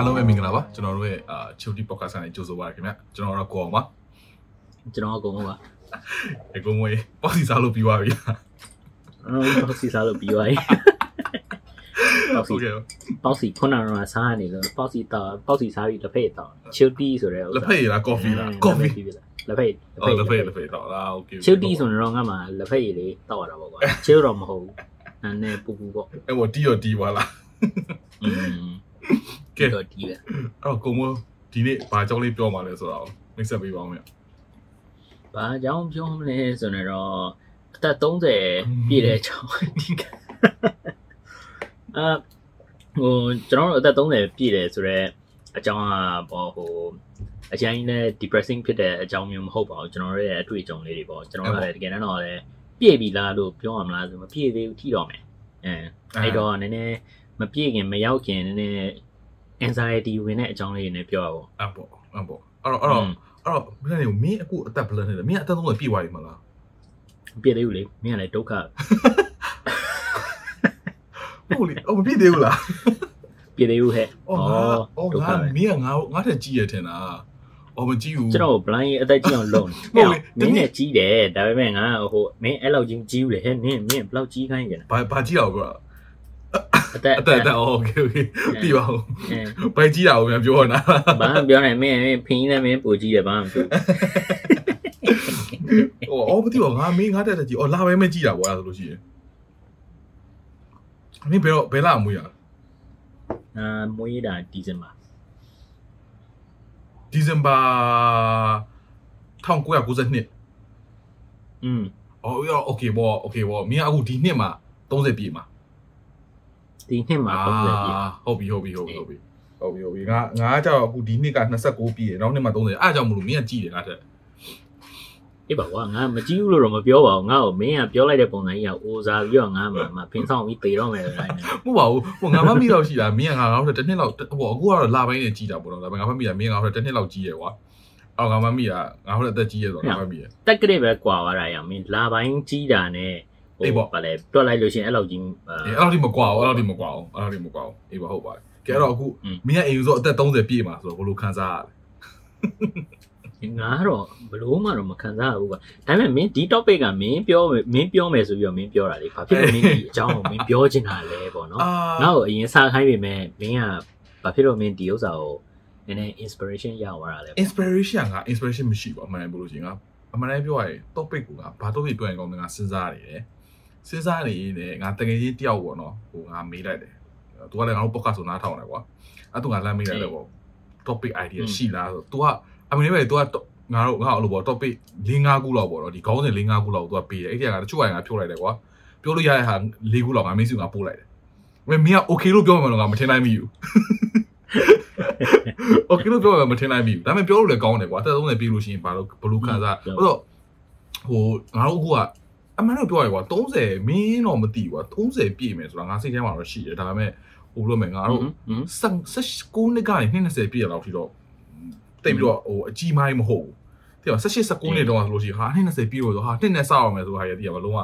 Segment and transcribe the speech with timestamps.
[0.00, 3.82] အားလုံးပဲမင်္ဂလာပါကျွန်တော်တို့ရဲ့အာချိုတီ podcast နဲ့ကြိုဆိုပါရခင်ဗျကျွန်တော်တို့ကိုအောင်ပါ
[4.94, 5.56] ကျွန်တော်အကုန်လုံးပါ
[6.56, 8.10] အကုန်မွေးပေါ့စီစားလို့ပြီးသွားပြီ
[9.26, 10.56] အော်ပေါက်စီစားလို့ပြီးသွားပြီ
[12.34, 12.72] ပေါက်စီဟုတ်ကဲ့
[13.24, 18.90] ပေါက်စီခုနကတော့စားနေလို့ပေါက်စီတော့ပေါက်စီစားပြီးလက်ဖက်တော့ချူတီဆိုတဲ့ဥစ္စာလက်ဖက်ရည်လား coffee လား coffee
[19.48, 19.72] လက်ဖက်
[20.02, 24.74] အော်လက်ဖက်ရည်လက်ဖက်ရည်တော့လား okay ချူတီဆိုတော့ငါမှလက်ဖက်ရည်လေးတောက်ရတာပေါ့ကွာချူတော့မဟုတ်ဘူး
[25.22, 27.28] အဲ့နဲ့ပူပူပေါ့အဲ့ဘောတီရောတီပါလား
[28.22, 28.30] อื
[28.66, 28.70] ม
[29.58, 30.18] ကဲတော့ဒီပဲအဲ့
[30.64, 31.14] တော့ကိုမိုး
[31.52, 34.02] ဒီနေ့ဘာကြောင်းလေးပြောမှလဲဆိုတော့မိတ်ဆက်ပေးပါဦးမယ်
[35.34, 37.22] ဘာကြောင့်ပြောမလဲဆိုတော့
[37.74, 39.48] အသက်30ပြည့်တဲ့အကြောင်း
[39.80, 40.02] ဒီက
[41.96, 42.08] အာ
[42.96, 43.14] ဟို
[43.50, 45.06] ကျွန်တော်တို့အသက်30ပြည့်တယ်ဆိုတော့
[45.58, 45.94] အကြောင်းက
[46.30, 46.72] ပေါ့ဟို
[47.52, 52.40] အရင်လည်း depressing ဖြစ်တဲ့အကြောင်းမျိုးမဟုတ်ပါဘူးကျွန်တော်တို့ရဲ့အတွေ့အကြုံလေးတွေပေါ့ကျွန်တော်တို့လည်းတကယ်တော့လည်း
[52.80, 55.22] ပြည့်ပြီလားလို့ပြောရမလားဆိုမပြည့်သေးဘူးထိတော့မယ်
[55.64, 55.74] အဲ
[56.16, 56.96] အဲ့တော့နည်းနည်း
[57.40, 58.92] မပြည့်ခင်မရောက်ခင်နည်းနည်း
[59.66, 63.04] anxiety ဝင်တဲ့အကြောင်းလေးတွေနဲ့ပြောရအောင်အဲ့ပေါ့အဲ့ပေါ့အဲ့တော့အဲ့တော့
[63.44, 66.38] အဲ့တော့မင်းနေမင်းအခုအသက်ဘယ်လောက်နေလဲမင်းအသက်30ပြည့်သွားပြီမလား
[67.42, 68.52] ပြည့်သေးဘူးလေမင်းကလည်းဒုက္ခ
[71.48, 72.58] ဟုတ်လေအော်မပြည့်သေးဘူးလား
[73.56, 74.58] ပြည့်သေးဘူးဟဲ့အော်ငါ
[74.98, 76.96] အော်ဒုက္ခငါပဲမင်းကငါငါထက်ကြီးရထင်တာ
[77.76, 85.70] အော်မကြီးဘူးကျွန်တော် blind အသက်ကြီးအောင်လုပ်ဟုတ်နေလေမင်းနဲ့ကြီးတယ်ဒါပေမဲ့ငါဟိုမင်းအဲ့လောက်ကြီးကြီးဘူးလေဟဲ့မင်းမင်းဘယ်လောက်ကြီးခိုင်းကြလဲဘာဘာကြီးအောင်ပြော
[86.95, 88.17] အသက် အသက်အသက်โอเคโอเค
[88.61, 88.99] ပြီပါဦး
[89.31, 89.39] အဲ
[89.75, 90.79] ဘိုက်ကြီးတာကိုများပြောနာ
[91.19, 93.63] ဘာမှပြောနေမင်းမင်းဖင်းနဲ့မင်းပူကြီးတယ်ဘာမှမပြော
[96.09, 98.99] ဟိုအော်မသိပါဘူးငါမင်းငါတက်တက်ကြီးအော်လာပဲမကြီးတာပေါ့အဲ့ဒါဆိုလို့ရှိရင်
[101.31, 102.19] မင်းဘယ်တော့ဘယ်လာမွေးရ
[103.57, 104.89] အာမွေးတာဒီဇင်ဘာ
[107.11, 107.57] ဒီဇင်ဘာ
[109.45, 111.83] 1992 อืม
[112.23, 114.49] အော်ရောโอเคပေါ့โอเคပေါ့မင်းအခုဒီနှစ်မှာ
[114.89, 115.43] 30ပြည့်မှာ
[116.90, 119.16] ဒီနှစ်မှာ30ပြည့်ဟုတ်ပြီဟုတ်ပြီဟုတ်ပြီဟုတ်ပြီ
[119.60, 121.38] ဟုတ်ပြီဟုတ်ပြီငါငါကကြောက်အခုဒီနှစ်က
[121.68, 124.00] 29ပြည့်နောက်နှစ်မှာ30အဲ့ဒါကြောင့်မလို့မင်းကကြီးတယ်ငါတက်
[125.48, 137.50] အေးပါကွာငါမကြီးဘူးလို့တော့မပြောပါဘူးငါ့ကိုမင်းကပြောလိုက်တဲ့ပုံစံကြီးကအိုစားပြီးတော့ငါမှမဖင်ဆောင်ပြီးပေတော့မယ်လို့တိုင်းနေမဟုတ်ပါဘူးဟိုငါမမိတော့ရှိတာမင်းကငါငါတို့တစ်နှစ်လောက်ဟိုအခုကတော့လာပိုင်းနဲ့ကြီးတာပေါ့နော်ဒါပေမဲ့ငါမမိတာမင်းကငါတို့တစ်နှစ်လောက်ကြီးရယ်ကွာ
[138.18, 143.14] အော်ငါမမိတာငါတို့အသက်ကြီးရယ်ဆိုတော့ငါမမိရတက်ကလေးပဲကွာသွားတာရမင်းလာပိုင်းကြီးတာနဲ့
[143.62, 157.42] အေးပေါ့ဗာလဲတွက်လိုက်လို့ရှိရင်အဲ့လောက်ကြီးအာအေးအဲ့လိုဒီမကွာဘူးအဲ့လိုဒီမကွာဘူးအဲ့လိုဒီမကွာဘူးအေးပါဟုတ်ပါတယ်ကဲအဲ့တော့အခုอืมမင်းကအိမ်ယူဆိုအသက်30ပြည့်မှာဆိုတော့ဘယ်လိုခံစားရလဲငါတော့ဘလို့မှတော့မခံစားရဘူးကွာဒါပေမဲ့မင်းဒီ topic ကမင်းပြော
[157.74, 161.70] မင်းပြောမယ်ဆိုပြီးတော့မင်းပြောတာလေဘာဖြစ်လို့မင်းဒီအကြောင်းကိုမင်းပြောချင်တာလဲပေါ့နော်အာ
[162.02, 163.62] ငါ့ကိုအရင်စားခိုင်းပေမဲ့မင်းက
[164.22, 165.34] ဘာဖြစ်လို့မင်းဒီဥစ္စာကို
[165.86, 169.68] နည်းနည်း inspiration ရသွားတာလဲပေါ့ inspiration က inspiration မရှိပါဘူးအမှန်တည်းပြောလို့ရှိရင်က
[170.14, 173.20] အမှန်တည်းပြောရရင် topic ကဘာ topic ပြောရင်ကောင်းတယ်ငါစဉ်းစားနေတယ်
[173.88, 176.92] စဉ်းစားနေရင်းနဲ့ငါတကယ်ကြီးတယောက်ပေါ့နော်ဟိုငါမေးလိုက်တယ်
[177.50, 178.80] သူကလည်းငါတို့ podcast ဆိုနားထောင်တယ်ကွာ
[179.32, 180.26] အဲ့သူကလမ်းမေးလိုက်တယ်ပေါ့
[180.86, 182.24] topic idea ရှိလားဆိုသူက
[182.72, 183.20] အမေပဲသူက
[183.74, 184.72] ငါတို့ငါအဲ့လိုပေါ့ topic
[185.08, 188.52] ၄၅ခုလောက်ပေါ့နော်ဒီခေါင်းစဉ်၄၅ခုလောက်သူကပေးတယ်အဲ့ဒီကငါတချို့ကငါဖြုတ်လိုက်တယ်ကွာ
[189.02, 189.54] ပြောလို့ရတဲ့ဟာ
[189.92, 191.06] ၄ခုလောက်ငါမင်းစုငါပို့လိုက်တယ်
[191.68, 193.48] မင်းမင်းက okay လို့ပြောမှမလို့ငါမထင်နိုင်မိဘူး
[195.90, 200.18] okay လို့ပြောမှမထင်နိုင်မိဘူးဒါပေမဲ့ပြောလို့လည်းကောင်းတယ်ကွာအသက်30ပြည့်လို့ရှိရင်ဘာလို့ဘလို့ခံစားဆိုတော့
[201.08, 201.24] ဟို
[201.56, 201.98] ငါတို့အခုက
[202.60, 203.22] အမှန်တော့ပြောရကွာ
[203.56, 207.10] 30မင်းတော့မသိကွာ30ပြည့်မယ်ဆိုတာငါစိတ်ထဲမှာတော့ရှိတယ်ဒါပေမဲ့
[207.54, 208.34] ဟိုလိုမယ်ငါတို့ဟွန်း
[209.14, 211.10] 16နှစ်ကနေ20ပြည့်ရလောက်ထိတော့
[212.04, 213.54] တိတ်ပြီးတော့ဟိုအကြီးမိုင်းမဟုတ်ဘူး
[214.04, 217.78] တဲ့18 19နှစ်တော့ဆိုလို့ရှိရင်ဟာ20ပြည့်လို့ဆိုဟာနှစ်နဲ့စအောင်မယ်ဆိုတာရည်တည်ရမလုံးဝ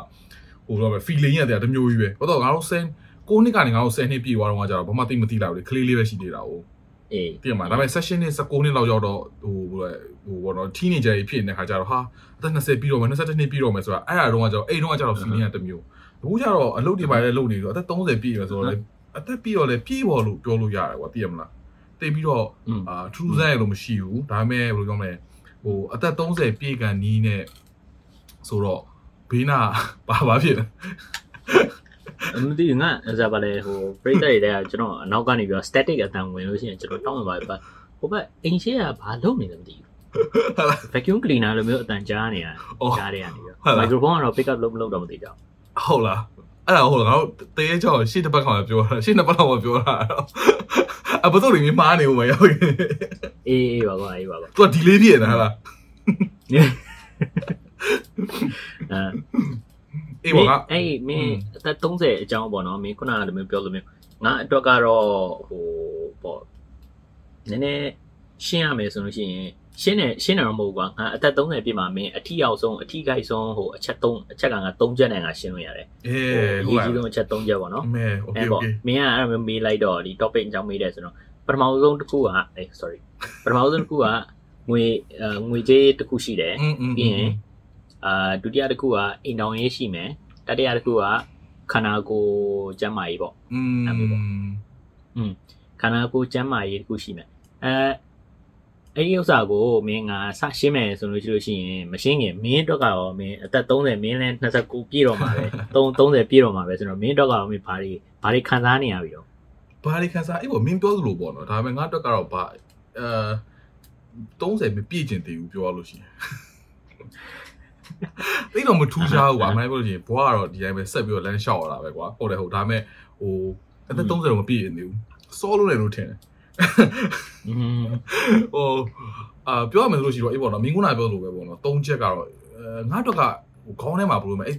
[0.67, 6.51] ဟိုလိုမယ် feeling ရတယ်တမျိုးကြီးပဲဟုတ်တော့ငါတို့10 9နှစ်ကနေငါတို့10နှစ်ပြည့်သွားတော့ကျတော့ဘာမှသိမသိလိုက်ဘူးလေကလေးလေးပဲရှိသေးတာ哦
[7.13, 11.99] အေးပြင်မှာဒါပေမဲ့ session နဲ့19နှစ်လောက်ရောက်တော့ဟိုဟိုဘောတော့ teenager ကြီးဖြစ်နေတဲ့ခါကျတော့ဟာ
[12.39, 15.85] အသက်20ပြီးတော့မယ်21နှစ်ပြီးတော့မယ်ဆိုတာအဲ့အတော့ကကျတော့အဲ့တော့ကကျတော့ feeling ကတစ်မျိုး
[16.23, 18.75] အခုကျတော့အလုပ်တွေပါလဲလုပ်နေဆိုအသက်30ပြည့်ရဆိုတော့လေ
[19.19, 21.51] အသက်ပြီးတော့လေပြေးပေါ်လို့ပြောလို့ရတယ်ကွာသိရမလား
[22.01, 25.13] တိတ်ပြီးတော့อืมအာထူးဆန်းရလို့မရှိဘူးဒါပေမဲ့ဘယ်လိုပြောမလဲ
[25.63, 27.43] ဟိုအသက်30ပြည့်ကန်နီးနဲ့
[28.49, 28.83] ဆိုတော့
[29.31, 29.59] ဘေးနာ
[30.09, 30.65] ဘာဘာဖြစ်လဲ
[32.43, 37.57] မသိဘူးငါအဲ့ဒါပါလေဟိုပရိသတ်တွေတဲ့ကကျွန်တော်အနောက်ကနေပြီးတော့ static အတန်ဝင်လို့ရှိရင်ကျွန်တော်တောင်းမှာပါပဲ
[37.99, 39.85] ဟိုဘက်အိမ်ရှိကဘာလုပ်နေလဲမသိဘူး
[40.93, 42.47] vacuum cleaner လိုမျိုးအတန်ကြားနေရ
[42.81, 45.37] အော်ကြားနေရနေပြီးဟုတ်လား microphone ကတော့ pick up လုပ်မလုပ်တော့မသိကြဘူး
[45.87, 46.21] ဟုတ်လား
[46.67, 49.95] အဲ့ဒါဟုတ်လားငါတို့တရေချောင်းရှေ့တစ်ပတ်ခါမှပြောတာရှေ့နှစ်ပတ်လောက်မှပြောတာ
[51.25, 52.61] အဘတို့တွေမှားနေဦးမရောက်ရင်
[53.49, 55.53] အေးအေးပါကွာအေးပါကွာသူကဒီလေးပြည့်နေတာဟလား
[58.93, 59.01] အဲ
[60.26, 63.88] အေးပေါ့က အဲ့ อื မင်း ม အသက်30အကြောင်းပေါ့နော်မင်းခုနကလိုမျိုးပြောလို့မျိုး
[64.24, 65.08] ငါအတွက်ကတော့
[65.48, 65.66] ဟို
[66.24, 66.42] ပေါ့
[67.50, 67.90] နည်းနည်း
[68.46, 69.50] ရှင်းရမယ်ဆိုလို့ရှိရင်
[69.82, 81.16] ရှင်းတယ်ရှင်းတယ်တော့မဟုတ်ဘူးကွာငါအသက်30ပြည့်မှာမင်းအထီအောင်ဆုံးအထီခိုက်ဆုံးဟိုအချက်3အချက်ကငါ3ချက်နဲ့ငါရှင်းလို့ရတယ် အေး ဟို ဟုတ် အရေး လား ကြီးဆုံးအချက်3ချက်ပေါ့နော် အမေโอเค အဲ့ โอ ပေါ့ เค မင်းကအဲ့လိုမျိုးမေးလိုက်တော့ဒီ topic အကြောင်းမေးတယ်ဆိုတော့
[81.48, 83.00] ပထမဆုံးတစ်ခုကအေး sorry
[83.44, 84.06] ပထမဆုံးတစ်ခုက
[84.70, 84.84] ငွေ
[85.22, 87.30] အဲငွေကြေးတစ်ခုရှိတယ် อืมอืม ပြီးရင်
[88.05, 90.11] အာဒုတိယတစ်ခုကအိမ်တောင်ရေးရှိမယ်
[90.47, 91.03] တတိယတစ်ခုက
[91.73, 92.31] ခန္ဓာကိုယ်
[92.81, 94.23] ကျန်းမာရေးပေါ့อืมအဲ့လိုပေါ့
[95.81, 97.29] ခန္ဓာကိုယ်ကျန်းမာရေးတစ်ခုရှိမယ်
[97.65, 97.73] အဲ
[98.97, 104.29] အဲ့ဒီဥစ္စာကိုမင်းငါစရှင်းမယ်ဆိုလို့ရှိလို့ရှိရင်မရှင်းခင်မင်းအတွက်ကတော့မင်းအသက်30မင်းလဲ
[104.59, 105.45] 29ပြည့်တော့မှာပဲ
[105.75, 107.93] 3 30ပြည့်တော့မှာပဲဆိုတော့မင်းအတွက်ကတော့မင်းဘာတွေ
[108.23, 109.27] ဘာတွေခံစားနေရပြီတော့
[109.85, 112.43] ဘာလေးခန်းစားအေးပေါ့မင်းပြောသလိုပေါ့နော်ဒါပေမဲ့ငါအတွက်ကတော့ဘာ
[112.99, 113.09] အဲ
[114.41, 116.11] 30မပြည့်ကျင်သေးဘူးပြောရလို့ရှိရင်
[118.53, 122.83] သိတော့မထူးခြားဘူးကွာမင်းပြောလို့ရှိရင်ဘွားကတော့ဒီတိုင်းပဲဆက်ပြီးတော့လမ်းလျှောက်ရတာပဲကွာဟုတ်တယ်ဟုတ်ဒါပေမဲ့
[123.21, 123.35] ဟို
[123.91, 124.99] အသက်30တော့မပြည့်ရင်သေးဘူး
[125.41, 126.19] စောလို့လည်းလို့ထင်တယ်
[127.49, 127.85] อืม
[128.55, 128.71] ဟို
[129.49, 133.23] အာပြောရမယ်ဆိုလို့ရှိတော့အေးပေါ့နော်မင်းကနာပြောလို့ပဲပေါ့နော်၃ချက်ကတော့အဲငါတော့က
[133.65, 134.57] ဟိုခေါင်းထဲမှာဘယ်လိုမလဲအဲ့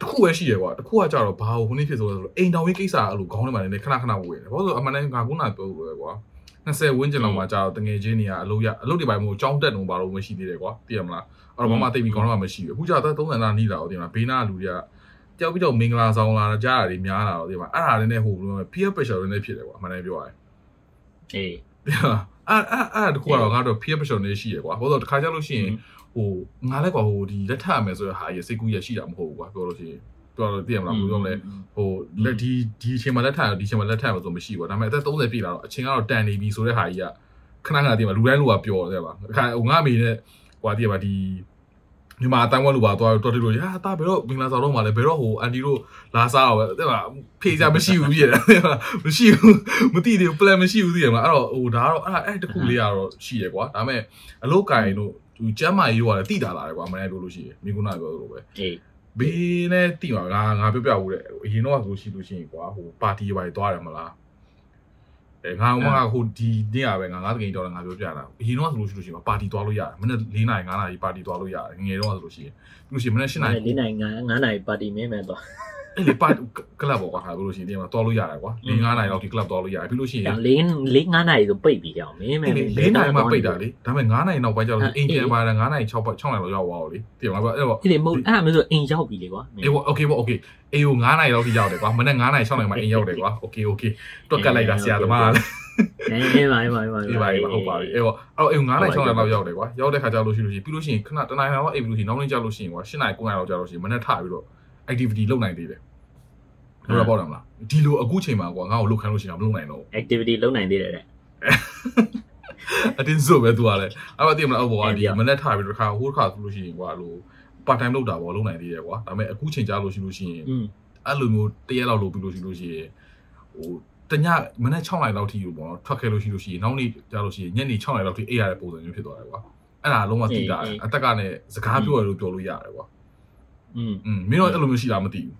[0.00, 6.12] တခုပဲရှိရကွာတခုကကြတော့ဘာဟိုခုနေ့ဖြစ်ဆိုတော့အိမ်တောင်ရေးကိစ္စအဲ့လိုခေါင်းထဲမှာလည်းခဏခဏဝင်တယ်ဘာလို့ဆိုအမှန်တည်းငါကနာပြောလို့ပဲကွာ
[6.66, 14.72] 20ဝန်းကျင်လောက်မှာကြာတော့တငယ်ချင်းတွေကအလုပ်ရအလုပ်တွေပိုင်းမို့ကြောင်းတက်တော့ဘာလို့မရှိသေးတယ်ကွာသိရမလားအဲ့ တော့ဘာမှသိပြီးခေါင်းထဲမှာမရှိဘူးအခုကြာတော့30နာနီးလာတော့သိမလားဘေးနာလူတွေက
[15.38, 20.34] ကြောက်ပြီးတော့မင်္ဂလာဆောင်လာတာကြားတာတွေများလာတော့သိမှာအဲ့ဒါလည်းနဲ့ဟိုဘယ်လိုလဲ peer pressure တွေနဲ့ဖြစ်တယ်ကွာအမှန်တည်းပြောရရင်
[21.34, 21.54] အေး
[22.48, 25.72] အဲ့အဲ့အဲ့တခုကတော့ငါတို့ peer pressure နေရှိရကွာဘာလို့တခါကြလို့ရှိရင်
[26.14, 26.28] ဟို
[26.70, 30.00] ငါလည်းကွာဟိုဒီလက်ထပ်ရမယ်ဆိုရဟာရစိတ်ကူးရရှိတာမဟုတ်ဘူးကွာပြောလို့ရှိရင်
[30.36, 31.34] ပြောလို့သိရမလားဘယ်လိုပြောမလဲ
[31.74, 31.88] ဟို
[32.24, 32.50] လက်ဒီ
[32.80, 37.04] ဒီအချိန်မှာလက်ထပ်ဒီအချိန်မှာလက်ထပ်မှာဆိုမရှိဘူးကွာဒါပေမဲ့အသက်30ပြည့်လာတော့အချိန်ကတော့တန်နေပြီဆိုတဲ့ဟာကြီးက
[37.66, 40.14] ခဏခဏသိရမှာလူတိုင်းလူကပျော်တယ်ပါအခါဟိုငါအမေနဲ့
[40.62, 41.14] ဟိုသိရပါဒီ
[42.20, 45.78] ညီမအတိုင်းဝက်လူပါတော့တော်တယ်လို့ဟာတာဘယ်တော့မင်္ဂလာဆောင်တော့မှလဲဘယ်တော့ဟိုအန်တီတို့
[46.16, 46.98] လာစားတော့ပဲတဲ့ပါ
[47.40, 48.42] ဖေးကြမရှိဘူးပြည့်တယ်
[49.04, 49.56] မရှိဘူး
[49.94, 54.00] မသိသေးဘူး plan မရှိဘူးသိရမလားအဲ့တော့ဟိုဒါကတော့အဲ့အဲ့တခုလေးကတော့ရှိရကွာဒါပေမဲ့
[54.44, 58.76] အလုတ်ကင်တို့သူကျမ်းမာရေးရောလည်းတိတာလာတယ်ကွာမနေ့ပြောလို့ရှိရင်မိကုနာပြောလို့ပဲအေး
[59.18, 64.10] ဘေးနဲ့တိပါငါငါပြောပြဘူးတဲ့အရင်တော့ဆိုရှိလို့ရှိရင်ကွာဟိုပါတီရိုက်သွားတယ်မလား
[65.44, 72.54] အဲငါဟိုမှာဟိုဒီနေ့ရပဲငါငါတကယ်တော်တယ်ငါပြောပြတာအရင်တော့ဆိုလို့ရှိလို့ရှိရင်ပါတီသွားလို့ရတယ်မနေ့၄နာရီ၅နာရီပါတီသွားလို့ရတယ်ငယ်တော့ဆိုလို့ရှိရင်
[72.88, 75.40] ပြီးလို့ရှိရင်မနေ့၈နာရီ၄နိုင်9 9နိုင်ပါတီမင်းမယ်တော့
[75.98, 76.28] အဲ့လေပါ
[76.80, 80.48] ကလပ်ပေါ့ကွာဟာပြီးလို့ရှိရင်ဒီမှာသွားလို့ရတယ်ကွာ၄၅နာရီလောက်ဒီကလပ်သွားလို့ရတယ်ပြီးလို့ရှိရင်၄
[80.94, 90.38] ၄9နိုင်ဆိုပိတ်ပြီးကြောင်မင်းမယ်လေ၄နာရီမှပိတ်တာလေဒါပေမဲ့9နာရီနောက်ပိုင်းကျတော့အိမ်ပြန်ပါတာ9နာရီ6ပတ်6နာရီလောက်ရောက်သွားတော့လေတည်မှာပေါ့အဲ့တော့အဲ့ဒီမဟုတ်အဲ့ဒါမျိုးဆိုအိမ်ရောက်ပြီလေကွာအေးပေါ့ okay ပေါ့ okay
[90.74, 93.90] အေးကို9နာရီလောက်ထိရောက်တယ်ကွာမနေ့9နာရီ6နာရီမှအိမ်ရောက်တယ်ကွာ okay okay
[94.30, 95.46] တွက်ကတ်လိုက်တာဆရာသမားလည်း
[96.34, 104.44] အေးပါအေးပါအေးပါအေးပါအေးပါဟုတ်ပါပြီအေးပေါ့အဲ့တော့အေး9နာရီ6နာရီလောက်ရောက်တယ်ကွာရောက်တဲ့ခါကျလို့ရှိလို့ရှိပြီးလို့ရှိရင်ခဏတနာရီလောက်အိမ်ပြီးလို့ရှိရင်နောက်နေ့ကျလို့ရှိရင်ကွာ10နာရီ9နာရီလောက်ကျလို့ရှိရင်မနေ့ထပြီးတော့
[104.92, 105.80] activity လုပ်နိုင်သေးတယ်
[106.84, 111.04] ဟုတ်တော့ပေါ့တယ်မလားဒီလိုအခုချိန်မှာကွာငါ့ကိုလုပ်ခိုင်းလို့ရှိရင်မလုပ်နိုင်တော့ activity လုပ်နိုင်သေးတယ်တဲ့
[112.98, 117.16] အတင်းစို့ပဲသူကလည်းအဲ့တော့တည်မလားအော်ဘောကအဲ့ဒီဒီကမနေ့ထားပြီးတော့ခါဟိုတစ်ခါဆိုလို့ရှိရင်ကွာလို့
[117.66, 120.64] part time လုပ်တာပေါ့လုပ်နိုင်သေးတယ်ကွာဒါပေမဲ့အခုချိန်ကြာလို့ရှိလို့ရှိရင်อืม
[121.06, 122.86] အဲ့လိုမျိုးတရက်လောက်လုပ်ပြီးလို့ရှိလို့ရှိရင်
[123.54, 123.70] ဟို
[124.10, 124.26] တည
[124.64, 129.40] မနေ့6နာရီလောက်ထိလို့ပေါ့နော်ထွက်ခဲ့လို့ရှိလို့ရှိရင်နောက်နေ့ကြာလို့ရှိရင်ညနေ6နာရီလောက်ထိအိပ်ရတဲ့ပုံစံမျိုးဖြစ်သွားတယ်ကွာ
[129.82, 132.84] အဲ့ဒါလုံးဝသိတာအတက်ကနဲ့စကားပြောရလို့ပြောလို့ရတယ်ကွာ
[133.77, 135.35] อืม อืมမင်းတို့အဲ့လိုမျိုးရှိတာမသိဘူး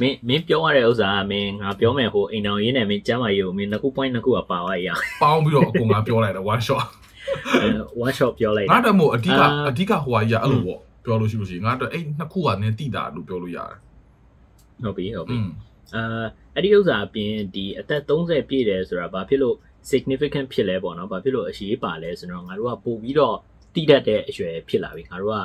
[0.00, 6.84] မင်းမင်းပြောရတဲ့ဥစ္စာကမင်းငါပြောမယ်ဟိုအိမ်တော်ရေးနဲ့မင်းကျမ်းမာရေးကိုမင်းနှစ်ခု point နှစ်ခုကပါသွားရအောင် ပေါင်းပြီးတော့အကုန်ကပြောလိုက်တယ် one shot
[7.62, 7.68] အဲ
[8.04, 13.76] one shot ပြောလိုက် ငါ တာ တက်မို့အဓိက အာ အဓိကဟိုဟာကြီးကအဲ့လိုပေါ့ပြောလို့ရှိလို့ရှိရင်ငါတက်အဲ့နှစ်ခုကနည်းတိတာလို့ပြောလို့ရတယ်
[14.82, 15.48] ဟုတ်ပြီဟုတ်ပြီ อืม
[15.94, 16.24] အာ
[16.54, 19.56] အဲ့ဒီဥစ္စာအပြင်ဒီအသက်30ပြည့်တယ်ဆိုတာဘာဖြစ်လို့
[19.90, 23.36] significant ဖြစ်လဲပေါ့နော်ဘာဖြစ်လို့အရေးပါလဲဆိုတော့ငါတို့ကပို့ပြီးတော့
[23.74, 25.38] တိတတ်တဲ့အရွယ်ဖြစ်လာပြီငါတို့က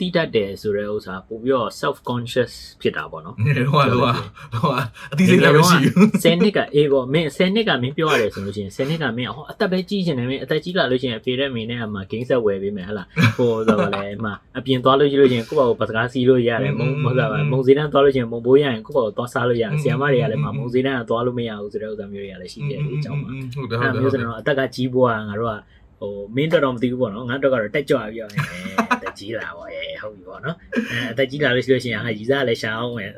[0.00, 4.74] တိတတ်တယ်ဆိုတဲ့ဥစ္စာပို့ပြီးတော့ self conscious ဖြစ်တာပေါ့နော်ငယ်တော့ကတော့တော့
[5.12, 25.58] အတိစိတ်လည်းမရှိဘူး10နှစ်ကအေးပေါ့မင်း10နှစ်ကမင်းပြောရတယ်ဆိုလို့ရှိရင်10နှစ်ကမင်းဟောအသက်ပဲကြီးချင်တယ်မင်းအသက်ကြီးလာလို့ရှိရင်အဖေနဲ့မင်းနဲ့အမှဂိမ်းဆက်ဝယ်ပေးမယ်ဟလားဟိုဆိုတော့လည်းအမှအပြင်သွားလို့ရှိလို့ရှိရင်ကိုယ့်ဘာကိုပတ်စကားစီးလို့ရတယ်မုံမဟုတ်တာမုံစည်းတန်းသွားလို့ရှိရင်မုံဘိုးရရင်ကိုယ့်ဘာကိုသွားစားလို့ရတယ်ဆီယမတွေကလည်းမမုံစည်းတန်းကသွားလို့မရဘူးဆိုတဲ့ဥစ္စာမျိုးတွေကလည်းရှိတယ်ဒီအကြောင်းမှာဟုတ်တယ်အဲ့ဟုတ်တယ်မျိုးဆိုတော့အသက်ကကြီးပွားငါတို့က
[26.00, 28.30] ဟိုမင်းတော်တော်မသိဘူးပေါ့နော်ငါတို့ကတော့တက်ကြွပြီးတော့
[28.80, 28.83] အသက်
[29.18, 30.56] ကြီးလာပေါ့ရဲ့ဟုတ်ပြီပေါ့နော်
[30.90, 33.12] အဲအသက်ကြီးလာလို့ရှိလို့ရှိရင်ဟာရီစားလည်းရှာအောင်ဝင်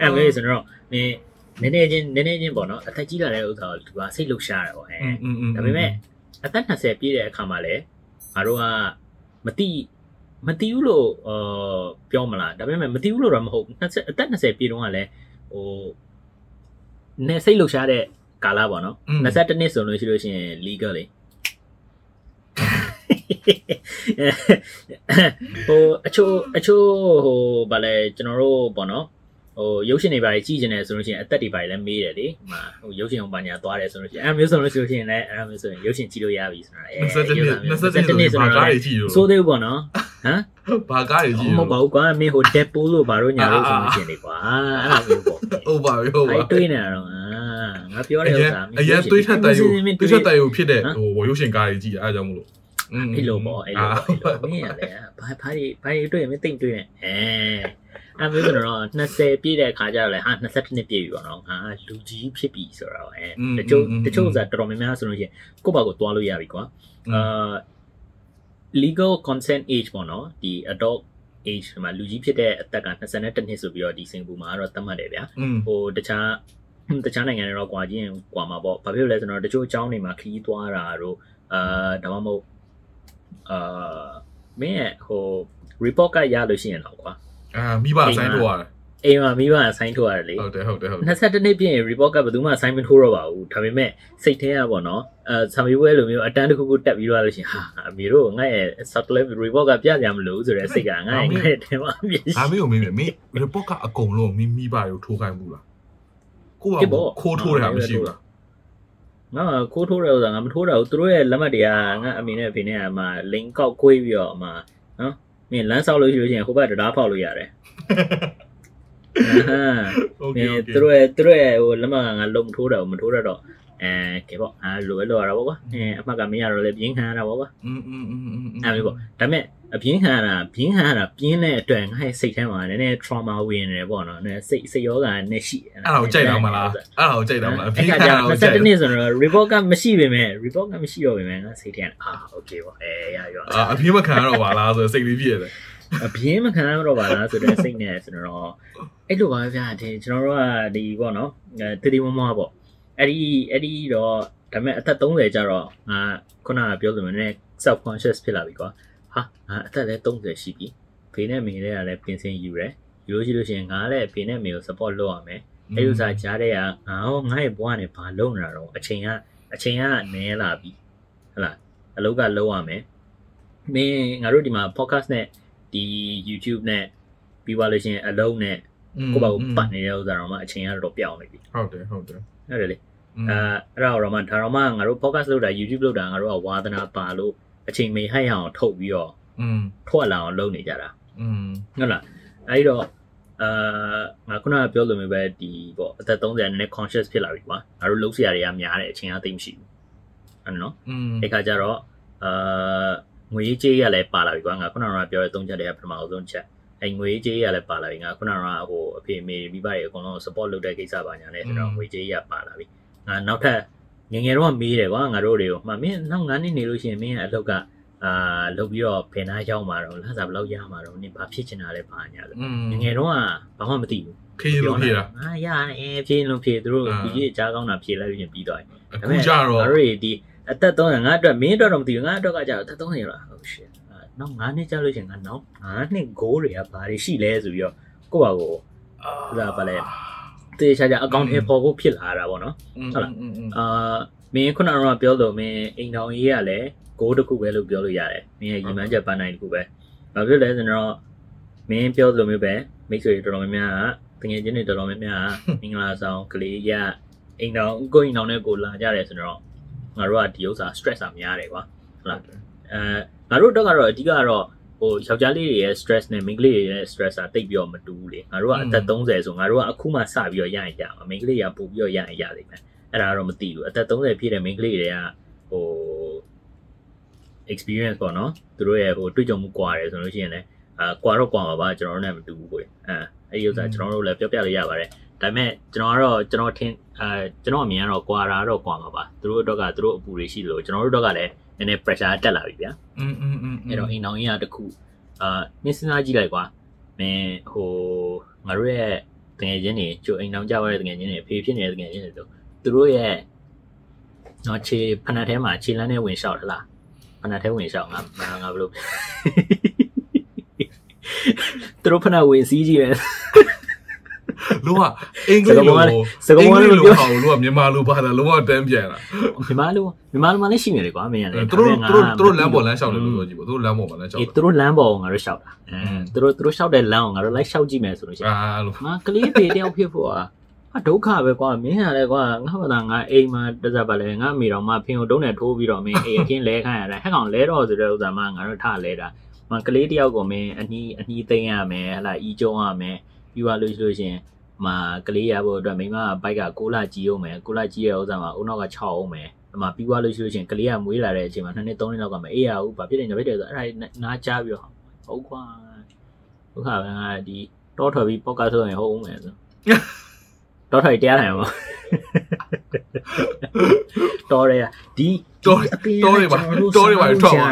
[0.00, 1.12] အဲမေးဆိုတော့မင်း
[1.62, 4.98] နည်းနည်းချင်းနည်းနည်းချင်းပေါ့နော်အသက်ကြီးလာတဲ့ဥစ္စာကိုသူကစိတ်လှုပ်ရှားတယ်ပေါ့အဲ
[5.56, 5.90] ဒါပေမဲ့
[6.44, 7.82] အသက်20ပြည့်တဲ့အခါမှာလည်း
[8.34, 8.64] ငါတို့က
[9.46, 9.68] မတိ
[10.46, 15.08] မတိဘူးလို့အော်ပြောမလားဒါပေမဲ့မတိဘူးလို့တော့မဟုတ်20အသက်20ပြည့်တုန်းကလည်း
[15.52, 15.64] ဟို
[17.28, 18.02] နေစိတ်လှုပ်ရှားတဲ့
[18.44, 21.04] ကာလပေါ့နော်21နှစ်ဆိုလို့ရှိလို့ရှိရင် legal လေ
[25.68, 26.84] ဟိုအချို့အချို့
[27.24, 27.40] ဟို
[27.70, 29.04] ဗာလဲကျွန်တော်တို့ပေါ့နော်
[29.58, 39.80] ဟဟိုရုပ်ရှင်တွေပါကြီးကြည့်နေတယ်ဆိုလို့ရှိရင်အသက်တွေပါလည်းမေးတယ်လေဟိုမှာဟိုရုပ်ရှင်အောင်ပါညာသွားတယ်ဆိုလို့ရှိရင်အဲ့မျိုးဆိုလို့ရှိရင်လည်းအဲ့မျိုးဆိုရင်ရုပ်ရှင်ကြည့်လို့ရပြီဆိုတာအဲ20နှစ်20နှစ်ဆိုဘာကားတွေကြည့်လို့ဆိုသေးဘူးပေါ့နော်
[40.24, 40.40] ဟမ်
[40.90, 44.36] ဘာကားတွေကြည့်မလို့ဟုတ်ပါဘူးကွာမင်းဟို Deadpool လို့ဘာလို့ညာလို့ဆိုလို့ရှိရင်လေကွာ
[44.82, 47.22] အဲ့လိုမျိုးပေါ့ဟုတ်ပါပြီဟုတ်ပါအဲ့တွေးနေတာတော့အာ
[47.92, 49.64] ငါပြောတဲ့ဥစ္စာအရင်တွေးထက်တိုင်ယူ
[50.00, 52.46] တွေးထက်တိုင်ယူဖြစ်တဲ့ဟမ်ဟိုရုပ်ရှင်ကားတွေကြည့်အားကြောင့်မလို့
[53.14, 54.86] အဲ့လိုပေါ့အဲ့လိုပေါ့အဲ့လိုမင်းရလေ
[55.18, 57.18] ဘာဘာတွေဘာတွေတွေ့ရင်မသိမ့်တွေ့နဲ့အဲ
[58.18, 61.56] အဲ့မျိုးဆိုတော့20ပြည့်တဲ့အခါကျတော့လေဟာ22နှစ်ပြည့်ပြီပေါ့နော်ဟာ
[61.88, 63.26] လူကြီးဖြစ်ပြီဆိုတော့အဲ
[63.58, 65.32] တချို့တချို့ဥစ္စာတော်တော်များများဆိုလို့ရှိရင်
[65.64, 66.64] ကိုယ့်ဘာကိုသွားလို့ရပြီကွာ
[67.12, 67.52] အာ
[68.82, 71.00] legal consent age ပေါ့နော်ဒီ adult
[71.50, 76.28] age မှာလူကြီးဖြစ်တဲ့အသက်က22နှစ်ဆိုပြီးတော့ဒီစင်ကာပူမှာတော့သတ်မှတ်တယ်ဗျာอืมဟိုတခြား
[77.06, 81.16] တခြားနိုင်ငံတွေတော့ကွာချင်းကွာမှာပေါ့ဘာဖြစ်လို့လဲဆိုတော့တချို့အကြောင်းတွေမှာခရီးသွားတာတို့
[81.52, 82.42] အာဒါမှမဟုတ်
[83.50, 84.08] အာ
[84.60, 85.24] မင်းရဲ့ဟို
[85.84, 87.12] report ကရလို့ရှိရင်တော့ကွာ
[87.56, 88.68] အာမိဘဆိုင်ထိုးရတယ်
[89.06, 93.90] အိမ်မှာမိဘက sign ထုတ်ရတယ်လေဟုတ်တယ်ဟုတ်တယ်ဟုတ်တယ်22နှစ်ပြည့်ရင် report ကဘယ်သူမှ sign မထိုးတော့ပါဘူးဒါပေမဲ့
[94.24, 105.64] စိတ်ထဲကပေါ့နော်အဲဆံမီဝဲလိုမျိုးအတန်းတစ်ခုခုတက်ပြီးတော့လို့ရှိရင်ဟာအမေတို့ငါ့ရဲ့ circular report ကပြကြမလို့ဆိုတဲ့စိတ်ကငါ့ရဲ့ငါ့ရဲ့ထဲမှာအပြည့်ရှိအားမင်းကိုမင်းမင်း report ကအကုန်လုံးမိမိဘတွေကိုထိုးခိုင်းဘူးလား
[106.62, 106.74] ကိုက
[107.20, 108.18] ခိုးထိုးတယ်ဟာမရှိဘူးလား
[109.35, 111.67] ငါကခိုးထိုးတယ်ဥစ္စာငါမထိုးတာဘူးသူတို့ရဲ့လက်မှတ်တွေက
[112.03, 114.49] ငါအမေနဲ့အဖေနဲ့ကမှ link ကောက်ခွေးပြီးတော့မှ
[114.99, 115.13] နော်
[115.51, 117.49] မင်းလမ်းဆောက်လို့ရှိလို့ရှိရင်ဟိုဘက်တရားဖောက်လို့ရတယ်
[119.47, 119.81] ဟမ်
[120.19, 123.39] โอ မ เค င်း โอเค သူတို့ရဲ့သူတို့ရဲ့ဟိုလက်မှတ်ကငါလုံးမထိုးတာဘူးမထိုးတတ်တော့
[123.83, 123.93] အဲ
[124.29, 129.43] ကဲပေါ့အာလိုပဲလိုရတာပေါ့ကွာအဲအမှတ်ကမင်းရတော့လေပြင်းခံရတာပေါ့ကွာ อืมอืมอืมอืม အဲ့လိုပေါ့ဒါပေမဲ့
[129.74, 145.52] အပြင်းခံရတာပြင်းခံရတာပြင်းတဲ့အတွက်ငါ့ရဲ့စိတ်ထဲမှာနည်းနည်း trauma ဝင်နေတယ်ပေါ့နော်နည်းစိတ်စိတ်ယောဂါနည်းရှိတယ်အဲ့ဒါကိုကြိုက်တော့မလားအဲ့ဒါကိုကြိုက်တော့မလားအဲ့ခါကျတော့22နှစ်ဆိုတော့ report ကမရှိပေမဲ့ report ကမရှိတော့ပေမဲ့ငါစိတ်ထဲကအာ okay ပေါ့အဲရရောအာအဖေမခံရတော့ပါလားဆိုစိတ်လေးပြည့်တယ်
[146.04, 148.50] အပြင်းမခံရတော့ပါလားဆိုတဲ့စိတ်နဲ့ဆိုတော့
[149.08, 152.50] အဲ့လိုပါဗျာဒီကျွန်တော်တို့ကဒီပေါ့နော်အဲတတိမမပေါ့
[152.98, 153.18] အဲ့ဒီ
[153.50, 154.14] အဲ့ဒီတော့
[154.52, 156.00] ဒါပေမဲ့အသက်30ကျတော့ငါ
[156.46, 157.32] ခုနကပြောသလိုနဲ့
[157.64, 158.68] self conscious ဖြစ်လာပြီကွာ
[159.14, 160.66] ဟာငါအသက်လည်း30ရှိပြီ
[161.12, 162.72] ဖေနဲ့မေလည်းကလည်းပြင်ဆင်ယူတယ်
[163.06, 165.40] ယူလို့ရှိလို့ရှိရင်ငါလည်းဖေနဲ့မေကို support လုပ်ရမယ်
[165.76, 169.08] အဲ့လိုစားကြားတဲ့ကငါဟောငါ့ရဲ့ဘဝနဲ့ဘာလုပ်နေတာတော့အချိန်က
[169.54, 169.82] အချိန်က
[170.14, 170.74] နည်းလာပြီဟ
[171.34, 171.56] ဟလား
[171.98, 172.82] အလုပ်ကလုပ်ရမယ်
[173.74, 175.24] မင်းငါတို့ဒီမှာ podcast နဲ့
[175.72, 175.82] ဒီ
[176.28, 176.84] YouTube နဲ့
[177.44, 178.56] ပြီးသွားလို့ရှိရင်အလုံးနဲ့
[179.12, 182.76] ကိုယ့်ဘာကိုပတ်နေတဲ့ဥစ္စာတော့မှအချိန်ကတော့ပြောင်းနေပြီဟုတ်တယ်ဟုတ်တယ်အဲ့ဒါလေ
[183.28, 183.36] အဲ
[183.74, 187.32] အဲ့ဒါတော့မှဒါတော့မှငါတို့ podcast လုပ်တာ YouTube လုပ်တာငါတို့ကဝါသနာပါလို့
[187.69, 190.89] အချိန်မေဟိုက်အောင်ထုတ်ပြီးတော့ อืม ထွက်လာအောင်လုပ်နေကြတာ
[191.21, 191.45] อืม
[191.79, 192.03] ဟုတ်လား
[192.49, 192.83] အဲ့တော့
[193.41, 199.67] အာငါခုနကပြောလိုမျိုးပဲဒီပေါ့အသက်30နည်းနည်း conscious ဖြစ်လာပြီကွာငါတို့လုပ်စရာတွေကများတယ်အချိန်ကသိပ်မရှိဘူး
[200.45, 201.77] အဲ့နော် อืม အဲ့ခါကျတော့
[202.23, 202.89] အာ
[203.33, 206.45] ငွေကြေးရလည်းပါလာပြီကွာငါခုနကပြောတဲ့သုံးချက်တွေကပထမဆုံးချက်
[206.81, 208.37] အဲ့ငွေကြေးရလည်းပါလာပြီငါခုနက
[208.69, 212.65] ဟိုအဖေအမေမိဘတွေအကုန်လုံး support လုပ်တဲ့ကိစ္စပါညာနဲ့ဆိုတော့ငွေကြေးရပါလာပြီ
[213.07, 213.59] ငါနောက်ထပ်
[214.12, 217.52] ငယ်ငယ်တော့မေးတယ်ကွာငါတို့တွေကိုမှမင်းနောက်9နှစ်နေလို့ရှိရင်မင်းရဲ့အလုပ်က
[218.04, 223.08] အာလုပ်ပြီးတော့ဖယ်နာရောက်မှာတော့လစားဘယ်လောက်ရမှာတော့နင်ဘာဖြစ်ချင်တာလဲဘာညာလို့อืมငယ်ငယ်တော့
[223.58, 228.66] ကဘာမှမသိဘူးခေးလို့ဖြေတာအာရတယ်ဖြေလို့ဖြေသူတို့အာဒီကြီးအကြားကောင်းတာဖြေလိုက်လို့ရှင်ပြီးသွားတယ်
[229.02, 230.12] အခုကြတော့ငါတို့တွေဒီ
[230.50, 233.70] အသက်30ငါအတွက်မင်းအတွက်တော့မသိဘူးငါအတွက်ကကြာအသက်30ရောဟုတ် shit
[234.18, 237.74] နောက်9နှစ်ကြာလို့ရှင်ငါနောက်9နှစ် goal တွေကဘာတွေရှိလဲဆိုပြီးတော့
[238.12, 238.54] ကိုယ့်ဘာကို
[239.38, 239.76] ဒါပါလေ
[240.60, 242.54] တေချာချာအကောင့်ထဲပေါ်ဖို့ဖြစ်လာတာပေါ့နော်
[242.94, 243.12] ဟုတ်လား
[243.56, 243.96] အာ
[244.34, 249.62] မင်းခုနကပြောလို့မင်းအိမ်တော်ကြီးကလည်းဂိုးတစ်ခုပဲလို့ပြောလို့ရတယ်မင်းရဲ့ရည်မှန်းချက်ပန်းနိုင်တစ်ခုပဲ
[250.14, 250.92] ဘာဖြစ်လဲဆိုတော့
[251.70, 252.54] မင်းပြောလို့မျိုးပဲ
[252.90, 253.72] မိတ်ဆွေတော်တော်များများ
[254.20, 255.26] ကငွေချင်းတွေတော်တော်များများ
[255.60, 256.72] မင်္ဂလာဆောင်ကလေးရ
[257.40, 259.38] အိမ်တော်ကိုအိမ်တော်နဲ့ကိုလာကြတယ်ဆိုတော့
[259.98, 261.62] ငါတို့ကဒီဥစ္စာ stress အများတယ်ကွာ
[262.00, 262.20] ဟုတ်လား
[262.72, 262.80] အဲ
[263.30, 264.44] ငါတို့တော့ကတော့အဓိကကတော့
[264.80, 274.96] ဟိုယောက်ျားလေးတွေရဲ့ stress နဲ့မိန်းကလေးတွေရဲ့ stress อ่ะတိတ်ပြီးတော့မတူဘူးလေငါတို့ကအသက်30ဆိုငါတို့ကအခုမှစပြီးတော့ရရင်ရမှာမိန်းကလေးကပို့ပြီးတော့ရရင်ရလိမ့်မယ်အဲ့ဒါကတော့မသိဘူးအသက်30ပြည့်တဲ့မိန်းကလေးတွေက
[275.50, 275.64] ဟို
[277.52, 280.46] experience ပေါ့နော်သူတို့ရဲ့ဟိုတွေ့ကြုံမှုကွာတယ်ဆိုလို့ရှိရင်လည်း
[280.80, 282.96] အာကွာတော့ကွာပါပါကျွန်တော်တို့နဲ့မတူဘူးကိုအဲ
[283.30, 284.88] အဲ့ဒီဥစ္စာကျွန်တော်တို့လည်းပြောပြလို့ရပါတယ်
[285.22, 294.63] ဒါပေမဲ့ကျွန်တော်ကတော့ကျွန်တော်ထင်အဲကျွန်တော်အမြင်ကတော့ကွာတာတော့ကွာမှာပါသူတို့အတွက်ကသူတို့အပူတွေရှိလို့ကျွန်တော်တို့အတွက်ကလည်း နည်းနည်း pressure တက်လာပြီဗျာ อืมอืมอืม အဲ့တော့အိမ်တော်ကြီးကတခု
[295.21, 296.43] အာနင်းစဉ်းစားကြည့်လိုက်ကွာ
[296.99, 297.71] မင်းဟို
[298.47, 298.93] ငါတို့ရဲ့
[299.39, 302.25] တငယ်ချင်းတွေကျိုအိမ်တော်ကြွားတဲ့တငယ်ချင်းတွေဖေးဖြစ်နေတဲ့တငယ်ချင်းတွေဆို
[302.63, 303.15] သူတို့ရဲ့
[304.47, 306.63] တော့ခြေဖဏတ်ထဲမှာခြေလမ်းနဲ့ဝင်လျှောက်ထလား
[307.21, 308.69] ဖဏတ်ထဲဝင်လျှောက်ငါငါငါဘယ်လို
[311.81, 312.93] သူတို့ဖဏတ်ဝင်စည်းကြည့်ရယ်
[314.66, 314.82] လလုံးဝ
[315.28, 315.76] အင်္ဂလိပ်လို
[316.26, 318.98] စကားလုံးလိုလိုပြောဟာလုံးဝမြန်မာလိုပါတာလုံးဝတန်းပြန်လာ
[319.46, 330.26] မြန်မာလိုမြန်မာလိုမှလည်းရှိနေတယ်ကွာမင်းရတယ်သူတို့သူတို့သူတို့လမ်းပေါ်လမ်းလျှောက်တယ်လို့ပြောကြည့်ပေါ့သူတို့လမ်းပေါ်မှာလမ်းလျှောက်အေးတယ်သူတို့လမ်းပေါ်ကိုငါတို့ရှောက်တာအဲသူတို့သူတို့ရှောက်တဲ့လမ်းကိုငါတို့လိုက်ရှောက်ကြည့်မယ်ဆိုလို့ရှိရင်အာလို့ငါကလေးပေတယောက်ဖြစ်ဖို့อ่ะ
[330.76, 339.08] အဒုက္ခပဲကွာမင်းရတယ်ကွာငါဘာသာငါအိမ်မှာတစပ်ပါလဲငါမိတော်မှဖင်ကိုတုံးနဲ့ထိုးပြီးတော့မင်းအိမ်အခင်းလဲခိုင်းရတယ်ဟဲ့ကောင်လဲတော့ဆိုတဲ့ဥစ္စာမှငါတို့ထလဲတာ
[339.50, 342.96] မကလေးတယောက်ကိုမင်းအနီးအနီးသိမ်းရမယ်ဟလာအီကျုံရမယ်
[343.32, 344.16] ပြီးသွားလို့ရှိလို့ရှင်
[344.64, 354.64] မှာကလေးရဖို့အတွက်မိမကဘိုက်က6လကြီးအောင်မယ်6လကြီးရဲ့ဥစ္စာမှာအုံနောက်က6အောင်မယ်အမှပြီးသွားလို့ရှိလို့ရှင်ကလေးကမွေးလာတဲ့အချိန်မှာ2နှစ်3နှစ်လောက်ကမအေးရဘူးဘာဖြစ်နေကြဖြစ်တယ်ဆိုအဲ့ဒါနားကြားပြီးတော့
[355.06, 355.42] ဟုတ်ကွာ
[356.52, 357.38] ဒုက္ခပဲငါဒီ
[357.78, 359.32] တောထွက်ပြီးပေါ့ကတ်ဆိုရင်ဟုတ်အောင်မယ်ဆို
[360.72, 361.46] တော်ထိုင်တရားထိုင်ပါ
[364.30, 364.64] တော်ရ
[364.98, 365.08] ဒီ
[365.46, 365.60] တော်
[366.04, 366.38] တော်တွေပါ
[366.76, 367.48] တော်တွေပါထွက်ပါ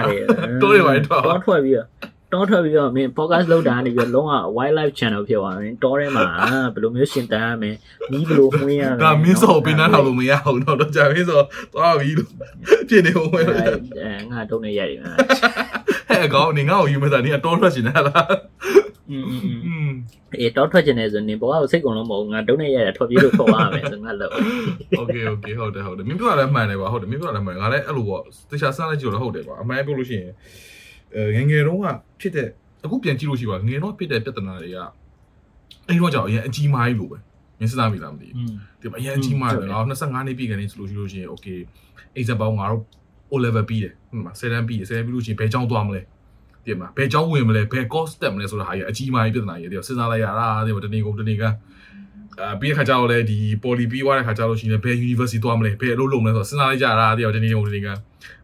[0.63, 1.87] တော်တွေပါထွက်ပါတော်ထွက်ပြီးတော့
[2.34, 6.26] တော်ထွက်ပြီးတော့မင်း podcast လုပ်တာနေပြီးတော့လုံးဝ wildlife channel ဖြစ်သွားတယ်တော်ထဲမှာ
[6.74, 7.76] ဘယ်လိုမျိုးရှင်တန်းရမယ်
[8.12, 11.42] နီးဘယ်လိုမှွေးရမယ် ဒါမင်းစောပေးနားထောင်လို့မရဘူးတော့တော့ကြာမင်းစော
[11.74, 12.32] သွားပြီလို့
[12.90, 15.14] ဖြစ်နေဦးမယ် အဲငါတုံးနေရတယ်မှာ
[16.10, 18.26] ဟဲ့ကောင်နေငါ့ကိုယူမစားနေအတော်ထွက်ရှင်လား
[19.10, 19.92] อืมอืม อืม
[20.40, 24.32] အေးတော်ထွက်ခြင်းနေဆိုရင်ဘောကစိတ်ကုန်လုံးမဟုတ်ငါတုံးနေရတယ်ထွက်ပြေးလို့ထွက်သွားမယ်ဆိုငါလို့
[24.98, 30.34] โอเคโอเคဟုတ်တယ်ဟုတ်တယ်မင်းပြောတာလည်းမှန်တယ်ပါဟုတ်တယ်မင်းပြောတာလည်းမှန်ငါလည်းအဲ့လိုပေါ့တခြားစမ်းလိုက်ကြည့်လို့ဟုတ်တယ်ကွာအမှန်ပြောလို့ရှိရင်အဲ
[31.37, 31.87] ငငယ်တုန်းက
[32.21, 32.49] ဖြစ်တဲ့
[32.85, 34.79] အခုပြန်ကြည့်လို့ရှိပါငငယ်တော့ဖြစ်တဲ့ပြဿနာတွေက
[35.89, 37.19] အဲ့တော့ကြောင့်အရင်အကြီးမားကြီးလို့ပဲ
[37.59, 41.59] မင်းစဉ်းစားမိလားမသိဘူးอืมဒီမှာအရင်အကြီးမားတယ်ငါ25နှစ်ပြည့်ကနေဆိုလို့ရှိလို့ရှိရင် okay
[42.21, 42.83] example ငါတို့
[43.33, 46.03] O level ပြီးတယ်ဟုတ်မှာ7တန်းပြီးတယ်7တန်းပြီးလို့ရှိရင်ဘယ်ကျောင်းသွားမလဲ
[46.65, 57.89] ဒီမှာဘယ်ကျောင်းဝင်မလဲဘယ် course တက်မလဲဆိုတာဟာကြီးအကြီးမားကြီးပြဿနာကြီးတယ်စဉ်းစားလိုက်ရတာဒီမှာတနေ့ကုန်တနေ့ကအာပြီးတဲ့ခါကျတော့လေဒီ poly ပြီးသွားတဲ့ခါကျတော့ရှိရင်ဘယ် university သွားမလဲဘယ်အလုပ်လုပ်မလဲဆိုတော့စဉ်းစားလိုက်ကြတာဒီတော့တနေ့ကုန်တနေ့က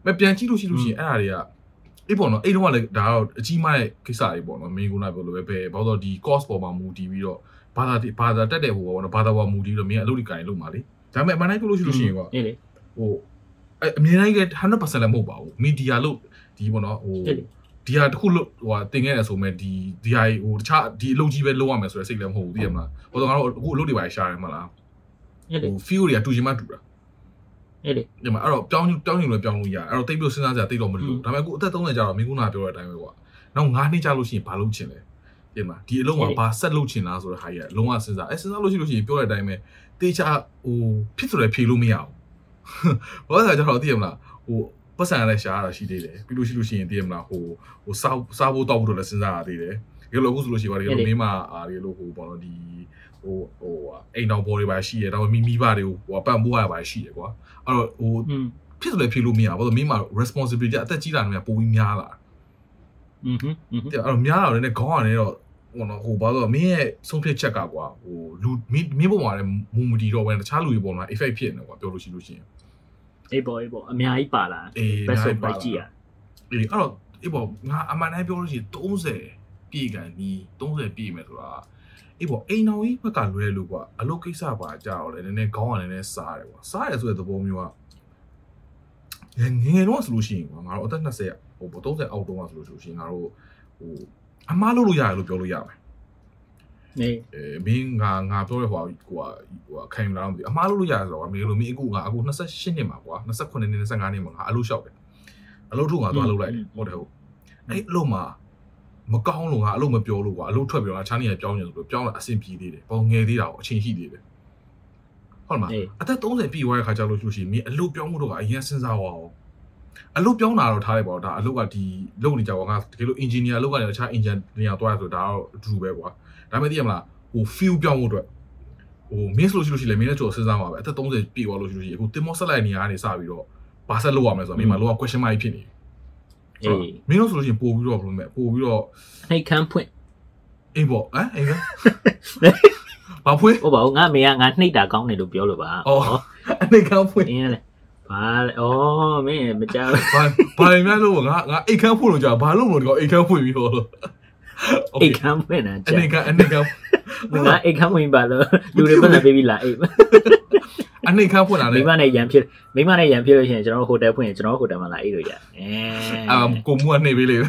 [0.05, 1.35] မပြန်ကြည့်လို့ရှိလို့ရှိရင်အဲ့ဒါတွေက
[2.09, 7.39] အေးပေါ့နော်အဲ့တော့ကလည်းဒါတော့အကြီးမားတဲ့ကိစ္စတွေပေါ့နော်မင်းကနာပြောလို့ပဲဘယ်ဘာလို့ဒီ course ပေါ်မှာမူတည်ပြီးတော့
[7.75, 10.79] ဘာသာဘာသာတက်တဲ့ဟိုပေါ့နော်ဘာသာပေါ်မူတည်ပြီးတော့မင်းအလုပ်တွေကင်လုပ်မှာလေ
[11.13, 12.51] ဒါပေမဲ့အမှန်တိုင်းပြောလို့ရှိလို့ရှိရင်ကွာအေးလေ
[12.97, 13.11] ဟို
[13.81, 14.39] အအမြင်တိုင်းက
[14.71, 16.17] 100%လည်းမဟုတ်ပါဘူးမီဒီယာလို့
[16.57, 17.37] ဒီပေါ့နော်ဟိုဟုတ်တယ်
[17.87, 19.71] ဒီဟာတစ်ခုလို့ဟိုဟာတင်ခဲ့ရဆိုမဲ့ဒီ
[20.03, 24.67] ဒီဟာဟိုတခြားဒီအလုပ်ကြီးပဲလုပ်ရမယ်ဆိုတဲ့စိတ်လည်းမဟုတ်ဘူးသိရမလားဟိုတော့ငါတို့အခုအလုပ်တွေပါရှာတယ်မလား
[25.49, 26.79] အေးလေဟို feel တွေကတူချင်မှတူတာ
[27.85, 33.11] အေးလေဒီမှာအဲ့တော့ပြောင်းပြောင်းရင်လည်းပြောင်းလို့ရတယ်အဲ့တော့တိတ်ပြီးစဉ်းစားစရာတိတ်တော့မလို့ဒါပေမဲ့အခုအသက်30ကျတော့မင်းကုနာပြောတဲ့အတိုင်းပဲကွာ
[33.55, 34.99] နောက်9နှစ်ကြာလို့ရှိရင်ဘာလုပ်ချင်လဲ
[35.55, 39.55] ဒီမှာဒီအလုံးကဘာဆက်လုပ်ချင်လားဆိုတဲ့ဟာကြီးကလုံးဝစဉ်းစားအဲစဉ်းစားလို့ရှိလို့ရှိရင်ပြောတဲ့အတိုင်းပဲ
[40.01, 40.27] တေချာ
[40.65, 40.77] ဟို
[41.17, 42.11] ဖြစ်ဆိုလည်းဖြေလို့မရဘူး
[43.27, 44.15] ဘာလို့လဲကျတော့သိရမလား
[44.45, 44.59] ဟို
[44.97, 47.43] ပတ်စံရတဲ့ရှားရတာရှိသေးတယ်ပြီးလို့ရှိလို့ရှိရင်သိရမလားဟို
[47.85, 49.75] ဟိုစားစားဖို့တောက်ဖို့တော့လည်းစဉ်းစားရသေးတယ်
[50.11, 52.53] ဒီလိုအခုဆိုလို့ရှိရင်ဗါဒီလိုမင်းမအားဒီလိုဟိုပေါ့နော်ဒီ
[53.22, 53.76] ဟိုဟို
[54.14, 57.28] အိမ်တော်ဘော်တွေပါရှိရတော့မိမိဘတွေကိုဟိုပံ့ပိုးရပါရှိရကွာ
[57.66, 58.44] အဲ့တော့ဟို อืม
[58.82, 62.08] ဖြစ်ဆိုလည်းဖြေလို့မရဘူးဘာလို့မင်းမ responsibility အသက်ကြီးလာနေပိုပြီးများလာ
[63.24, 63.38] อืม
[63.72, 65.34] อืม တဲ့အဲ့တော့များလာတယ်နဲ့ခေါင်းကနေတော့
[65.74, 72.46] ဟိုနော်ဟိုဘာလို့မင်းရဲ့ဆုံးဖြတ်ချက်ကကွာဟိုလူမင်းမင်းပုံမှာလည်းမူမတီတော့ဘဲတခြားလူတွေပုံမှာ effect ဖြစ်နေကွာပြောလို့ရှိလို့ရှိရင်
[73.32, 75.80] အေးပေါ်အေးပေါ်အများကြီးပါလာ အေး ဘက်ဆို အများကြီးပါ ပို လာ က်ကြည့်ရ
[76.50, 76.92] အေးအဲ့တော့
[77.22, 78.66] အေးပေါ့ငါအမှန်တိုင်းပြောလို့ရှိရင်
[79.26, 81.50] 30ပြည့်ကန်နီး30ပြည့်မယ်ဆိုတာ
[82.19, 87.63] အေးပေါ့အိမ်တော်ကြီးဘက်ကလွဲလို့ကွာအလုပ်ကိစ္စပါကြာတော့လေနည်းနည်းခေါင်းကလည်းနည်းနည်းစားတယ်ကွာစားရဆိုတဲ့သဘောမျိုးက
[89.39, 93.29] ငယ်ငယ်တော့ဆိုလို့ရှိရင်ကွာငါတို့အသက်20ဟိုပေါ့30အောက်တုန်းကဆိုလို့ရှိရင်ငါတို့
[93.77, 93.93] ဟို
[94.51, 95.77] အမားလုပ်လို့ရတယ်လို့ပြောလို့ရမယ်
[96.99, 99.27] နေအဲမင်းငါငါပြောတဲ့ဟိုဟာဟိုဟာ
[99.65, 104.95] ဟိုဟာခံယူလာတော့မသိဘူးအမားလို့လို့ရတယ်ဆိုတော့မင်းလို့မင်းအခုငါအခု28နှစ်မှာကွာ29နှစ်25နှစ်မှာငါအလုပ်လျှောက်တယ်
[105.71, 107.11] အလုပ်ထုတ်ငါသွားလုပ်လိုက်တယ်ဟုတ်တယ်ဟုတ်
[107.69, 108.23] အဲ့အလုပ်မှာ
[109.11, 114.21] မကောင်းလို့ငါအလုပ်မပြောလို့ကွာအလုပ်ထွက်ပြီးတော့ငါချားနေရပြောင်းနေဆိုတော့ပြောင်းလာအဆင်ပြေသေးတယ်ပေါ့ငယ်သေးတာကိုအချိန်ရှိသေးတယ်
[115.47, 115.69] ဟုတ်မှာ
[116.01, 119.31] အသက်30ပြည့်သွားတဲ့ခါကျလို့ရှိရင်မင်းအလုပ်ပြောင်းမှုတော့ကအရင်စဉ်းစားသွားအောင်
[120.17, 121.83] အလုပ်ပြောင်းတာတော့ထားလိုက်ပါတော့ဒါအလုပ်ကဒီ
[122.23, 126.07] လုပ်နေကြပါငါတကယ်လို့ engineer အလုပ်ကနေတခြား engineer သွားရဆိုဒါတော့အတူပဲကွာ
[126.51, 128.25] ဒါပေမဲ့သိရမလားဟို feel ပြောင်းဖို့အတွက်
[129.09, 133.45] ဟို miss လို့ရှိလို့ရှိရင်လည်းမင်းလည်းကြော်စဉ်းစားပါပဲအသက်30ပြည့်သွားလို့ရှိလို့ရှိရင်အခုတင်မော့ဆက်လိုက်နေရကနေစပြီးတော့
[133.89, 135.72] ဘာဆက်လုပ်ရမလဲဆိုတော့မင်းမလောက question mark ဖြစ်နေအေး
[137.07, 138.83] မင်းတို့ဆိုလို့ရှိရင်ပို့ပြီးတော့ဘယ်လိုလဲပို့ပြီးတော့
[139.29, 139.89] နှိတ်ခမ်းဖွင့်
[140.75, 141.51] အိမ်ပေါ့ဟမ်အိမ်က
[143.25, 146.01] ဘာဖွင့်ဟုတ်ပါဘူးငါမေကငါနှိတ်တာကောင်းတယ်လို့ပြောလို့ပါအော်
[146.61, 147.59] အနေကဖွင့်အင်းလေ
[148.09, 148.71] ဘာလဲဩ
[149.27, 150.23] မင်းမကြောက်ဘာ
[150.57, 153.87] ဘာရများလို့ငါငါအိတ်ခမ်းဖွင့်လို့ကြာဘာလို့လို့ဒီကောင်အိတ်ခမ်းဖွင့်ပြီးတော့လို့
[155.01, 156.55] အိတ်ခမ်းဖွင့်တာအကြာနေကအနေက
[157.47, 158.45] ငါအိတ်ခမ်းဝင်ပါလို့
[158.75, 159.77] လူတွေပြန်ပေးပြီးလာအိတ်
[161.07, 162.43] အနေခမ်းဖွင့်တာလေမိမနဲ့ရန်ဖြစ်
[162.75, 165.37] မိမနဲ့ရန်ဖြစ်လို့ရှိရင်ကျွန်တော်ဟိုတယ်ဖွင့်ရင်ကျွန်တော်ဟိုတယ်မှာလာအိတ်လို့ရအဲ
[166.29, 166.37] အာ
[166.67, 167.47] ကိုမူကနေပေးလေအဲ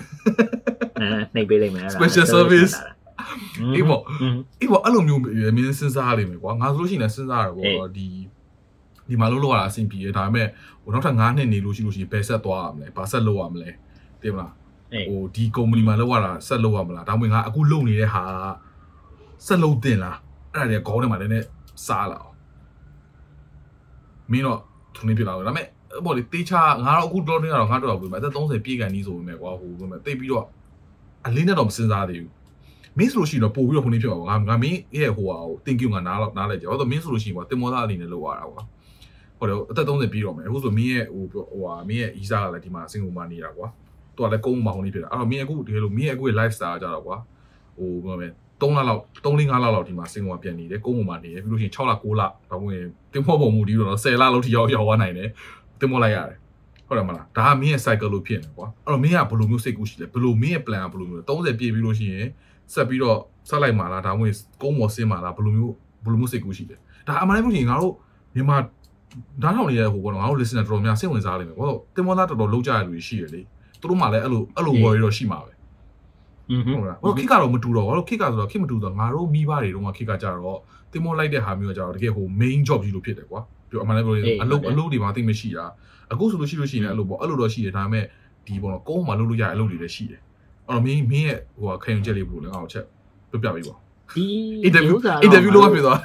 [1.34, 2.72] နှိပ်ပေးလိုက်မယ်အဲ့ဒါ Special service
[3.74, 8.08] အေးပေါ့อืมအေးပေါ့အဲ့လိုမျိုးမင်းစဉ်းစားရလိမ့်မယ်ကွာငါဆိုလို့ရှိရင်စဉ်းစားရပေါ့ဒီ
[9.08, 10.46] ဒီမှာလို့လောက်ရတာအဆင်ပြေတယ်ဒါပေမဲ့
[10.82, 13.70] ဟိုနောက်ထပ်9နှစ်နေလို့ရှိလို့ရှိရင်ဘယ်ဆက်သွားရမလဲဘာဆက်လုပ်ရမလဲ
[14.22, 14.52] သိမလား
[14.92, 18.22] အေးဟိုဒီကုမ္ပဏီမှာလောက်ရတာဆက်လုပ်ရမလားဒါမှမဟုတ်ငါအခုလုပ်နေတဲ့ဟာ
[19.46, 20.16] ဆက်လုပ်တင်လား
[20.54, 21.46] အဲ့ဒါတွေကခေါင်းထဲမှာလည်းနည်း
[21.86, 22.33] စားလာအောင်
[24.32, 24.58] မင်းတော့
[24.96, 25.66] ထုံနေပြလာတော့ဒါပေမဲ့
[26.04, 26.52] ဘောလေတေးချ
[26.86, 30.46] ငါတော့အခုတော့နေတော့ငါတော့ဘူးအသက်30ပြည့်ကန်ကြီးဆိုပေမဲ့ကွာဟိုဘယ်မှာတိတ်ပြီးတော့
[31.26, 32.32] အလင်းနဲ့တော့မစင်စားသေးဘူး
[32.98, 38.62] မင်းဆိုလို့ရှိရင်တော့ပို့ပြီးတော့ခုနေဖြစ်ပါဘောငါငါမင်းရဲ့ဟိုဟာကို thank you ငါနားတော့နားလိုက်ကြဘာလို့မင်းဆိုလို့ရှိရင်ကွာတင်မောသားအနေနဲ့လောက်ရတာကွာ
[39.38, 43.66] ဟိုတော့အသက်30ပြည့်တော့မယ်အခုဆိုမင်းရဲ့ဟိုဟိုဟာမင်းရဲ့ဤစားကလည်းဒီမှာစင်ကာပူမှာနေတာကွာ
[44.16, 47.16] သူကလည်းကုန်းမှာဟိုနေဖြစ်တာအဲ့တော့မင်းအခုတကယ်လို့မင်းရဲ့အခုရဲ့ lifestyle ကြတော့ကွာ
[47.78, 48.28] ဟိုဘယ်လိုလဲ
[48.64, 52.72] 3လလောက်3 5လလောက်ဒီမှာစင်ကာပူပြန်နေတယ်ကုန်းပေါ်မှာနေတယ်ပြီးလို့ရှိရင်6လ9လဒါမှမဟုတ်
[53.12, 55.28] တင်မောပုံမူဒီတော့10လလောက်ထိရောက်ရောက်သွားနိုင်တယ်
[55.80, 56.38] တင်မောလိုက်ရတယ်
[56.88, 62.26] ဟုတ်တယ်မလားဒါကမင်းရဲ့ cycle လို့ဖြစ်နေကွာအဲ့တော့မင်းကဘယ်လိုမျိုးစိတ်ကူးရှိလဲဘယ်လိုမင်းရဲ့ plan ကဘယ်လိုမျိုး30ပြည့်ပြီးလို့ရှိရင်
[62.74, 65.74] ဆက်ပြီးတော့ဆက်လိုက်မှာလားဒါမှမဟုတ်ကုန်းပေါ်ဆင်းမှာလားဘယ်လိုမျိုး
[66.04, 66.76] ဘယ်လိုမျိုးစိတ်ကူးရှိလဲ
[67.08, 67.94] ဒါအမှန်တမ်းပြောရင်ငါတို့
[68.34, 68.56] မြန်မာ
[69.42, 73.40] ဓာတ်ထောင်နေတဲ့ဟိုပေါ့နော်ငါတို့ listener တော်တော်များစိတ်ဝင်စားလိမ့်မယ်ဘာလို့တင်မောသားတော်တော်လောက်ကြရလူရှိရလေ
[73.80, 75.53] သူတို့မှလည်းအဲ့လိုအဲ့လို worry တော့ရှိမှာပဲอืม
[76.66, 80.58] ဟုတ်လားဟိုခိကတော့မတူတော့ဘာလို့ခိကဆိုတော့ခိမတူတော့ငါတို့မိဘတွေတုန်းကခိကကြတော့
[80.92, 85.64] တင်မောလိုက်တဲ့ဟာမျိုးကကြတော့တကယ်ဟို main job ကြီးလို့ဖြစ်တယ်ကွာပြောအမှန်လည်းပြောရင်အလုပ်အလုပ်တွေမှာသိမရှိတာ
[86.12, 88.04] အခုဆိုလို့ရှိလို့ရှိရင်အဲ့လိုပေါ့အဲ့လိုတော့ရှိတယ်ဒါပေမဲ့
[88.46, 90.20] ဒီပေါ့နော်ကုန်းမှာလုပ်လို့ရတဲ့အလုပ်တွေလည်းရှိတယ်
[90.68, 92.84] အဲ့တော့မင်းမင်းရဲ့ဟိုခံယူချက်လေးဘယ်လိုလဲငါ့ကိုချက်
[93.30, 93.74] ပြပြပေးပါ
[94.14, 94.24] ဒီ
[94.68, 95.98] interview interview လုပ်ရပြီသွား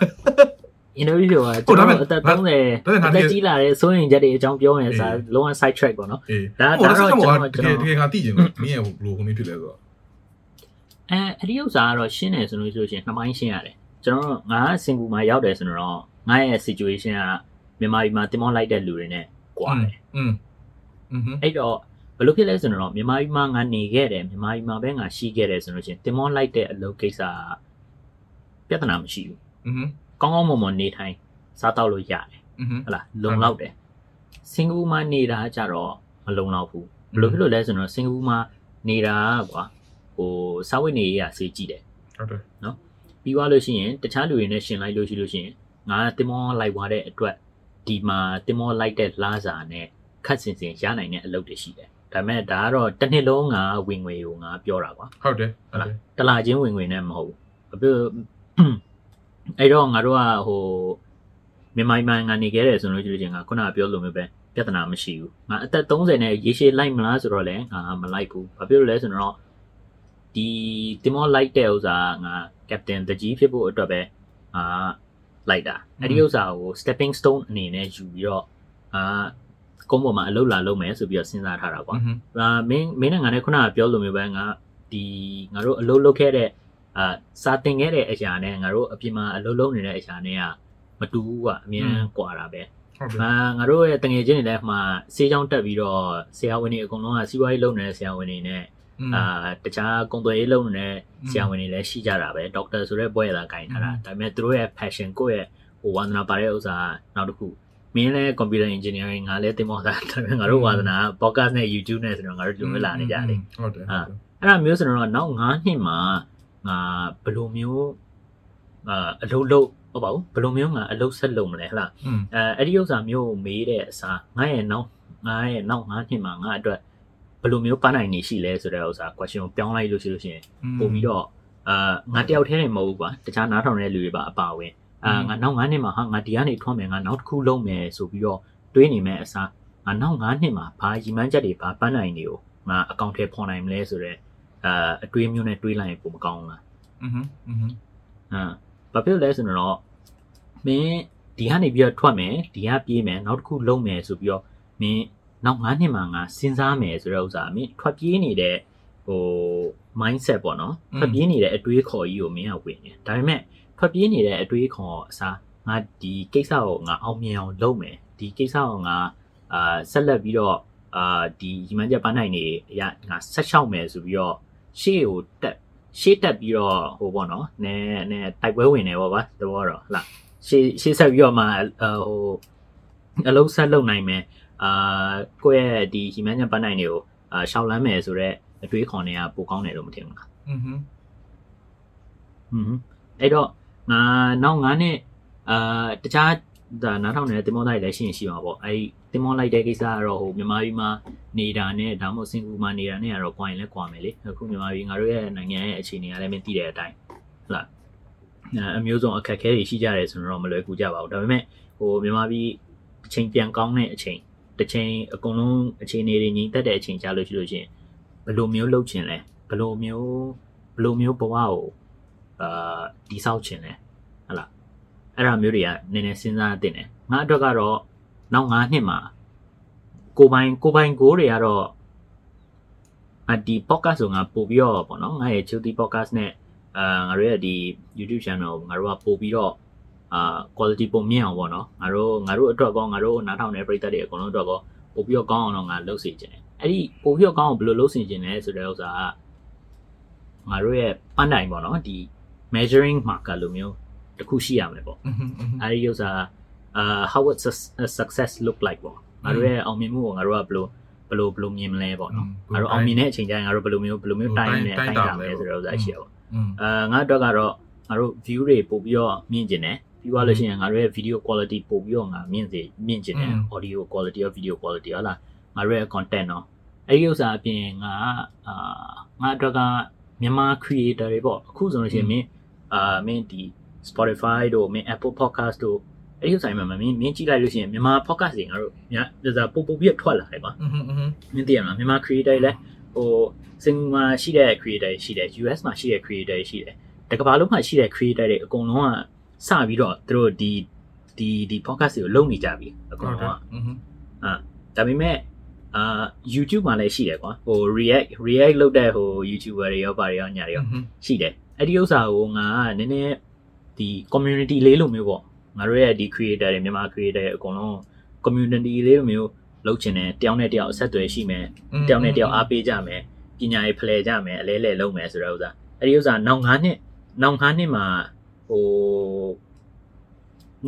[1.02, 9.78] interview ပြောတာဟုတ်ကျွန်ဒါပေတော်မဲ့အသက်30ဒါပေမဲ့အငါသက်တကယ်ကြီးလာတဲ့စိုးရင်ချက်တွေအကြောင်းပြောရင်စာအေးလုံးဝ side track ပေါ့နော်အေးဒါဟိုဒါတော့တော့ကျွန်ကျွန်တော်တော်တကယ်တကယ်ငါသိကျင်လို့မင်းရဲ့ဟိုဘယ်လိုဟိုနေဖြစ်လဲဆိုတော့
[11.11, 17.23] အဲအဲ့ဒီဥစ္စာကတော့ရှင်းတယ်ဆိုလို့ဆိုလို့ရှိရင်နှစ်ပိုင်းရှင်းရတယ်ကျွန်တော်တို့ငါစင်ကူမှာရောက်တယ်ဆိုတော့ငါရဲ့ situation က
[17.81, 19.25] မြန်မာပြည်မှာတင်မောလိုက်တဲ့လူတွေနဲ့
[19.59, 20.33] ကွာတယ် อืม
[21.13, 21.77] อืม အဲ့တော့
[22.17, 27.21] ဘယ်လိုဖြစ်လဲဆိုတော့မြန်မာပြည်မှာငါနေခဲ့တယ်မြန်မာပြည်မှာပဲငါရှိခဲ့တယ်ဆိုလို့ရှိရင်တင်မောလိုက်တဲ့အလုပ်ကိစ္စ
[28.69, 29.85] ကပြဿနာမရှိဘူး อืม
[30.21, 31.15] ကောင်းကောင်းမွန်မွန်နေထိုင်
[31.61, 33.73] စားတောက်လို့ရတယ် อืม ဟတ်လားလုံလောက်တယ်
[34.53, 35.93] စင်ကာပူမှာနေတာကြတော့
[36.27, 38.39] မလုံလောက်ဘူးဘယ်လိုဖြစ်လို့လဲဆိုတော့စင်ကာပူမှာ
[38.89, 39.17] နေတာ
[39.51, 39.63] ကွာ
[40.20, 40.34] ဟို
[40.70, 41.82] စာဝတ်နေရေးကစေးကြည့်တယ်
[42.18, 42.42] ဟုတ်တယ်
[43.24, 45.54] ပြီးသွားလို့ရှိရင်တခြားလူတွေနဲ့ရှင်လိုက်လို့ရှိလို့ရှိရင်
[45.90, 47.36] ငါတင်မောလိုက်သွားတဲ့အတွက်
[47.88, 49.86] ဒီမှာတင်မောလိုက်တဲ့လားစာနဲ့
[50.26, 57.38] ခတ်စင်စင်ရနိုင်တဲ့အလုပ်တွေရှိတယ်ဒါပေမဲ့ဒါကတော့တစ်နှစ်လုံးငါဝင်ငွေကိုငါပြောတာကွာဟုတ်တယ်ဟုတ်တယ်တလာချင်းဝင်ငွေနဲ့မဟုတ်ဘူး
[57.74, 57.88] အပြ
[59.60, 60.64] အဲ့တော့ငါတို့ကဟို
[61.76, 64.24] မြန်မာပြည်မှာငါနေခဲ့တယ်ဆိုလို့ရှိလို့ချင်းငါခုနကပြောလို့မျိုးပဲ
[64.56, 69.36] ပြဿနာမရှိဘူးငါအသက်30နဲ့ရေရှည်လိုက်မလားဆိုတော့လည်းငါမလိုက်ဘူးဘာဖြစ်လို့လဲဆိုတော့
[70.36, 70.48] ဒီ
[71.04, 72.36] တင်မောလိုက်တဲ့ဥစ္စာကငါ
[72.70, 74.02] ကပတင်တကြီးဖြစ်ဖို့အတွက်ပဲ
[74.56, 74.88] အာ
[75.50, 78.44] လိုက်တာအဲ့ဒီဥစ္စာကို stepping stone အနေနဲ့ယူပြီးတော့
[78.96, 79.24] အာ
[79.92, 84.46] ကုန်းပေါ်မှာအလုပ်လာလုပ်မယ်ဆိုပြီးတော့စဉ်းစားထားတာကွာอืม။အာမင်းမင်းနဲ့ငါနဲ့ခုနကပြောလိုမျိုးပဲငါ
[84.92, 85.04] ဒီ
[85.54, 86.50] ငါတို့အလုပ်လုပ်ခဲ့တဲ့
[86.98, 87.14] အာ
[87.44, 90.44] စာတင်ခဲ့တဲ့အရာနဲ့ငါတို့အပြင်မှာအလုပ်လုပ်နေတဲ့အရာနဲ့က
[91.00, 92.62] မတူဘူးကွာအမြင်ကွာတာပဲ
[92.98, 94.78] ဟုတ်တယ်။အာငါတို့ရဲ့တငယ်ချင်းတွေလည်းမှ
[95.16, 96.04] စေးချောင်းတက်ပြီးတော့
[96.38, 98.64] ဆရာဝန်တွေအကုန်လုံးကစီးပွားရေးလုပ်နေတဲ့ဆရာဝန်တွေနဲ့
[99.16, 99.24] အာ
[99.64, 100.96] တခြားကုန်သွယ်ရေးလုပ်နေတဲ့
[101.30, 105.48] ဆရာဝန်တွေလည်းရှိကြတာပဲဒေါက်တာဆိုတဲ့ဘွဲ့ရတာဂိုင်းထားတာဒါပေမဲ့သူတို့ရဲ့ passion ကိုယ့်ရဲ့
[105.82, 106.76] ဟိုဝါသနာပါတဲ့ဥစ္စာ
[107.16, 107.48] နောက်တစ်ခု
[107.96, 114.04] မင်းလည်း computer engineering ငါလည်းတင်မောတာဒါပေမဲ့ငါတို့ဝါသနာ podcast နဲ့ YouTube နဲ့ဆိုတော့ငါတို့ဒီလိုမျိုးလာနေကြတယ်ဟုတ်တယ်အဲ့
[114.50, 115.98] ဒါမျိုးဆိုတော့နောက်9နှစ်မှာ
[116.68, 116.78] ငါ
[117.24, 117.88] ဘယ်လိုမျိုး
[118.90, 124.88] အာအလုပ်လုပ်ဟုတ်ပါဘူးဘယ်လိုမျိုးငါအလုပ်ဆက်လုပ်မလဲဟလားอืมအဲအဲ့ဒီဥစ္စာမျိုးကိုမေးတဲ့အစားငါရဲ့နောက်
[125.28, 126.80] ငါရဲ့နောက်9နှစ်မှာငါအတွက်
[127.43, 130.43] ဘယ်လိုမျိုးပန်းနိုင်နေရှိလဲဆိုတဲ့ဥစ္စာ question ကိုပြောင်းလိုက်လို့ရှိလို့ရှိရင်
[130.81, 131.25] ပို့ပြီးတော့
[131.69, 134.73] အာငါတယောက်တည်းနေမဟုတ်ဘူးကွာတခြားနားထောင်တဲ့လူတွေပါအပါဝင်
[135.05, 138.41] အာငါနောက်9နှစ်မှာဟာငါဒီကနေထွန်းမယ်ငါနောက်တစ်ခုလုပ်မယ်ဆိုပြီးတော့
[138.75, 139.49] တွေးနေမယ်အစား
[139.87, 142.39] ငါနောက်9နှစ်မှာဘာရီမန်းချက်တွေဘာပန်းနိုင်နေကို
[142.69, 144.19] ငါအကောင့်ထဲဖော်နိုင်မလဲဆိုတော့
[144.65, 146.63] အာအတွေးမျိုးနဲ့တွေးလိုက်ရင်ပုံမကောင်းဘူးလား
[147.03, 147.13] อืม
[147.49, 147.71] อืม ဟမ်
[148.93, 149.77] ဘာဖြစ်လို့လဲဆိုတော့
[150.67, 150.99] မင်း
[151.39, 154.43] ဒီကနေပြီးတော့ထွက်မယ်ဒီကပြေးမယ်နောက်တစ်ခုလုံးမယ်ဆိုပြီးတော့
[154.81, 155.05] မင်း
[155.46, 158.56] နောက်9နှစ်မှငါစဉ်းစားမယ်ဆိုတဲ့ဥစ္စာမင်းထွက်ပြေးနေတဲ့
[159.06, 159.24] ဟို
[160.02, 163.42] mindset ပေါ့နော်ထွက်ပြေးနေတဲ့အတွေးခေါ်ကြီးကိုမင်းကဝင်နေဒါပေမဲ့
[163.78, 168.98] ထွက်ပြေးနေတဲ့အတွေးခေါ်အစားငါဒီကိစ္စကိုငါအောင်မြင်အောင်လုပ်မယ်ဒီကိစ္စကိုငါ
[169.54, 170.58] အာဆက်လက်ပြီးတော့
[170.96, 172.44] အာဒီညီမချက်ပန်းနိုင်နေ
[172.80, 174.36] ရငါဆက်လျှောက်မယ်ဆိုပြီးတော့
[174.80, 175.56] ရှေ့ကိုတက်
[176.00, 180.02] ရှေ့တက်ပြီးတော့ဟိုပေါ့နော်နည်းနည်းတိုက်ပွဲဝင်နေပေါ့ဗျာတဘောတော့ဟလာ
[180.48, 181.46] ရှေ့ရှေ့ဆက်ပြီးတော့မှ
[181.82, 182.30] အဟို
[183.28, 184.24] အလုံးဆက်လုပ်နိုင်မယ်
[184.64, 187.00] အာကိုယ့်ရဲ့ဒီဟီမန်ညပန်းနိုင်တွေကို
[187.34, 192.80] အာရှောက်လန်းမယ်ဆိုတော့အတွေးခေါ်နေတာပိုကောင်းတယ်လို့မထင်ဘူးလားอืมဟွန်း
[193.22, 193.48] အဲ့တော့
[193.92, 194.02] ငါ
[194.44, 194.96] နောက်ငါနဲ့
[195.50, 196.32] အာတခြား
[196.84, 198.80] ဒါနားထောင်နေတဲ့တင်မောသားတွေလည်းရှိရင်ရှိမှာပေါ့အဲ့
[199.12, 200.90] တင်မောလိုက်တဲ့ကိစ္စကတော့ဟိုမြန်မာပြည်မှာ
[201.38, 206.96] နေတာနဲ့ဒါမှမဟုတ်စင်ကာပူမှာနေတာနဲ့ကတော့ကွာရင်လည်းကွာမယ်လေအခုမြန်မာပြည်ငါတို့ရဲ့နိုင်ငံရဲ့အခြေအနေကလည်းမသိတဲ့အတိုင်း
[207.46, 207.66] ဟုတ်လား
[208.56, 211.44] အဲအမျိုးစုံအခက်အခဲတွေရှိကြတယ်ဆိုတော့မလွယ်ကူကြပါဘူးဒါပေမဲ့
[211.78, 212.48] ဟိုမြန်မာပြည်
[213.06, 214.20] အချိန်ပြန်ကောင်းတဲ့အချိန်
[214.60, 217.68] တစ်ချိန်အကုန်လုံးအခြေအနေတွေငြိမ်သက်တဲ့အချိန်ကြာလို့ရှိလို့ရှိရင်
[218.26, 219.18] ဘယ်လိုမျိုးလုပ်ချင်လဲ
[219.50, 220.10] ဘယ်လိုမျိုး
[220.76, 221.56] ဘယ်လိုမျိုးဘဝကို
[222.42, 223.72] အာတိဆောက်ချင်လဲ
[224.28, 224.50] ဟတ်လား
[225.16, 227.78] အဲ့ဒါမျိုးတွေကနည်းနည်းစဉ်းစားတင်တယ်ငါအတွက်ကတော့
[228.34, 228.98] နောက်9နှစ်မှာ
[230.18, 231.66] ကိုပိုင်ကိုပိုင်ကိုတွေကတော့
[233.32, 236.32] အဒီ podcast ဆိုငါပို့ပြီးတော့ပေါ့နော်ငါရဲ့ Chilty podcast နဲ့
[236.78, 237.56] အာငါတို့ရဲ့ဒီ
[238.00, 239.54] YouTube channel ကိုငါတို့ကပို့ပြီးတော့
[240.14, 244.60] အာ quality ပုံမြင့်အောင်ပေါ့နော်ငါတို့ငါတို့အတွက်ကောငါတို့နားထောင်တဲ့ပရိသတ်တွေအကုန်လုံးအတွက်ကော
[244.96, 249.02] ပို့ပြီးတော့ကောင်းအောင်တော့ငါလုပ်စီခြင်းအဲ့ဒီပို့ပြီးတော့ကောင်းအောင်ဘယ်လိုလုပ်စီခြင်းလဲဆိုတဲ့ဥစ္စာက
[250.50, 251.98] ငါတို့ရဲ့ပန်းတိုင်ပေါ့နော်ဒီ
[252.54, 253.74] measuring marker လိုမျိုး
[254.18, 255.00] တစ်ခုရှိရမယ်ပေါ့
[255.62, 256.10] အဲ့ဒီဥစ္စာ
[256.78, 257.40] အာ how would
[257.98, 260.66] success look like ပေါ့ငါတို့ရဲ့အောင်မြင်မှုကိုငါတို့ကဘယ်လို
[261.10, 266.12] ဘယ်လိုဘယ်လိုမြင်မလဲပေါ့နော်ငါတို့အောင်မြင်တဲ့အချိန်ကျရင်ငါတို့ဘယ်လိုမျိုးဘယ်လိုမျိုးတိုင်းနေတိုင်းတာလဲဆိုတဲ့ဥစ္စာရှိရပေါ့
[266.62, 267.54] အာငါတို့ကတော့
[267.90, 275.18] ငါတို့ view တွေပို့ပြီးတော့မြင်ကျင်တယ် ပြီးသွားလို့ရှိရင်ငါတို့ရဲ့ video quality ပို့ပြီးတော့ငါမြင့်စေမြင့်ကျင်တယ် audio quality ရော video quality ဟလား
[275.56, 276.44] ငါတို့ရဲ့ content တော့
[276.88, 277.94] အဲ့ဒီဥစ္စာအပြင်ငါ
[278.48, 278.54] အာ
[279.22, 279.60] ငါအတွက်က
[280.22, 282.26] မြန်မာ creator တွေပေါ့အခုဆိုလို့ရှိရင်မင်း
[282.74, 283.42] အာမင်းဒီ
[283.90, 285.78] Spotify တို့မင်း Apple Podcast တို့
[286.22, 288.96] အဲ့ဒီဆိုင်မှာမင်းမင်းကြည့်လိုက်လို့ရှိရင်မြန်မာ podcast တွေငါတို့ည
[289.38, 290.52] ဒါပို့ပို့ပြီးထွက်လာတယ်ကွာ
[291.34, 292.58] မင်းသိရမလားမြန်မာ creator တွေလည်း
[292.96, 293.12] ဟို
[293.64, 296.76] စင်ကာပူမှာရှိတဲ့ creator တွေရှိတယ် US မှာရှိတဲ့ creator တွေရှိတယ်
[297.12, 298.96] တကဘာလုံးမှာရှိတဲ့ creator တွေအကုန်လုံးက
[299.48, 300.52] စပြီးတော့သူတို့ဒီ
[301.18, 303.24] ဒီဒီ podcast တွေကိုလုပ်နေကြပြီအကောင်က
[304.24, 304.34] အာ
[304.76, 305.18] ဒါပေမဲ့
[305.76, 310.64] အာ YouTube မှာလည်းရှိတယ်ကွာဟို react react လုပ်တဲ့ဟို YouTuber တွေရောဗာတွေရောညာတွေရော
[311.06, 313.16] ရှိတယ်အဲ့ဒီဥစ္စာကိုငါကနည်းနည်း
[313.78, 315.22] ဒီ community လေးလိုမျိုးပေါ့
[315.58, 317.78] ငါတို့ရဲ့ဒီ creator တွေမြန်မာ creator တွေအကုန်လုံး
[318.26, 319.30] community လေးလိုမျိုး
[319.68, 321.46] လုပ်ချင်တယ်တယောက်နဲ့တယောက်အဆက်အသွယ်ရှိမယ်
[321.88, 323.02] တယောက်နဲ့တယောက်အားပေးကြမယ်
[323.40, 325.50] ပညာရေးဖလှယ်ကြမယ်အလဲလဲလုပ်မယ်ဆိုတဲ့ဥစ္စာ
[325.80, 326.78] အဲ့ဒီဥစ္စာနောက်9နှစ်
[327.22, 327.86] နောက်9နှစ်မှာ
[328.50, 328.66] ဟို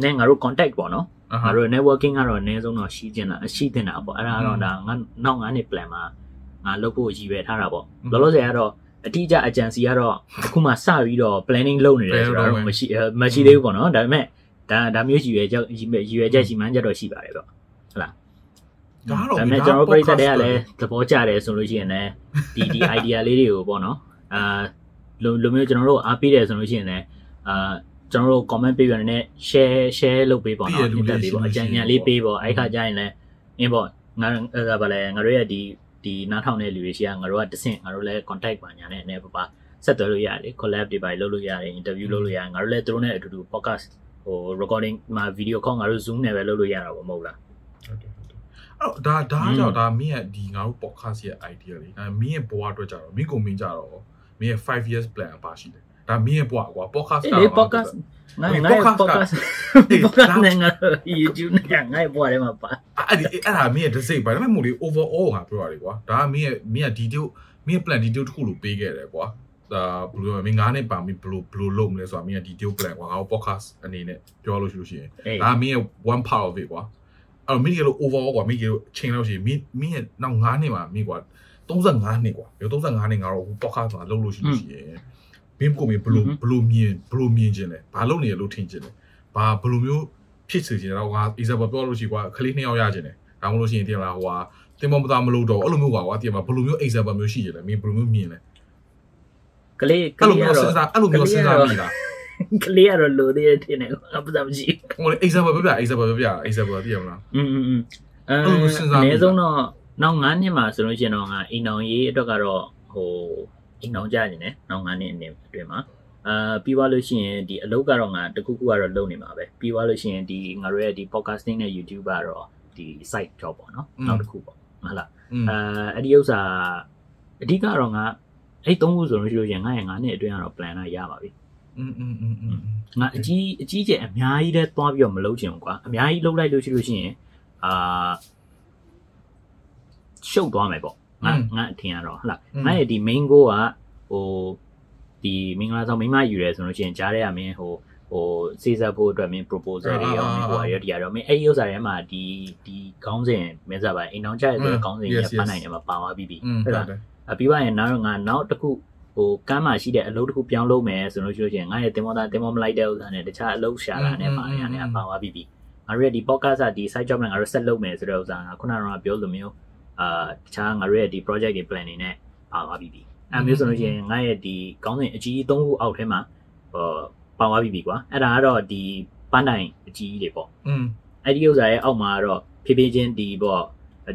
[0.01, 6.03] နဲ့ငါတို့ contact ပေါ့နော်အာငါတို့ networking ကတော့အနည်းဆုံးတော့ရှိကျင်တာရှိတင်တာပေါ့အဲ့ဒါကတော့ဒါငါနောက်9နှစ် plan မှာ
[6.65, 8.71] ငါလုပ်ဖို့ရည်ရွယ်ထားတာပေါ့လောလောဆယ်ကတော့
[9.05, 10.15] အတိအကျ agency ကတော့
[10.45, 12.85] အခုမှစပြီးတော့ planning လုပ်နေတယ်ဆိုတော့မရှိ
[13.21, 14.25] မရှိသေးဘူးပေါ့နော်ဒါပေမဲ့
[14.71, 18.07] ဒါဒါမျိုးရည်ရွယ်ချက်ရည်ရွယ်ချက်ရှိမှန်းချက်တော့ရှိပါတယ်ပေါ့ဒါ
[19.09, 22.09] တော့ဒါပေမဲ့ကျွန်တော်တို့ပြည်သက်တွေကလည်းသဘောကျတယ်ဆိုလို့ရှိရင်လည်း
[22.55, 23.97] ဒီဒီ idea လေးတွေကိုပေါ့နော်
[24.33, 24.61] အာ
[25.23, 27.03] လိုလိုမျိုးကျွန်တော်တို့အားပေးတယ်ဆိုလို့ရှိရင်လည်း
[27.47, 27.73] အာ
[28.11, 33.13] ကျွန်တော်တို့ comment ပေးပြနေနဲ့ share share လုပ်ပေးပေါ့နော်တင်တက်ပေးပေါ့အကြံဉာဏ်လေးပေးပေါ့အဲ့ခါကျရင်လည်း
[33.59, 33.87] အင်းပေါ့
[34.21, 35.61] ငါအဲ့ဒါပါလဲငါတို့ရဲ့ဒီ
[36.03, 39.43] ဒီနားထောင်တဲ့လူတွေရှိရငါတို့ကတဆင့်ငါတို့လည်း contact ပါညာနဲ့အနေပပါ
[39.85, 43.85] ဆက်သွယ်လို့ရတယ် collab တွေပါလုပ်လို့ရတယ် interview လုပ်လို့ရတယ်ငါတို့လည်းသူတို့နဲ့အတူတူ podcast
[44.23, 47.37] ဟို recording မှာ video call ငါတို့ zoom နဲ့ပဲလုပ်လို့ရတာပေါ့မဟုတ်လား
[47.85, 48.39] ဟုတ်တယ်ဟုတ်တယ်
[48.79, 54.01] အဲ့တော့ဒါဒါကြောင့်ဒါမင်းရဲ့ဒီငါတို့ podcast ရဲ့ idea လေးဒါမင်းရဲ့ဘဝအတွက်ကြတော့မင်းကိုမင်းကြတော့
[54.39, 57.91] မင်းရဲ့5 years plan ပါရှိတယ် ဒါမင်းရဲ့ဘဝကွာ podcast အေး podcast
[58.41, 59.33] ငါငါ podcast
[60.03, 60.69] podcast နဲ့ငါ
[61.21, 62.69] YouTube နဲ့ငါ့ဘွားထဲမှာပါ
[63.09, 67.25] အဲ့ဒီအဲ့ဒါမင်းရဲ့ design ပါဒါပေမဲ့မို့လေ overall ငါပြောရတယ်ကွာဒါကမင်းရဲ့မင်းရဲ့ detail
[67.67, 69.25] မင်းရဲ့ plan detail တစ်ခုလို့ပေးခဲ့တယ်ကွာ
[69.73, 75.81] ဒါဘယ်လိုလဲမင်းငါးနှစ်ပါမင်းဘယ်လိုဘယ်လိုလုပ်မလဲဆိုတာမင်းရဲ့ detail plan ကွာငါတို့ podcast အနေနဲ့ပြောလို့ရှိလို့ရှိရင်အေးဒါမင်းရဲ့
[76.13, 76.81] one part of it ကွာ
[77.47, 81.17] အဲ့တော့မင်းကြီးလို့ overall ကွာမင်းကြီးလို့ချိန်လို့ရှိရင်မင်းမင်းရဲ့နောက်9နှစ်မှာမင်းကွာ
[81.69, 84.99] 35နှစ်ကွာဒီ35နှစ်ငါတော့ podcast မှာလုပ်လို့ရှိလို့ရှိရင်
[85.60, 88.90] မင်းကိုမင်းဘယ်လိုဘယ်လိုမြင်ဘယ်လိုမြင်ခြင်းလဲဘာလုပ်နေရလို့ထင်ခြင်းလဲ
[89.36, 90.04] ဘာဘယ်လိုမျိုး
[90.48, 94.36] ဖြစ်စေခြင်းလဲတော့ငါ example ပြောလို့ရှိကွာခလေးနှစ်ယောက်ရခြင်းလဲဒါမှမဟုတ်လို့ရှိရင်တင်လာဟိုဟာ
[94.80, 98.38] တင်မမသားမလို့တော့အဲ့လိုမျိုးကွာကွာတင်မှာဘယ်လိုမျိုး example မျိုးရှိခြင်းလဲမင်းဘယ်လိုမျိုးမြင်လဲ
[99.80, 101.92] ကလေးက အဲ့လို လေး မျိုး ကတော့ စဉ်းစားအဲ့လိုမျိုးစဉ်းစားမိလား
[102.64, 104.66] ကလေးကတော့လိုသေးတယ်ထင်တယ်အပဒါမရှိ
[105.04, 107.80] ဟို example ပြပြ example ပြပြ example သိရမလား อืมอืมอืม
[108.28, 109.56] အဲ အဲ့လိုစဉ်းစားမိ အ တာ နည်းဆုံးတော့
[110.02, 113.10] နောက်9နှစ်မှာဆိုလို့ရှိရင်တော့ငါအိမ်အောင်ရေးအတွက်ကတော့ဟို
[113.82, 115.80] အိမ်အောင်ကြနေတယ်နောက်9နှစ်အနေအတွင်းမှာ
[116.26, 122.44] အာပြီးသွားလို့ရှိရင်ဒီအလုပ်ကတော့ငါတခုခုကတော့လုပ်နေမှာပဲပြီးသွားလို့ရှိရင်ဒီငါတို့ရဲ့ဒီ podcasting နဲ့ YouTube ကတော့
[122.76, 125.56] ဒီ site job ပေါ့နော်နောက်တစ်ခုပေါ့ဟုတ်လား อืม အဲ
[125.94, 126.40] အဲ့ဒီဥစ္စာ
[127.42, 128.04] အဓိကတော့ငါ
[128.66, 131.30] အဲ့သုံးခုဆိုလို့ရှိလို့ရှိရင်ငါရဲ့9နှစ်အတွင်းကတော့ plan ရရပါပြီ
[131.78, 132.58] อืมอืมอืมอืม
[133.00, 137.12] ငါအကြီးအကြီးကျယ်အများကြီးတဲ့သွားပြီးတော့မလုပ်ချင်ဘူးကွာအများကြီးလုပ်လိုက်လို့ရှိလို့ရှိရင်
[137.64, 138.10] အာ
[140.30, 143.55] ရှုပ်သွားမယ်ပေါ့ ငါငါအထင်ရတော့ဟုတ်လားငါရဲ့ဒီ main goal က
[144.11, 144.25] ဟို
[145.23, 147.73] ဒီမင်္ဂလာဆောင်မိမယူရဲဆိုလို့ရှိရင်ကြားရရမင်းဟို
[148.11, 148.25] ဟို
[148.61, 152.23] စေးစပ်ဖို့အတွက်မင်း proposal တွေရောမင်းဟိုရဒီရတော့မင်းအဲ့ဒီဥစ္စာတွေမှာဒီ
[152.65, 156.85] ဒီခေါင်းစဉ်မင်းစားပါအိမ်အောင်ကြရတဲ့ခေါင်းစဉ်ကြီးပန်းနိုင်တယ်မှာပါသွားပြီးပြီอืมဟုတ်လား
[157.31, 158.69] အပြီးသွားရင်နောက်တော့ငါနောက်တစ်ခု
[159.15, 165.43] ဟိုကမ်းမှာရှိတဲ့အလုပ်တစ်ခုပြောင်းလုပ်မယ်ဆိုလို့ရှိလို့ရှိရင်ငါရဲ့တင်မောသားတင်မောမလိုက်တဲ့ဥစ္စာနဲ့တခြားအလုပ်ရှာတာနဲ့ပါရနဲ့ပါသွားပြီပြီ
[165.87, 169.53] ငါတို့ရဲ့ဒီ podcast ကဒီ side job နဲ့ငါတို့ဆက်လုပ်မယ်ဆိုတဲ့ဥစ္စာကခုနကတော့ပြောလိုမျိုး
[170.00, 172.14] အာတခြားငါတို့ရဲ့ဒီ project တွေ plan နေနဲ့
[172.52, 176.20] ပါသွားပြီပြီအဲမျိုးဆိုလို့ရှိရင်ငါရဲ့ဒီကောင်းစဉ်အကြီး၃ခုအောက်ထဲမှာ
[176.72, 176.88] ဟို
[177.38, 178.82] ပါသွားပြီပြီကွာအဲ့ဒါကတော့ဒီ
[179.32, 180.84] ပန်းတိုင်အကြီးတွေပေါ့ อืม
[181.24, 183.62] အဲ့ဒီဥစ္စာရဲ့အောက်မှာကတော့ဖြည်းဖြည်းချင်းဒီပေါ့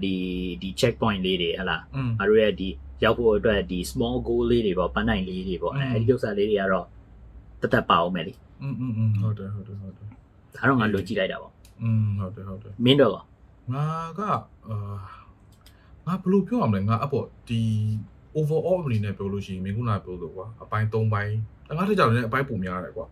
[0.03, 0.13] ဒီ
[0.61, 2.69] ဒီ check point လေးတွေဟဟလား อืม ငါတို့ရဲ့ဒီ
[3.03, 6.85] ရောက်ဖို့အတွက်ဒီ small goal လေးတွေပေါ့ပန်းနိုင်လေးတွေပေါ့ อืม အဲဒီဥစ္စာလေးတွေကတော့
[7.61, 10.07] တသက်ပါအောင်မယ်လေ อืมอืมอืมဟုတ်တယ်ဟုတ်တယ်ဟုတ်တယ်
[10.55, 11.53] ဒါတော့ငါလိုကြည့်လိုက်တာပေါ့
[11.83, 13.23] อืมဟုတ်တယ်ဟုတ်တယ် မင်းတော့ကော
[13.73, 13.85] ငါ
[14.19, 14.21] က
[14.67, 14.77] အာ
[16.06, 17.60] ငါဘယ်လိုပြောရမလဲငါအပေါ့ဒီ
[18.36, 21.36] overall အနေနဲ့ပြောလို့ရှိရင်မင်းခုနပြောလို့ကွာအပိုင်း၃ပိုင်း
[21.78, 23.06] ငါတစ်ကြောင်လည်းအပိုင်းပုံများတယ်ကွာ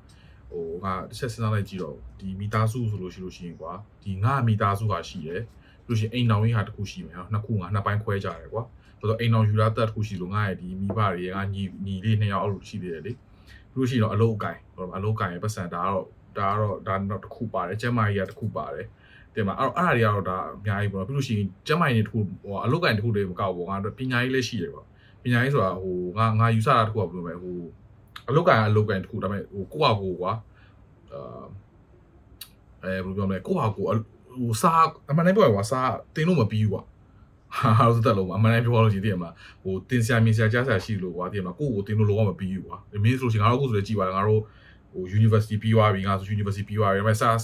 [0.51, 5.43] ဟိုငါတစ်ချက်စဉ်းစားလိုက်ကြည့်တော့ဒီမိသားစုဆိုလို့ရှိလို့ရှိရင်ကွာဒီငါမိသားစုဟာရှိတယ်
[5.87, 8.63] လို့ရှိရင်အိမ်တော်ကြီးဟာတစ်ခုရှိမယ်နော်နှစ်ခုငါနှစ်ပိုင်းခွဲကြတယ်ကွာ
[8.99, 13.13] ဆိုတော့အိမ်တော်ယူလာတက်တစ်ခုရှိလို့ငါရဲ့ဒီမိဘတွေငါညီညီလေးနှစ်ယောက်အဲ့လိုရှိသေးတယ်လေ
[13.75, 16.07] လို့ရှိရင်တော့အလုပ်အကင်ဟိုအလုပ်အကင်ရဲ့ပတ်စံဒါကတော့
[16.39, 18.87] ဒါကတော့ဒါတော့တစ်ခုပါတယ်ကျမ်းမာရေးကတစ်ခုပါတယ်
[19.35, 24.87] တင်ပါအဲ့တော့အဲ့ဒါတွေကတော့ဒါအများကြီးပေါ့နော်ပြီးလို့ရှိရင်ကျမ်းမာရေးတစ်ခုဟိုအလုတ်ကင်တစ်ခုတည်းမကောက်ဘူးငါတို့ပညာရေးလည်းရှိတယ်ပေါ့
[25.23, 27.59] ပညာရေးဆိုတာဟိုငါငါယူဆတာတစ်ခုကဘယ်လိုလဲဟို
[28.29, 30.33] အလုတ်ကင်အလုတ်ကင်တစ်ခုဒါပေမဲ့ဟိုကိုယ့်ဟာကိုယ်ကွာ
[31.13, 31.45] အာ
[32.85, 33.99] အဲဘယ်လိုပြောမလဲကိုယ့်ဟာကိုယ်
[34.37, 36.83] ဟိုစားအမှန်တမ်းပြောရကွာစားတင်လို့မပြီးဘူးကွာ
[37.79, 44.41] ဟာလို့တက်လို့အမှန်တမ်းပြောလို့ရှိသေးတယ်မလားဟိုတင်ဆရာမြင်ဆရာကြားဆရာရှိလို့ကွာသိရမလားကိုယ့်ကိုယ်တင်လို့လောကမပြီးဘူးကွာမင်းဆိုလို့ရှိရင်ငါတို့အခုဆိုလည်းကြည်ပါတယ်ငါတို့
[44.93, 47.37] ဟို university ပြီးသွားပြီငါဆို university ပြီးသွားပြီဒါပေမဲ့စား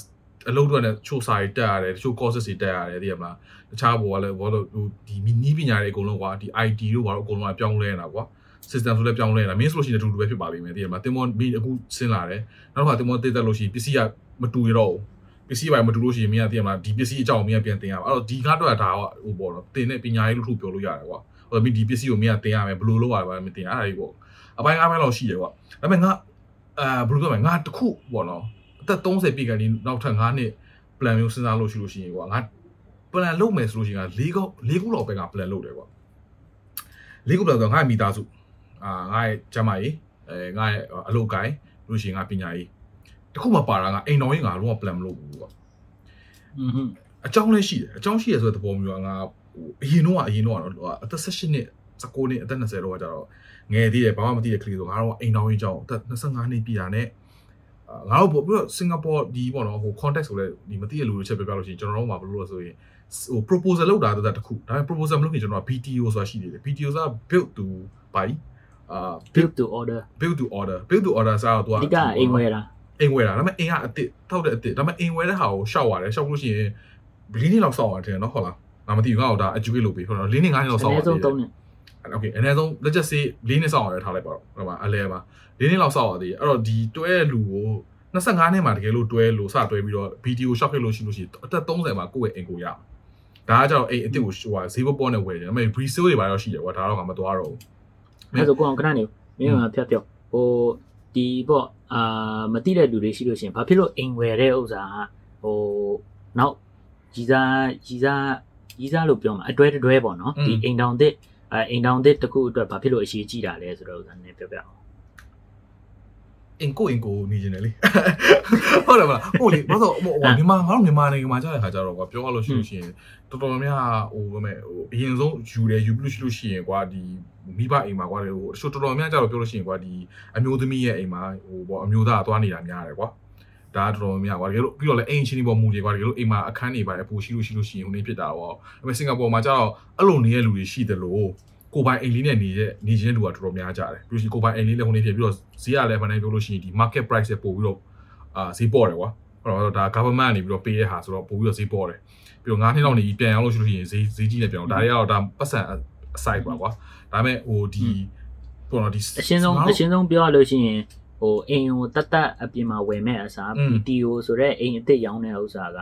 [0.48, 3.36] အလုပ်တော့လည်းချို့စာတွေတက်ရတယ်တချို့ courses တွေတက်ရတယ်သိရမလား
[3.70, 8.22] တခြားဘောကလည်းဘောလို့ဟိုဒီနီးပညာတွေအကုန်လုံးကွာဒီ IT တို့ဘာလို့အကုန်လုံးကပြောင်းလဲနေတာကွာ
[8.70, 12.40] system ဆိုလည်းပြောင်းလဲနေတာမင်းဆိုလို့ရှိရင်အတူတူပဲဖြစ်ပါလိမ့်မယ်သိရမလားတင်မောမင်းအခုဆင်းလာတယ်
[12.74, 14.00] နောက်တစ်ခါတင်မောတိတ်တက်လို့ရှိရင်ပစ္စည်းက
[14.42, 15.02] မတူရတော့ဘူး
[15.48, 21.18] ပစ္စည်းပိုင်းမတူလို့ရှိရင်မင်းကသိရမလားဒီပစ္စည်းအကြောင်းမင်းကပြန်တင်ရမှာအဲ့တော့ဒီကားတော့ဒါကဟိုပေါ့နော်တင်တဲ့ပညာရေးလို့ထုပြောလို့ရတယ်ကွာ
[21.50, 24.12] ဟိုမင်းဒီပစ္စည်းကိုမင်းကတင်ရမယ်ဘယ်လိုလုပ်ရလဲမတင်ရအဲ့ဒါကြီးပေါ့
[24.58, 25.50] အပိုင်းအားပိုင်းလောက်ရှိတယ်ကွာ
[25.80, 26.10] ဒါပေမဲ့ငါ
[26.80, 28.59] အာဘယ်လိုပြောမလဲငါတခုပေါ့နော်အ
[28.90, 30.52] သက်30ပြည့်ကနေနောက်ထပ်9နှစ်
[30.98, 32.40] plan မျိုးစဉ်းစားလို့ရှိလို့ရှိရင်ကွာငါ
[33.12, 35.86] plan လုပ်မယ်ဆိုလို့ရှိရင်က၄ခု၄ခုလောက်ပဲငါ plan လုပ်တယ်ကွာ
[37.28, 38.22] ၄ခု plan ဆိုတော့ငါ့မိသားစု
[38.84, 39.94] အာငါ့ရဲ့ကျမကြီး
[40.28, 41.54] အဲငါ့ရဲ့အလုပ်ကိုင်း
[41.88, 42.68] လို့ရှိရင်ငါပညာရေး
[43.34, 45.48] တခုမှပါတာငါအိမ်တော်ကြီးငါလုံးဝ plan မလုပ်ဘူးကွာ
[46.58, 46.88] อืม
[47.26, 49.14] အကြောင်းလည်းရှိတယ်အကြောင်းရှိရဆိုတဲ့သဘောမျိုးကငါ
[49.54, 51.66] ဟိုအရင်တော့ကအရင်တော့ကတော့အသက်18နှစ်
[52.02, 53.26] 19နှစ်အသက်20တော့ကျတော့
[53.72, 57.06] ငယ်သေးတယ်ဘာမှမသိတဲ့ကလေးဆိုငါတော့အိမ်တော်ကြီးအကြောင်းအသက်25နှစ်ပြည့်တာနဲ့
[58.10, 62.74] ငါတို့ပို့ပြီးတော့စင်ကာပူဒီပေါ့နော်ဟို context ဆိုလဲဒီမသိရလူတွေချက်ပြပြလို့ရှိရင်ကျွန်တော်တို့မှာဘယ်လိုလဲဆိုရင်
[63.30, 67.66] ဟို proposal လုပ်တာတတခုဒါပေမဲ့ proposal မလုပ်ခင်ကျွန်တော်က BTO ဆိုတာရှိသေးတယ် BTO ဆိုတာ build to
[68.14, 68.28] buy
[68.92, 72.60] အာ build to order build to order build to order ဆိုတာတော့အဓိကအိမ်ဝယ်တာ
[73.00, 76.68] အိမ်ဝယ်တာဒါပေမဲ့အိမ်ကအစ်စ်ထောက်တဲ့အစ်စ်ဒါပေမဲ့အိမ်ဝယ်တဲ့ဟာကိုရှောက်ရတယ်ရှောက်လို့ရှိရင်
[77.42, 78.56] ၄နှစ်လောက်စောင့်ရတယ်နော်ဟုတ်လား
[78.88, 81.50] ငါမသိဘူးငါ့ကိုဒါ educate လုပ်ပေးဟုတ်လား၄နှစ်၅နှစ်လောက်အစောင့်နရည်းတဆုံးယ်3နှစ်
[82.16, 85.20] okay အနည်းဆုံး let's just say ၄နှစ်စောင့်ရတယ်ထားလိုက်ပါတော့ဟုတ်ပါအလဲမှာ
[85.60, 87.66] ၄နှစ်လောက်စောင့်ရသေးတယ်အဲ့တော့ဒီတွဲတဲ့လူကို
[88.14, 92.66] 25နှစ်မှာတကယ်လို့တွဲလို့စတွဲပြီးတော့ video shot ခဲ့လို့ရှိလို့ရှိရင်အသက်30မှာကိုယ့်ရဲ့အိမ်ကိုရ
[93.48, 97.58] ဒါကကြောင့်အိမ်အစ်စ်ကိုဟိုဟာဈေးပေါ်နဲ့ဝယ်တယ်ဒါပေမဲ့ resale တွေပါတော့ရှိတယ်ကွာဒါတော့ငါမသွားတော့ဘူး
[98.32, 99.02] အဲ့ဆိုကိုအောင်ခဏနေ
[99.38, 100.48] မင်းကဖြတ်ဖြတ်ဟို
[101.14, 104.82] ဒီပေါ့အာမတိတဲ့လူတွေရှိလို့ရှိရင်ဘာဖြစ်လို့အိမ်ဝယ်တဲ့ဥစ္စာ
[105.42, 105.58] ကဟို
[106.38, 106.54] နောက်
[107.14, 108.24] ကြီးစားကြီးစား
[108.78, 111.14] ကြီးစားလို့ပြောမှာအတွဲတွဲပေါ့နော်ဒီအိမ်တောင်တစ်
[111.52, 114.80] အဲအိမ်တောင်တစ်တစ်ခုအတွက်ဘာဖြစ်လို့အရေးကြီးတာလဲဆိုတော့ဥစ္စာနည်းပြောပြအောင်
[116.60, 117.70] အင်ကိုအင်ကိုနေနေတယ်လေ
[118.86, 122.90] ဟုတ်တယ်မလားဟုတ်လေဘာလို့ဟိုမြန်မာငါတို့မြန်မာနိုင်ငံမှာကြားတဲ့ခါကျတော့ကွာပြောရလို့ရှိလို့ရှိရင်
[123.30, 127.02] တော်တော်များဟိုဘယ်မဲ့ဟိုအရင်ဆုံးယူတယ်ယူပြီးလို့ရှိလို့ရှိရင်ကွာဒီ
[127.58, 129.92] မိဘအိမ်မှာကွာလေဟိုတချို့တော်တော်များကြတော့ပြောလို့ရှိရင်ကွာဒီ
[130.36, 133.08] အမျိုးသမီးရဲ့အိမ်မှာဟိုပေါ့အမျိုးသားသွားနေတာများတယ်ကွာ
[133.76, 141.28] ဒါတော်တော်များကွာတကယ်လို့ပြီးတော့လည်းအိမ်ချင်းတွေပေါ်မူတွေကွာတကယ်လို့အိမ်မှာအခန်းတွေပါအပူရှိလို့ရှိလို့ရှိရင်ဟိုနေဖြစ်တာပေါ့ဒါပေမဲ့စင်ကာပူမှာကျတော့အဲ့လိုနေတဲ့လူတွေရှိတယ်လို့
[141.74, 147.78] ကိုပိုင်အိမ်လေးနဲ့နေတဲ့နေချင်းလူကတော်တော်များကြတယ်ပြီးလို့ရှိရင်ကိုပိုင်အိမ်လေးလည်းဟိုနေဖြစ်ပြီးတော့ဈေးကလည်းမနိုင်ပြောလို့ရှိရင်ဒီ market price နဲ့ပို့ပြီးတော့
[148.36, 149.10] အာဈေးပေါ်တယ်ကွာ
[149.44, 151.98] အဲ့တော့ဒါ government ကနေပြီးတော့ပေးတဲ့ဟာဆိုတော့ပို့ပြီးတော့ဈေးပေါ်တယ်
[152.42, 155.60] ပြီးတော့9နှစ်လောက်နေပြီးပြန်အောင်လို့ရှိလို့ရှိရင်ဈေးဈေးကြီးနဲ့ပြန်အောင်ဒါတွေကတော့ဒါပတ်စံ
[156.16, 156.70] အဆိုင်ပါကွာ
[157.12, 157.86] ဒါပေမဲ့ဟိုဒီ
[158.70, 160.80] ပေါ့နော်ဒီအရှင်းဆုံးအရှင်းဆုံးပြောရလို့ရှိရင်
[161.20, 165.78] ဟိုအိမ်ကိုတတ်တတ်အပြင်မှာဝယ်မဲ့အစား PTO ဆိုတဲ့အိမ်အစ်စ်ရောင်းတဲ့ဥစ္စာက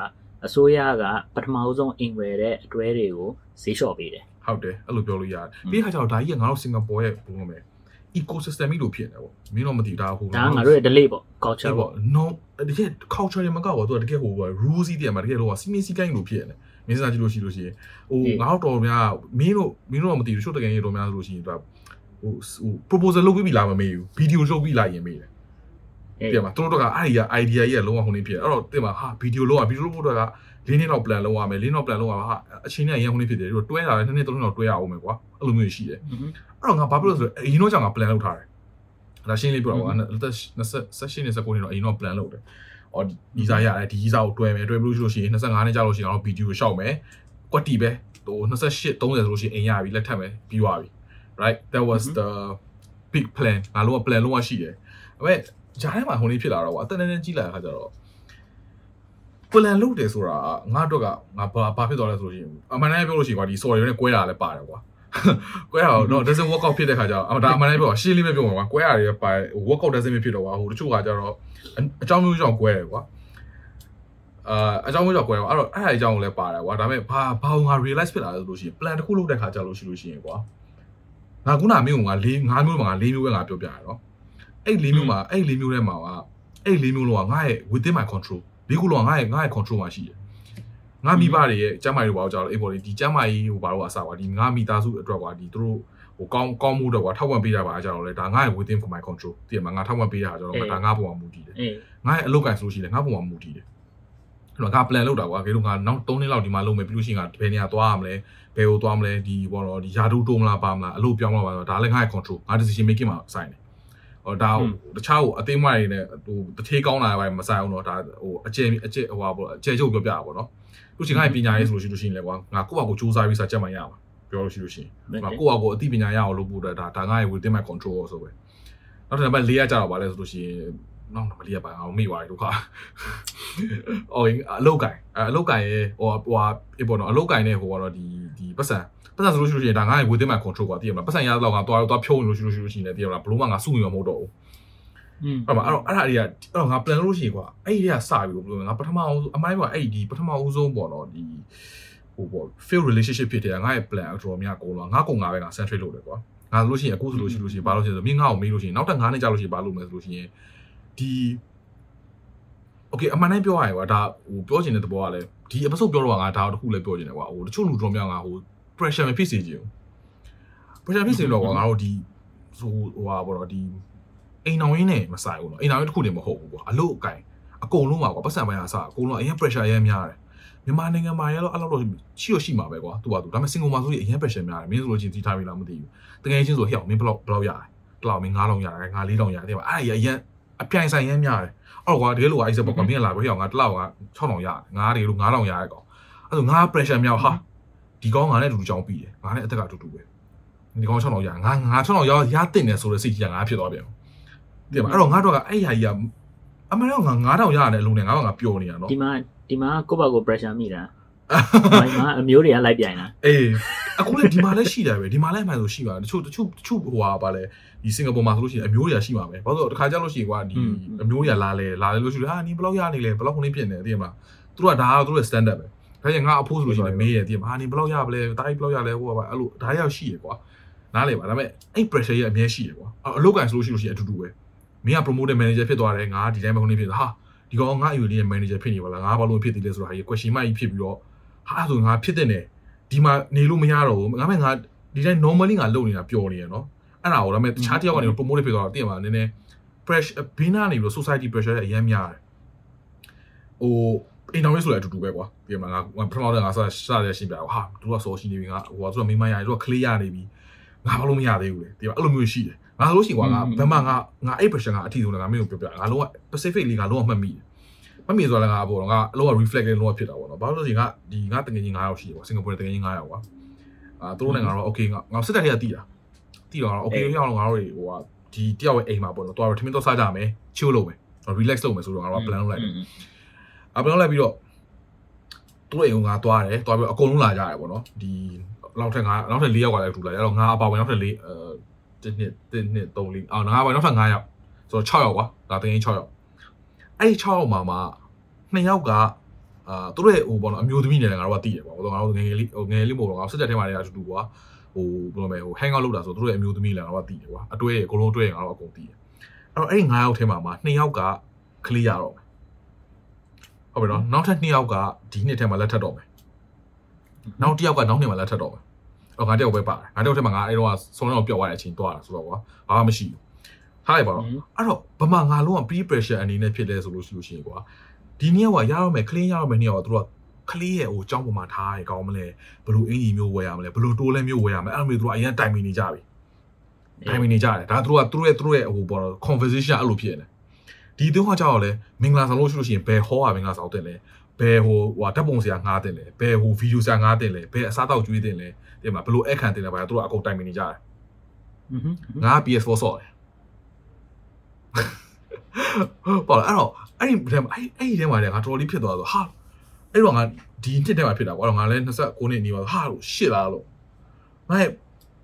[0.47, 3.31] အစိုးရကပထမဆုံးအိမ်ဝယ်တဲ့အတွဲတွေကို
[3.63, 7.59] ဈေးလျှော့ပေးတယ်ဟုတ်တယ်အဲ့လိုပြောလို့ရတယ်ပြီးခါကျတော့ဒါကြီးကငါတို့စင်ကာပူရဲ့ဘယ်လိုမလဲ
[8.19, 12.25] ecosystem ကြီးလိုဖြစ်နေပေါ့မင်းတော့မသိဒါဟိုဒါကငါတို့ရဲ့ delay ပေါ့ culture ပေါ့ no
[12.69, 16.55] တကယ် culture တွေမကောက်တော့သူကတကယ်ဟို rules ကြီးတည်းမှာတကယ်လို့စီမင်းစီကိုင်းလိုဖြစ်နေ
[16.87, 17.75] မင်းစနာကြည့်လို့ရှိလို့ရှိရင်
[18.11, 19.07] ဟိုငါတို့တော်များ
[19.39, 21.59] မင်းတို့မင်းတို့တော့မသိဘူးချို့တကယ်ကြီးတော်များဆိုလို့ရှိရင်သူက
[22.23, 25.31] ဟိုဟို proposal လုပ်ပြီးလားမမေးဘူး video လုပ်ပြီးလားရင်မေးတယ်
[26.33, 30.23] ပြန်မှာသူတို့ကအဲ့ဒီက idea ကြီးကလုံးဝဟိုနေဖြစ်အဲ့တော့တင်မှာဟာ video လုပ်ရ video လုပ်ဖို့တော့က
[30.69, 36.01] ၄နှစ်လောက် plan လုပ်ရမယ်၄နှစ်လောက် plan လုပ်ရမှာဟာအချိန်နဲ့ရန်ကုန်နေဖြစ်တယ်တို့တွဲတာလည်းနှစ်နှစ်သုံးနှစ်လောက်တွဲရအောင်မယ်ကွာအဲ့လိုမျိုးရှိတယ်
[36.61, 38.47] အဲ့တော့ငါဘာဖြစ်လို့ဆိုတော့အရင်တော့ကြောင့်ငါ plan လုပ်ထားတယ်
[39.29, 42.43] ဒါရှင်းလေးပြောတော့ကွာလက်28နဲ့29နှစ်တော့အရင်တော့ plan လုပ်တယ်
[42.95, 43.07] အော်
[43.39, 46.93] ဒီစားရတယ်ဒီကြီးစားကိုတွဲမယ်တွဲပြီးလို့ရှိရင်25နှစ်ကြာလို့ရှိရင်တော့ဗီဒီယိုရှောက်မယ်
[47.53, 47.91] ကွက်တီပဲ
[48.27, 48.53] ဟို28
[49.01, 50.89] 30ဆိုလို့ရှိရင်အိမ်ရပြီလက်ထပ်မယ်ပြီးသွားပြီ
[51.43, 52.29] right that was the
[53.13, 54.75] big plan ငါလုံးဝ plan လုံးဝရှိတယ်
[55.19, 55.39] ဒါပေမဲ့
[55.81, 57.91] ဂျားထဲမှာဟိုနေ့ဖြစ်လာတော့ကွာအသက်နဲ့ကြီးလာတဲ့ခါကျတော့
[59.53, 60.37] plan လုပ်တယ်ဆိုတာ
[60.75, 61.07] ငါတို့က
[61.39, 64.79] ငါဘာဘာဖြစ်သွားလဲဆိုလို့ရှိရင်အမှန်တမ်းပြောလို့ရှိရင်ကွာဒီ sorry နဲ့ကွဲတာလည်းပါတယ်ကွာ
[65.71, 69.31] ကွဲတာတော့ doesn't work out ဖြစ်တဲ့ခါကျတော့အဒါအမှန်တမ်းပြောရှင်းလေးပဲပြောမှာကွာကွဲရတယ်ပါ
[69.69, 71.35] work out doesn't ဖြစ်တော့ကွာဟိုတချို့ကကျတော့
[72.03, 73.01] အကြောင်းမျိုးကြောင့်ကွဲတယ်ကွာ
[74.49, 80.37] အာအကြောင်းကြောင့်ကွယ်ကွာအဲ့တော့အဲ့ဒါအကြောင်းကိုလည်းပါတယ်ကွာဒါပေမဲ့ဘာဘာငါ realize ဖြစ်လာလဲဆိုလို့ရှိရင် plan တစ်ခုလုပ်တဲ့ခါကြာလို့ရှိလို့ရှိရင်ကွာ
[81.47, 83.99] ငါခုနမင်းကငါ၄၅မျိုးမှာငါ၄မျိုးပဲငါပြောပြရတော့
[84.67, 86.07] အဲ့၄မျိုးမှာအဲ့၄မျိုးထဲမှာက
[86.65, 90.17] အဲ့၄မျိုးလောကငါရဲ့ within my control ဒီခုလောကငါရဲ့ငါရဲ့ control မှာရှိတယ်
[91.07, 95.79] ငါမိဘတွေရဲ့ကျမ်းမာရေးဘာလို့ကြောက်လဲအေးပေါ်ဒီကျမ်းမာရေးဟိုဘာလို့အစားကွာဒီငါမိသားစုအတွက်ကွာဒီသူတို့
[96.19, 101.75] ဟိုကောင်းကောင်းမှုတော့ကွာထောက်ပံ့ပေးတာပါအကြောင်းလဲဒါငါရဲ့ within for my control တည်မှာငါထောက်ပံ့ပေးတာအကြောင်းဒါငါပုံမှာမူတည်တယ်အေး
[102.07, 103.67] ငါရဲ့အလုပ်ကိုင်ဆိုလို့ရှိရင်ငါပုံမှာမူတည်တယ်
[104.59, 108.15] အဲ့တော့ငါ plan လုပ်တာကွာခေလို့ငါနောက်3နှစ်လောက်ဒီမှာလုပ်မယ်ပြီးလို့ရှိရင်ငါဘယ်နေရာသွားရမလဲ
[108.57, 113.61] ဘယ်ကိုသွားမလဲဒီဘောတော့ဒီယာတူတိုးမလားပါမလားအလုပ်ပြောင်းမလားပါဒါလည်းငါရဲ့ control ငါ decision making မှာဆိုင်တယ်
[114.25, 114.53] ဟောဒါ
[114.97, 120.49] တခြားဟိုအသေးမတွေနဲ့ဟိုတထေးကောင်းတာပဲမဆိုင်အောင်တော့ဒါဟိုအကျဲအကျဲဟိုဟာပေါ့အကျဲချုပ်ပြောပြတာပေါ့နော်
[120.97, 123.99] လို့ရှိရင်ငါရဲ့ပညာရေးဆိုလို့ရှိလို့ရှိရင်လည်းကွာငါကိုယ့်ဘာကိုစူးစမ်းပြီးစာချက်မှရမှာ
[124.31, 128.29] ပြောလို့ရှိလို့ရှိရင်ဟုတ်ငါတယ်ကိုယ့်ဘာကိုအသိပညာရအောင်လုပ်ဖို့အတွက်ဒါဒါငါရဲ့ within my control ဆိုပဲ
[129.09, 130.59] နောက်တစ်နံပါတ်၄ရကြတော့ဗာလဲဆိုလို့ရှိရင်
[131.16, 132.44] နောက်နံပါတ်၄ရပါအောင်မိသွားပြီဒုက္ခ
[134.16, 134.28] အော်
[134.60, 134.96] အလုတ်ကင်
[135.30, 136.46] အလုတ်ကင်ရဲ့ဟိုဟိုဟာ
[136.80, 138.06] အေးပေါ့နော်အလုတ်ကင်နဲ့ဟိုကတော့ဒီ
[138.38, 138.78] ဒီပတ်စံ
[139.16, 144.30] ပတ်စံဆိုလို့ရှိရင်ဒါငါရဲ့ within my control กว่าတည်ရမလားပတ်စံရတော့ငါသွားသွားဖြုံးလို့ရှိလို့ရှိလို့ရှိရင်တည်ရမလားဘလို့မှငါစုနေမှာမဟုတ်တော့ဘူး
[145.24, 151.24] อืม ဟုတ်ပါအဲ့တော့အဲ့ဒါတွေကအဲ့တော့ငါ plan လို့ရှိရင်ကွာအဲ့ဒီတွေကစပြီလို့ပြောငါပထမအောင်အမိုင်းကအဲ့ဒီပထမဦးဆုံးပေါ့နော်ဒီ
[152.16, 156.18] ဟိုပေါ့ fail relationship ဖြစ်တဲ့ငါရဲ့ plan အတော်များကုန်တော့ငါကုန်ငါပဲငါ centrate လုပ်တယ်ကွာ
[156.54, 160.28] ငါလို့ရှိရင်အခုဆိုလို့ရှိလို့ရှိရင်ဘာလို့ရှိရင်ဆိုမင်းငါ့ကိုမေးလို့ရှိရင်နောက်တက်9နှစ်ကြာလို့ရှိရင်ဘာလုပ်မလဲဆိုလို့ရှိရင်
[160.98, 161.12] ဒီ
[162.92, 168.36] okay အမှန်တမ်းပြောရရင်ကွာဒါဟိုပြောချင်တဲ့သဘောကလည်းဒီ episode ပြောတော့ငါဒါတခုလည်းပြောချင်တယ်ကွာဟိုတချို့လူတော်များငါဟို
[168.78, 169.70] pressure မဖြစ်စေချင်ဘူး
[170.84, 171.92] pressure ဖြစ်စေတော့ကွာငါတို့ဒီ
[172.60, 173.62] ဟိုဟိုဟာပေါ့တော့ဒီ
[174.46, 177.20] အိမ်တော်ရင်းနဲ့မဆိုင်ဘူးเนาะအိမ်တော်ရင်းတစ်ခုတည်းမဟုတ်ဘူးကွာအလို့အကင်
[177.64, 180.18] အကုန်လုံးပါကွာပတ်စံပိုင်းအစားအကုန်လုံးအရင် pressure အရင်များတယ်
[180.66, 181.82] မြန်မာနိုင်ငံမှာရတော့အဲ့လိုတော့
[182.22, 185.88] ရှိရရှိမှာပဲကွာသူကသူဒါပေမဲ့ single မှာဆိုရင်အရင် pressure များတယ်မင်းဆိုလို့ချင်းတီးထားပြီလားမသိဘူး
[186.24, 187.68] တကယ်ချင်းဆိုဟျောက်မင်းဘလောက်ဘလောက်ရတယ်
[188.02, 190.18] တလောက်မင်း9000ရတယ်ငါ4000ရတယ်တဲ့ပါအဲ့ဒါအရင်
[190.63, 191.53] အပြိုင်ဆိုင်ရမ်းများတယ်
[191.87, 193.81] အဲ့တော့ကွာတကယ်လို့အဲ့စပေါ့ကွာမင်းလာပြီးဟျောက်ငါတလောက်က
[194.19, 195.85] 6000ရတယ်ငါတကယ်လို့9000ရတဲ့ကောင်
[196.31, 197.33] အဲ့ဒါငါ pressure များဟာ
[198.03, 200.01] ဒီကောင်ငါနဲ့အတူတူကြောင်းပြီးတယ်ငါနဲ့အသက်ကတူတူပဲ
[200.81, 203.87] ဒီကောင်6000ရငါငါ6000ရရတင်တယ်ဆိုတဲ့စိတ်ကြီးကငါဖြစ်သွားပြန်
[204.73, 205.89] တယ်ပါအဲ့တော့ငါတို့ကအဲ့ဟာကြီးက
[206.73, 209.11] အမှန်တော့ငါ9000ရရတယ်အလုံးနဲ့ငါကငါပျော်နေတာနော်ဒီမှာ
[209.49, 210.83] ဒီမှာကိုယ့်ဘာကို pressure မိတာ
[211.73, 213.49] မိုင်းမှာအမျိုးတွေကလိုက်ပြိုင်တာအေး
[214.01, 217.43] အခုလည်းဒီမှာလည်းရှိတယ်ပဲဒီမှာလည်းအမှန်ဆိုရှိပါတယ်တချို့တချို့တချို့ဟိုဟာပါလဲ
[217.85, 220.57] ဒီစင်ကာပူမှာဆိုလို့ရှိရင်အမျိုးတွေကရှိမှာပဲဘာလို့လဲတခါကြလို့ရှိရင်ကွာဒီ
[221.03, 224.15] အမျိုးတွေကလာလဲလာလဲလို့ရှိရင်ဟာနီဘလောက်ရနေလဲဘလောက်ခုနေဖြစ်နေတယ်သိရမလား
[224.55, 225.67] သူတို့ကဒါကသူတို့ရဲ့ standard ပဲ
[226.03, 230.35] ဒါကြောင့်ငါအဖိုးဆိုလို့ရှိရင်မေးရသိရမလားဟာနီဘလောက်ရပါလဲတားကြီးဘလောက်ရလဲဟိုကပါအဲ့လိုဒါရောက်ရှိရကွာ
[230.95, 234.29] နားလေပါဒါပေမဲ့အဲ့ pressure ရဲ့အမြဲရှိရကွာအလုပ်ကန်ဆိုလို့ရှိလို့ရှိရင်အတူတူပဲ
[234.85, 237.09] မင်းက promoter manager ဖြစ်သွားတယ်ငါဒီတိုင်းပဲခုနေဖြစ်တာဟာ
[237.51, 240.97] ဒီကောင်ငါအယူလေးရဲ့ manager ဖြစ်နေပါလားငါဘာလို့ဖြစ်သေးလဲဆိုတာဟာ question mark ကြီးဖြစ်ပြီးတော့
[241.49, 242.41] ဟာအဲ့ဆိုငါဖြစ်တဲ့နေ
[242.91, 244.51] ဒီမှာနေလို့မရတော့ဘူးငါမဲ့ငါ
[244.95, 246.65] ဒီတိုင်း normally ငါလုပ်နေတာပျော်နေရနော်
[247.03, 249.29] အဲ့ဒါကိုဒါပေမဲ့တခြားတစ်ယောက်ကနေ promote ဖြစ်သွားတော့တည်မှာနည်းနည်း
[249.87, 252.21] pressure ဘေးနားနေပြီးတော့ society pressure အရင်များတယ်
[253.61, 253.75] ဟို
[254.33, 256.61] အိမ်တော်ရေးဆိုလည်းအတူတူပဲကွာတည်မှာငါပထမတော့ငါစစ
[257.07, 260.23] ရရှင်းပြတော့ဟာသူကစောရှိနေပြီငါဟိုကသူကမိမရရသူက clear ရနေပြီ
[260.87, 263.97] ငါဘာလို့မရသေးဘူးလေတည်မှာအဲ့လိုမျိုးရှိတယ်ငါဆိုလို့ရှိရင်ကွာငါဘယ်မှာငါ
[264.27, 267.43] ငါအဲ့ pressure ကအထီးဆုံးလည်းငါမင်းကိုပြောပြငါလုံးဝ Pacific လေးငါလုံးဝမှတ်မိတယ်
[268.09, 273.19] မမိဆိုတော့လည်းငါပေါ့ငါအလုံးဝ reflect လေးလုံးဝဖြစ်တာပေါ့နော်ဘာလို့လဲဆိုရင်ငါဒီငါတကယ်ကြီး9ယောက်ရှိတယ်ကွာစင်ကာပူတကယ်ကြီး9ယောက်ကွာ
[274.03, 275.83] အာသူတို့လည်းငါတော့ okay ငါငါစစ်တပ်ထဲကတည်တာ
[276.51, 277.93] တည်တော့ငါတော့ okay ရောက်တော့ငါတို့တွေဟိုက
[278.35, 280.99] ဒီတယောက်ရဲ့အိမ်မှာပေါ့နော်တော်တော်ထမင်းတော့စားကြမယ် chill လုပ်မယ်
[281.39, 282.73] relax လုပ်မယ်ဆိုတော့ငါတို့က plan လုပ်လိုက်တယ်
[283.77, 284.35] အ plan လုပ်လိုက်ပြီးတော့
[285.71, 288.13] သူတို့အိမ်ကငါသွားတယ်သွားပြီးအကုန်လုံးလာကြတယ်ပေါ့နော်ဒီ
[288.81, 291.35] နောက်ထပ်ငါနောက်ထပ်၄ယောက်ကလည်းထူလာတယ်အဲ့တော့ငါအပါဝင်နောက်ထပ်၄အဲ
[292.03, 294.25] တစ်နှစ်တစ်နှစ်၃၄အော်ငါပါနောက်ထပ်9ယောက်
[294.71, 296.09] ဆိုတော့6ယောက်ကွာဒါတကယ်6ယောက်
[297.01, 297.81] အဲ့ဒီ6ယောက်မှာမှာ
[298.55, 298.91] 2ယောက်က
[299.69, 304.21] အာသူတို့ရဲ့ဟိုပေါ့နော်အမျိုးသမီးနဲ့လည်းငါတို့ကတည်တယ်ပေါ့ဟိုငါတို့ငယ်ငယ်လေးဟိုငယ်လေးမို့တော့ငါစစ်တပ်ထဲမှာလည်းအတူတူကွာ
[304.75, 308.97] ဟိုဘယ်လိုလဲဟို hang out လုပ်တာဆိုသူတို့ရဲ့အမျိုးသမီးလည်းငါတို့ကတည်တယ်ကွာအတွဲအကုန်လုံးအတွဲငါတို့အကုန်တည်တယ်
[309.55, 311.01] အဲ့တော့အဲ့ဒီ9ယောက်ထဲမှာမှာ2ယောက်က
[311.67, 312.25] clear ရတော့မယ်
[313.73, 314.75] ဟုတ်ပြီနော်နောက်ထပ်2ယောက်က
[315.13, 316.07] ဒီနှစ်ထဲမှာလက်ထပ်တော့မယ်
[317.43, 318.63] နောက်တစ်ယောက်ကနောက်နှစ်မှာလက်ထပ်တော့မယ်
[319.19, 320.69] အော်ငါတယောက်ပဲပါတယ်ငါတယောက်ထဲမှာငါအဲ့တော့
[320.99, 322.37] ဆုံးတော့ပျောက်သွားတဲ့အချိန်သွားတာဆိုတော့ကွာ
[322.69, 323.21] ဘာမှမရှိဘူး
[323.89, 327.59] ဟုတ်ပါဘူးအဲ့တော့ဗမာငါလုံးက pre pressure အနေနဲ့ဖြစ်လဲဆိုလို့ရှိလို့ရှိရင်ကွာ
[328.21, 330.07] ဒီနေ့ကွာရအောင်မယ် clean ရအောင်မယ်နေ့ကွာသူတို့က
[330.51, 332.27] ကလေးရဲ့ဟိုကြောင်းပေါ်မှာထားရကောင်းမလဲ
[332.67, 336.01] ဘလို့အင်ကြီးမျိုးဝယ်ရမလဲဘလို့တိုးလဲမျိုးဝယ်ရမလဲအဲ့လိုမျိုးသူတို့အရင်တိုင်မီနေကြပြီ
[337.09, 340.29] တိုင်မီနေကြတယ်ဒါသူတို့ကသူတို့ရဲ့သူတို့ရဲ့ဟိုပေါ် conversation အဲ့လိုဖြစ်နေတယ်
[340.99, 341.71] ဒီသူကကြောက်လဲ
[342.03, 343.95] မင်္ဂလာဆောင်လို့ရှိလို့ရှိရင်ဘယ်ဟောကမင်္ဂလာဆောင်တင်လဲ
[344.41, 348.49] ဘယ်ဟိုဟိုဓာတ်ပုံဆရာငားတင်လဲဘယ်ဟိုဗီဒီယိုဆရာငားတင်လဲဘယ်အစားတောက်ကျွေးတင်လဲ
[348.83, 350.77] ဒီမှာဘလို့အခန့်တင်လဲဘာသူတို့ကအကုန်တိုင်မီနေကြတယ်
[352.25, 353.09] ငါ PS4 ဆော့တယ်
[356.29, 356.71] ပေါ့လားအဲ့တော့
[357.01, 359.23] အဲ့ဒီထဲမှာအဲ့အဲ့ဒီထဲမှာလည်းငါတော်တော်လေးဖြစ်သွားဆိုဟာ
[359.93, 360.23] အဲ့တော့ငါ
[360.65, 363.65] ဒီနှစ်ထဲမှာဖြစ်တာကွာတော့ငါလည်း29နှစ်နေပါဟာလို့ရှစ်လားလို့
[364.51, 364.71] ငါရဲ့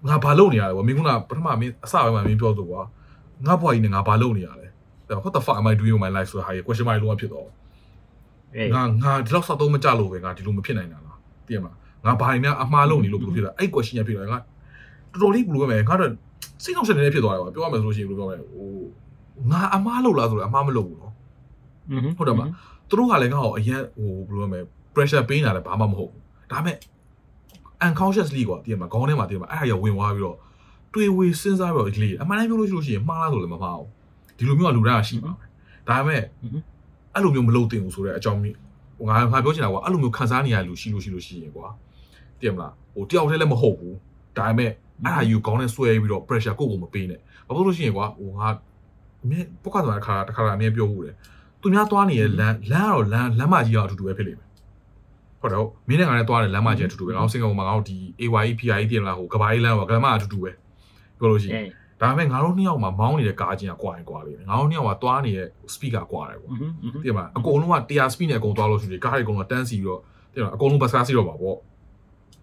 [0.09, 2.81] ငါဘာလုပ်နေရလဲကွာမင်းကပထမမင်းအစပိုင်းမှာမင်းပြောဆိုကွာ
[3.47, 4.67] ငါဘွားကြီးနဲ့ငါဘာလုပ်နေရလဲ
[5.23, 7.47] what the fuck am i doing with my life ဆိုဟာရေ question mark လုံးဝဖြစ်သွား
[8.55, 11.77] အေးငါငါဒီလောက်စောက်သုံးမကြလို့ပဲငါဒီလိုမဖြစ်နိုင်တာလားသိရမလား
[12.07, 14.39] ငါဘာတွေများအမှားလုပ်နေလို့ဘယ်လိုဖြစ်လဲအဲ့ question ရဖြစ်တော့ငါ
[15.13, 16.11] တော်တော်လေးဘယ်လိုပဲငါတော့
[16.63, 18.69] စိတ်နှောက်ရှက်နေဖြစ်သွားတယ်ကွာပြောရမယ်ဆိုလို့ရှိရင်ဘယ်လိုပြောမလဲဟို
[19.51, 21.13] ငါအမားလို့လားဆိုတော့အမားမလို့ဘူးနော်
[22.19, 22.51] ဟုတ်တယ်မလား
[22.89, 24.61] သူတို့ကလည်းငါ့ကိုအရင်ဟိုဘယ်လိုလဲ
[24.95, 26.77] pressure ပေးနေတာလည်းဘာမှမဟုတ်ဘူးဒါပေမဲ့
[27.87, 30.37] unconsciously ကွာတည်မှာခေါင်းထဲမှာတည်မှာအဲ့ဟာရဝင်သွားပြီးတော့
[30.93, 33.89] တွေးဝေစဉ်းစားပြီးတော့လေအမှန်တမ်းပြောလို့ရှိလို့ရှိရင်မှားလားဆိုလည်းမမှားဘူး
[34.39, 35.49] ဒီလိုမျိုးကလူတိုင်းကရှိပါမယ်
[35.89, 36.23] ဒါပေမဲ့
[37.15, 38.57] အဲ့လိုမျိုးမလုပ်သင့်ဘူးဆိုတဲ့အကြောင်းမျိုး
[38.99, 41.67] ဟိုငါငါပြောချင်တာကွာအဲ့လိုမျိုးခံစားနေရလူရှိလို့ရှိလို့ရှိရင်ကွာ
[42.41, 43.97] တည်မလားဟိုတယောက်တည်းလည်းမဟုတ်ဘူး
[44.39, 44.71] ဒါပေမဲ့
[45.05, 48.49] အဲ့ဒါယူကောင်းနဲ့ဆွဲပြီးတော့ pressure ကိုယ့်ကိုမပေးနဲ့ဘာလို့လို့ရှိရင်ကွာဟိုငါ
[49.25, 51.15] အမြဲပုတ်ခတ်သွားတဲ့ခါတခါကအမြဲပြောဘူးတယ်
[51.61, 54.49] သူများသွားနေတဲ့လမ်းလမ်းကတော့လမ်းလမ်းမကြီးကအတူတူပဲဖြစ်နေမယ်
[55.41, 60.51] ဟုတ်တော့မင်းနဲ့ငါနဲ့သွားတဲ့လမ်းမကြီးအတူတူပဲငါတို့စင်ကာပူမှာငါတို့ဒီ AYE PIE ပြင်လာဟိုကဘာကြီးလမ်းဟိုကမအတူတူပဲ
[61.19, 61.69] ပြောလို့ရှိရင်
[62.01, 66.51] ဒါပေမဲ့ငါတို့နှစ်ယောက်မှာမောင်းနေတဲ့ကားချင်းကကွာရင်ကွာပြီငါတို့နှစ်ယောက်မှာသွားနေတဲ့ speaker ကွာတယ်ပေါ့
[67.03, 70.01] တိရမအကုန်လုံးက100 speed နဲ့အကုန်သွားလို့ရှိရင်ကားတွေအကုန်လုံးတန်းစီပြီးတော့
[70.33, 71.57] တိရမအကုန်လုံးဘတ်စကားစီတော့ပါပေါ့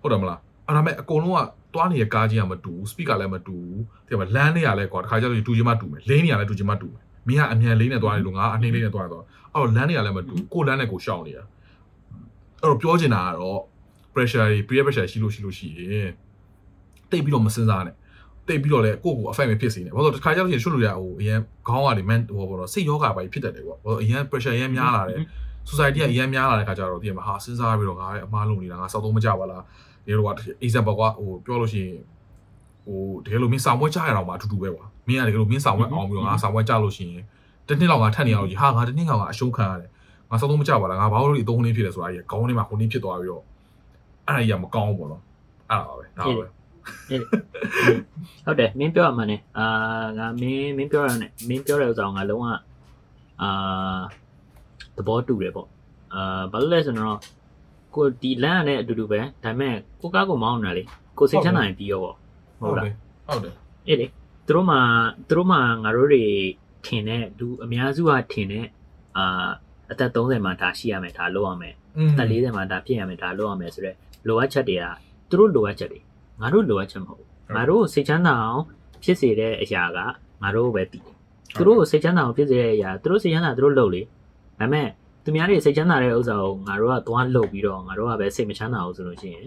[0.01, 1.39] ဟုတ်တယ်မလားအဲ့ဒါမဲ့အကုန်လုံးက
[1.73, 11.43] သွားနေတဲ့ကားကြီးကမတူဘူး speaker လည်းမတူဘူးတည်မလားလမ်းတွေကလည်းကွာတခါကျတော့တူချင်းမှတူမယ်လင်းတွေကလည်းတူချင်းမှတူမယ်မင်းကအမြန်လေးနဲ့သွားတယ်လို့ငါအနှင်းလေးနဲ့သွားတယ်တော့အဲ့တော့လမ်းတွေကလည်းမတူကိုလမ်းနဲ့ကိုရှောင်နေတာ
[12.61, 13.59] အဲ့တော့ပြောချင်တာကတော့
[14.13, 16.11] pressure တွေ peer pressure ရှိလို့ရှိလို့ရှိရင်
[17.11, 17.95] တိတ်ပြီးတော့မစင်စားနဲ့
[18.47, 25.21] တိတ်ပြီးတော့လည်းကိုယ့်ကို affect မဖြစ်စေနဲ့ဘာလို့တခါကျတော့ရှင်ရွှတ်လို့ရဟိုအရင်ခေါင်းကနေ man ဟိုဘောတော့စိတ်ယောဂပါဖြစ်တတ်တယ်ကွာဘာလို့အရင် pressure ရမ်းများလာတယ်
[25.69, 29.63] society ကအရင်များလာတဲ့ခါကျတော့ဒီမှာဟာစဉ်းစားပြီးတော့ငါရဲ့အမားလုံးနေတာငါစောက်သုံးမကြပါလား
[30.05, 30.29] ဒီလိုက
[30.65, 31.99] example ကွာဟိုပြောလို့ရှိရင်
[32.85, 37.23] ဟိုတကယ်လို့မင်းဆောင်ပွဲကြားရအောင်မှာအတူတူပဲကွာမင်းကတကယ်လို့မင်းဆောင်ပွဲအောင်ပြီးတော့ငါဆောင်ပွဲကြားလို့ရှိရင်
[37.67, 39.89] တစ်နှစ်လောက်ငါထပ်နေရလို့ကြီးဟာငါတစ်နှစ်ကောင်ကအရှုံးခံရတယ်
[40.29, 43.43] ငါစောက်သုံးမကြပါလားငါဘာလို့ဒီအသုံးခင်းဖြစ်လဲဆိုတာကြီးခေါင်းထဲမှာခုန်နေဖြစ်သွားပြီးတော့
[44.27, 45.21] အဲ့ဒါကြီးကမကောင်းဘူးပေါ့နော်
[45.69, 46.45] အဲ့ဒါပါပဲဒါပါပဲ
[48.45, 49.65] ဟုတ်တယ်မင်းပြောရမှန်းねအာ
[50.17, 52.45] ငါမင်းမင်းပြောရနဲ့မင်းပြောတဲ့ဥစ္စာကိုငါလုံးဝ
[53.41, 53.99] အာ
[54.97, 55.67] သဘောတူတယ်ပေါ့
[56.13, 57.19] အာဘာလို့လဲဆိုတော့
[57.95, 60.83] ကိုဒီလမ်းနဲ့အတူတူပဲဒါပေမဲ့ကိုကားကိုမောင်းနေတာလေ
[61.17, 62.15] ကိုစိတ်ချမ်းသာရင်ပြီးရောပေါ့
[62.59, 62.85] ဟုတ်လား
[63.27, 63.55] ဟုတ်တယ်
[63.87, 64.05] အေးလေ
[64.47, 64.77] သူတို့မှ
[65.29, 66.23] သူတို့မှငါတို့တွေ
[66.85, 68.65] ထင်တဲ့လူအများစုကထင်တဲ့
[69.17, 69.49] အာ
[69.91, 74.85] အသက်30မှာဒါရှိရမယ်ဒါလုပ်ရမယ်อืมအသက်40မှာဒါဖြစ်ရမယ်ဒါလုပ်ရမယ်ဆိုတော့လိုအပ်ချက်တွေက
[75.29, 75.99] သူတို့လိုအပ်ချက်တွေ
[76.41, 78.63] ငါတို့လိုအပ်ချက်မဟုတ်ဘူးငါတို့စိတ်ချမ်းသာအောင်
[79.03, 79.99] ဖြစ်စေတဲ့အရာက
[80.43, 81.15] ငါတို့ပဲတည်တယ်
[81.57, 84.07] သူတို့ကိုစိတ်ချမ်းသာအောင်ဖြစ်စေတဲ့အရာသူတို့စိတ်ချမ်းသာသူတို့လုပ်လေဒါ
[84.59, 84.87] ပေမဲ့
[85.23, 89.45] သူများတွေစိတ်ချမ်းသာတဲ့ဥစ္စာကိုငါတို့ကသွားလုပ်ပြီးတော့ငါတို့ကပဲစိတ်မချမ်းသာအောင်ဆိုလို့ရှိရင်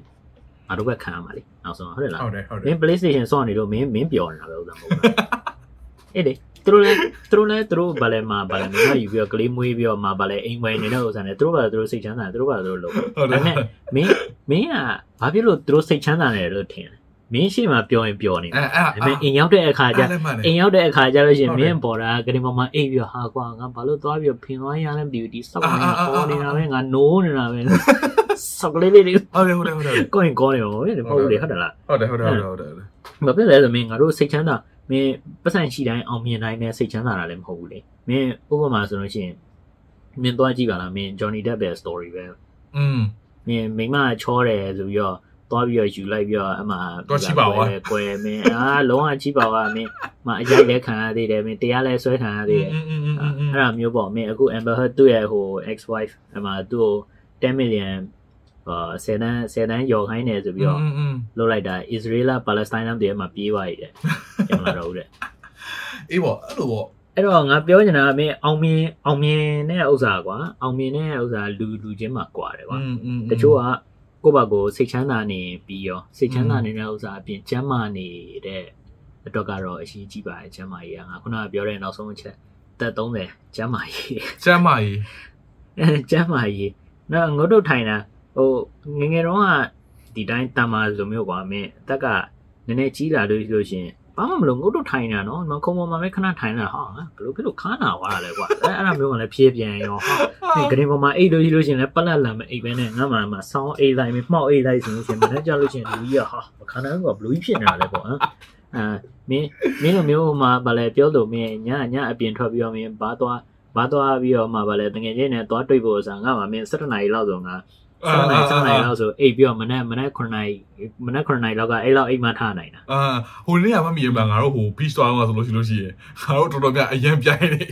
[0.69, 5.05] ငါတို့ပဲခံရမှာလေနောက်ဆုံးဟုတ်တယ်လားဟုတ်တယ်ဟုတ်တမယ်င်း PlayStation ဆော့နေလို့မင်းမင်းပျော်နေတာပဲဥစ္စာမဟုတ်လား
[6.15, 6.33] အေးလေ
[6.65, 6.99] သူတို့လည်း
[7.31, 13.57] သူတို့လည်းသူတို့ဘာလဲမှာဘာလဲမင်းကယူပြီးတော့ကလေးမွေးပြီးတော့မှာဘာလဲအိမ်ဝယ်နေတဲ့ဥစ္စာနဲ့သူတို့ဘာလဲသူတို့စိတ်ချမ်းသာသူတို့ဘာလဲသူတို့လုပ်ဟုတ်တယ်ဒါပေမဲ့
[13.95, 14.11] မင်း
[14.51, 14.75] မင်းက
[15.21, 16.97] ဘာဖြစ်လို့သူတို့စိတ်ချမ်းသာတယ်လို့ထင်လဲ
[17.35, 27.61] မင်းရှိမှပြောရင်ပြောနေအဲတယ်အဲ့ဒါပေမဲ့အိမ်ရောက်တဲ့အခါကျအဲ့လည်းမှန်တယ်အိမ်ရောက်တဲ့အခါကျလို့ရှိရင်ဟုတ်မတယ်င်းပေါ်တာကလေးမမအိပ်ပြီးတော့ဟာကွာငါဘာလို့သွားပြီးတော့ဖင်သွားရလဲမသိဘူးဒီစောက်နေအာအာအာပေါ်နေတာပဲငါနိုးနေတာပဲ
[28.59, 32.71] စောက်ကလေးလေးတွေဟုတ်တယ်ဟုတ်တယ်ဟုတ်တယ်ကိုရင်ကောနေရောမဟုတ်ဘူးလေဟုတ်တယ်လားဟုတ်တယ်ဟုတ်တယ်ဟုတ်တယ်ဟုတ်တယ်
[33.27, 34.57] ဘာဖြစ်လဲဆိုမင်းငါတို့စိတ်ချမ်းသာ
[34.91, 35.13] မင်း
[35.43, 37.79] ပတ်စံရှိတိုင်းအောင်မြင်တိုင်းနဲ့စိတ်ချမ်းသာတာလည်းမဟုတ်ဘူးလေ
[38.09, 39.35] မင်းဥပမာဆိုလို့ရှိရင်
[40.23, 42.25] မင်းသွားကြည့်ပါလားမင်း Johnny Depp ရဲ့ story ပဲ
[42.77, 43.01] อืม
[43.47, 45.17] မင်းမိမချောတယ်ဆိုပြီးတော့
[45.55, 46.77] သွားပြီးတော့ယူလိုက်ပြီးတော့အမှ
[47.09, 49.91] တော့ချိပါဝါကွယ်မင်းအာလုံးဝချိပါဝါမင်း
[50.27, 52.73] မအရိုက်လဲခံရသေးတယ်မင်းတရားလဲဆွဲခံရသေးတယ်
[53.53, 56.95] အဲ့ဒါမျိုးပေါ့မင်းအခု Amber Heard သူ့ရဲ့ဟို ex wife အမှသူ့ကို
[57.43, 57.99] 10 million
[58.69, 60.81] အာဆယ်တန်းဆယ်တန်းယော်ခိုင်းတယ်ဆိုပြီးတော့
[61.39, 63.93] လုတ်လိုက်တာ Israel Palestine တွေမှာပြေးသွားရတယ်
[64.49, 65.09] ကျွန်တော်တို့တဲ့
[66.11, 72.79] အေးပေါ့အဲ့လိုပေါ့အဲ့တော့ငါပြောချင်တာကမင်းအောင်မြင်အောင်မြင်တဲ့ဥစ္စာကွာအောင်မြင်တဲ့ဥစ္စာလူလူချင်းမှာကွာတယ်ကွာ
[73.31, 73.63] တချို့က
[74.25, 78.09] ကိုယ့်ဘာကိုစိတ်ချမ်းသာနေပြီးရောစိတ်ချမ်းသာနေတဲ့ဥစ္စာအပြင်ကျမ်းမာနေ
[78.47, 78.63] တဲ့
[79.27, 82.35] အတွက်ကတော့အရေးကြီးပါတယ်ကျမ်းမာရေးကငါခုနကပြောတဲ့နောက်ဆုံးအချက်
[82.81, 85.01] သက်30ကျမ်းမာရေးကျမ်းမာရေး
[85.81, 86.73] အဲကျမ်းမာရေး
[87.13, 87.97] နော်ငုတ်တို့ထိုင်တာ
[88.37, 88.51] ဟို
[88.99, 89.47] ငယ်ငယ်တော့က
[90.15, 92.07] ဒီတိုင်းတမ္မာလိုမျိုးကွာမင်းအသက်က
[92.67, 100.15] နည်းနည်းကြီးလာလို့လို့ရှရင် ဘာမှမလို့ငုတ်တို့ထိုင်တာနော်မခုံပေါ်မှာပဲခဏထိုင်တာဟာဘယ်လိုဖြစ်လို့ခါနာသွားတာလဲကွာအဲအဲ့ဒါမျိုးကလည်းဖြည့်ပြန်ရောဟာ
[100.57, 108.19] ဒီဂရင်ပေါ်မှာအိတ်လို့ရှိလို့ရှရင်လည်းပလက်လာမယ်အိတ်ပဲနဲ့ငါမှမှဆောင်းအိတ်လိုက်မယ်မှောက်အိတ်လိုက်ဆိုလို့ရှရင်မနေ့ကြလို့ရှရင်လူကြီးကဟာမခံနိုင်ဘူးကဘလူးကြီးဖြစ်နေတာလဲပေါ့ဟမ်
[108.77, 108.85] အာ
[109.31, 109.49] မင်း
[109.83, 113.41] မင်းလိုမျိုးမှာဗာလဲပြောလို့မင်းညညအပြင်ထွက်ပြီးတော့မင်းဘာသွား
[113.77, 117.55] ဘာသွားပြီးတော့မှဗာလဲတကယ်ချင်းနဲ့သွားတွေ့ဖို့ဆိုတာငါမှမင်း7နာရီလောက်ဆိုငါ
[118.13, 120.53] 7နာရီ7နာရီလောက်ဆိုအိတ်ပြီးတော့မနေ့မနေ့9နာရီ
[121.07, 123.01] မနေ့9နာရီလောက်ကအဲ့လောက်အိတ်မှထားနိုင်တာအာ
[123.47, 125.93] ဟိုနေ့ကမမီရမှာငါတို့ဟို beach သွားတော့ဆိုလို့ရှိလို့ရှိရင်
[126.23, 127.65] ငါတို့တော်တော်များအရင်ပြိုင်နေ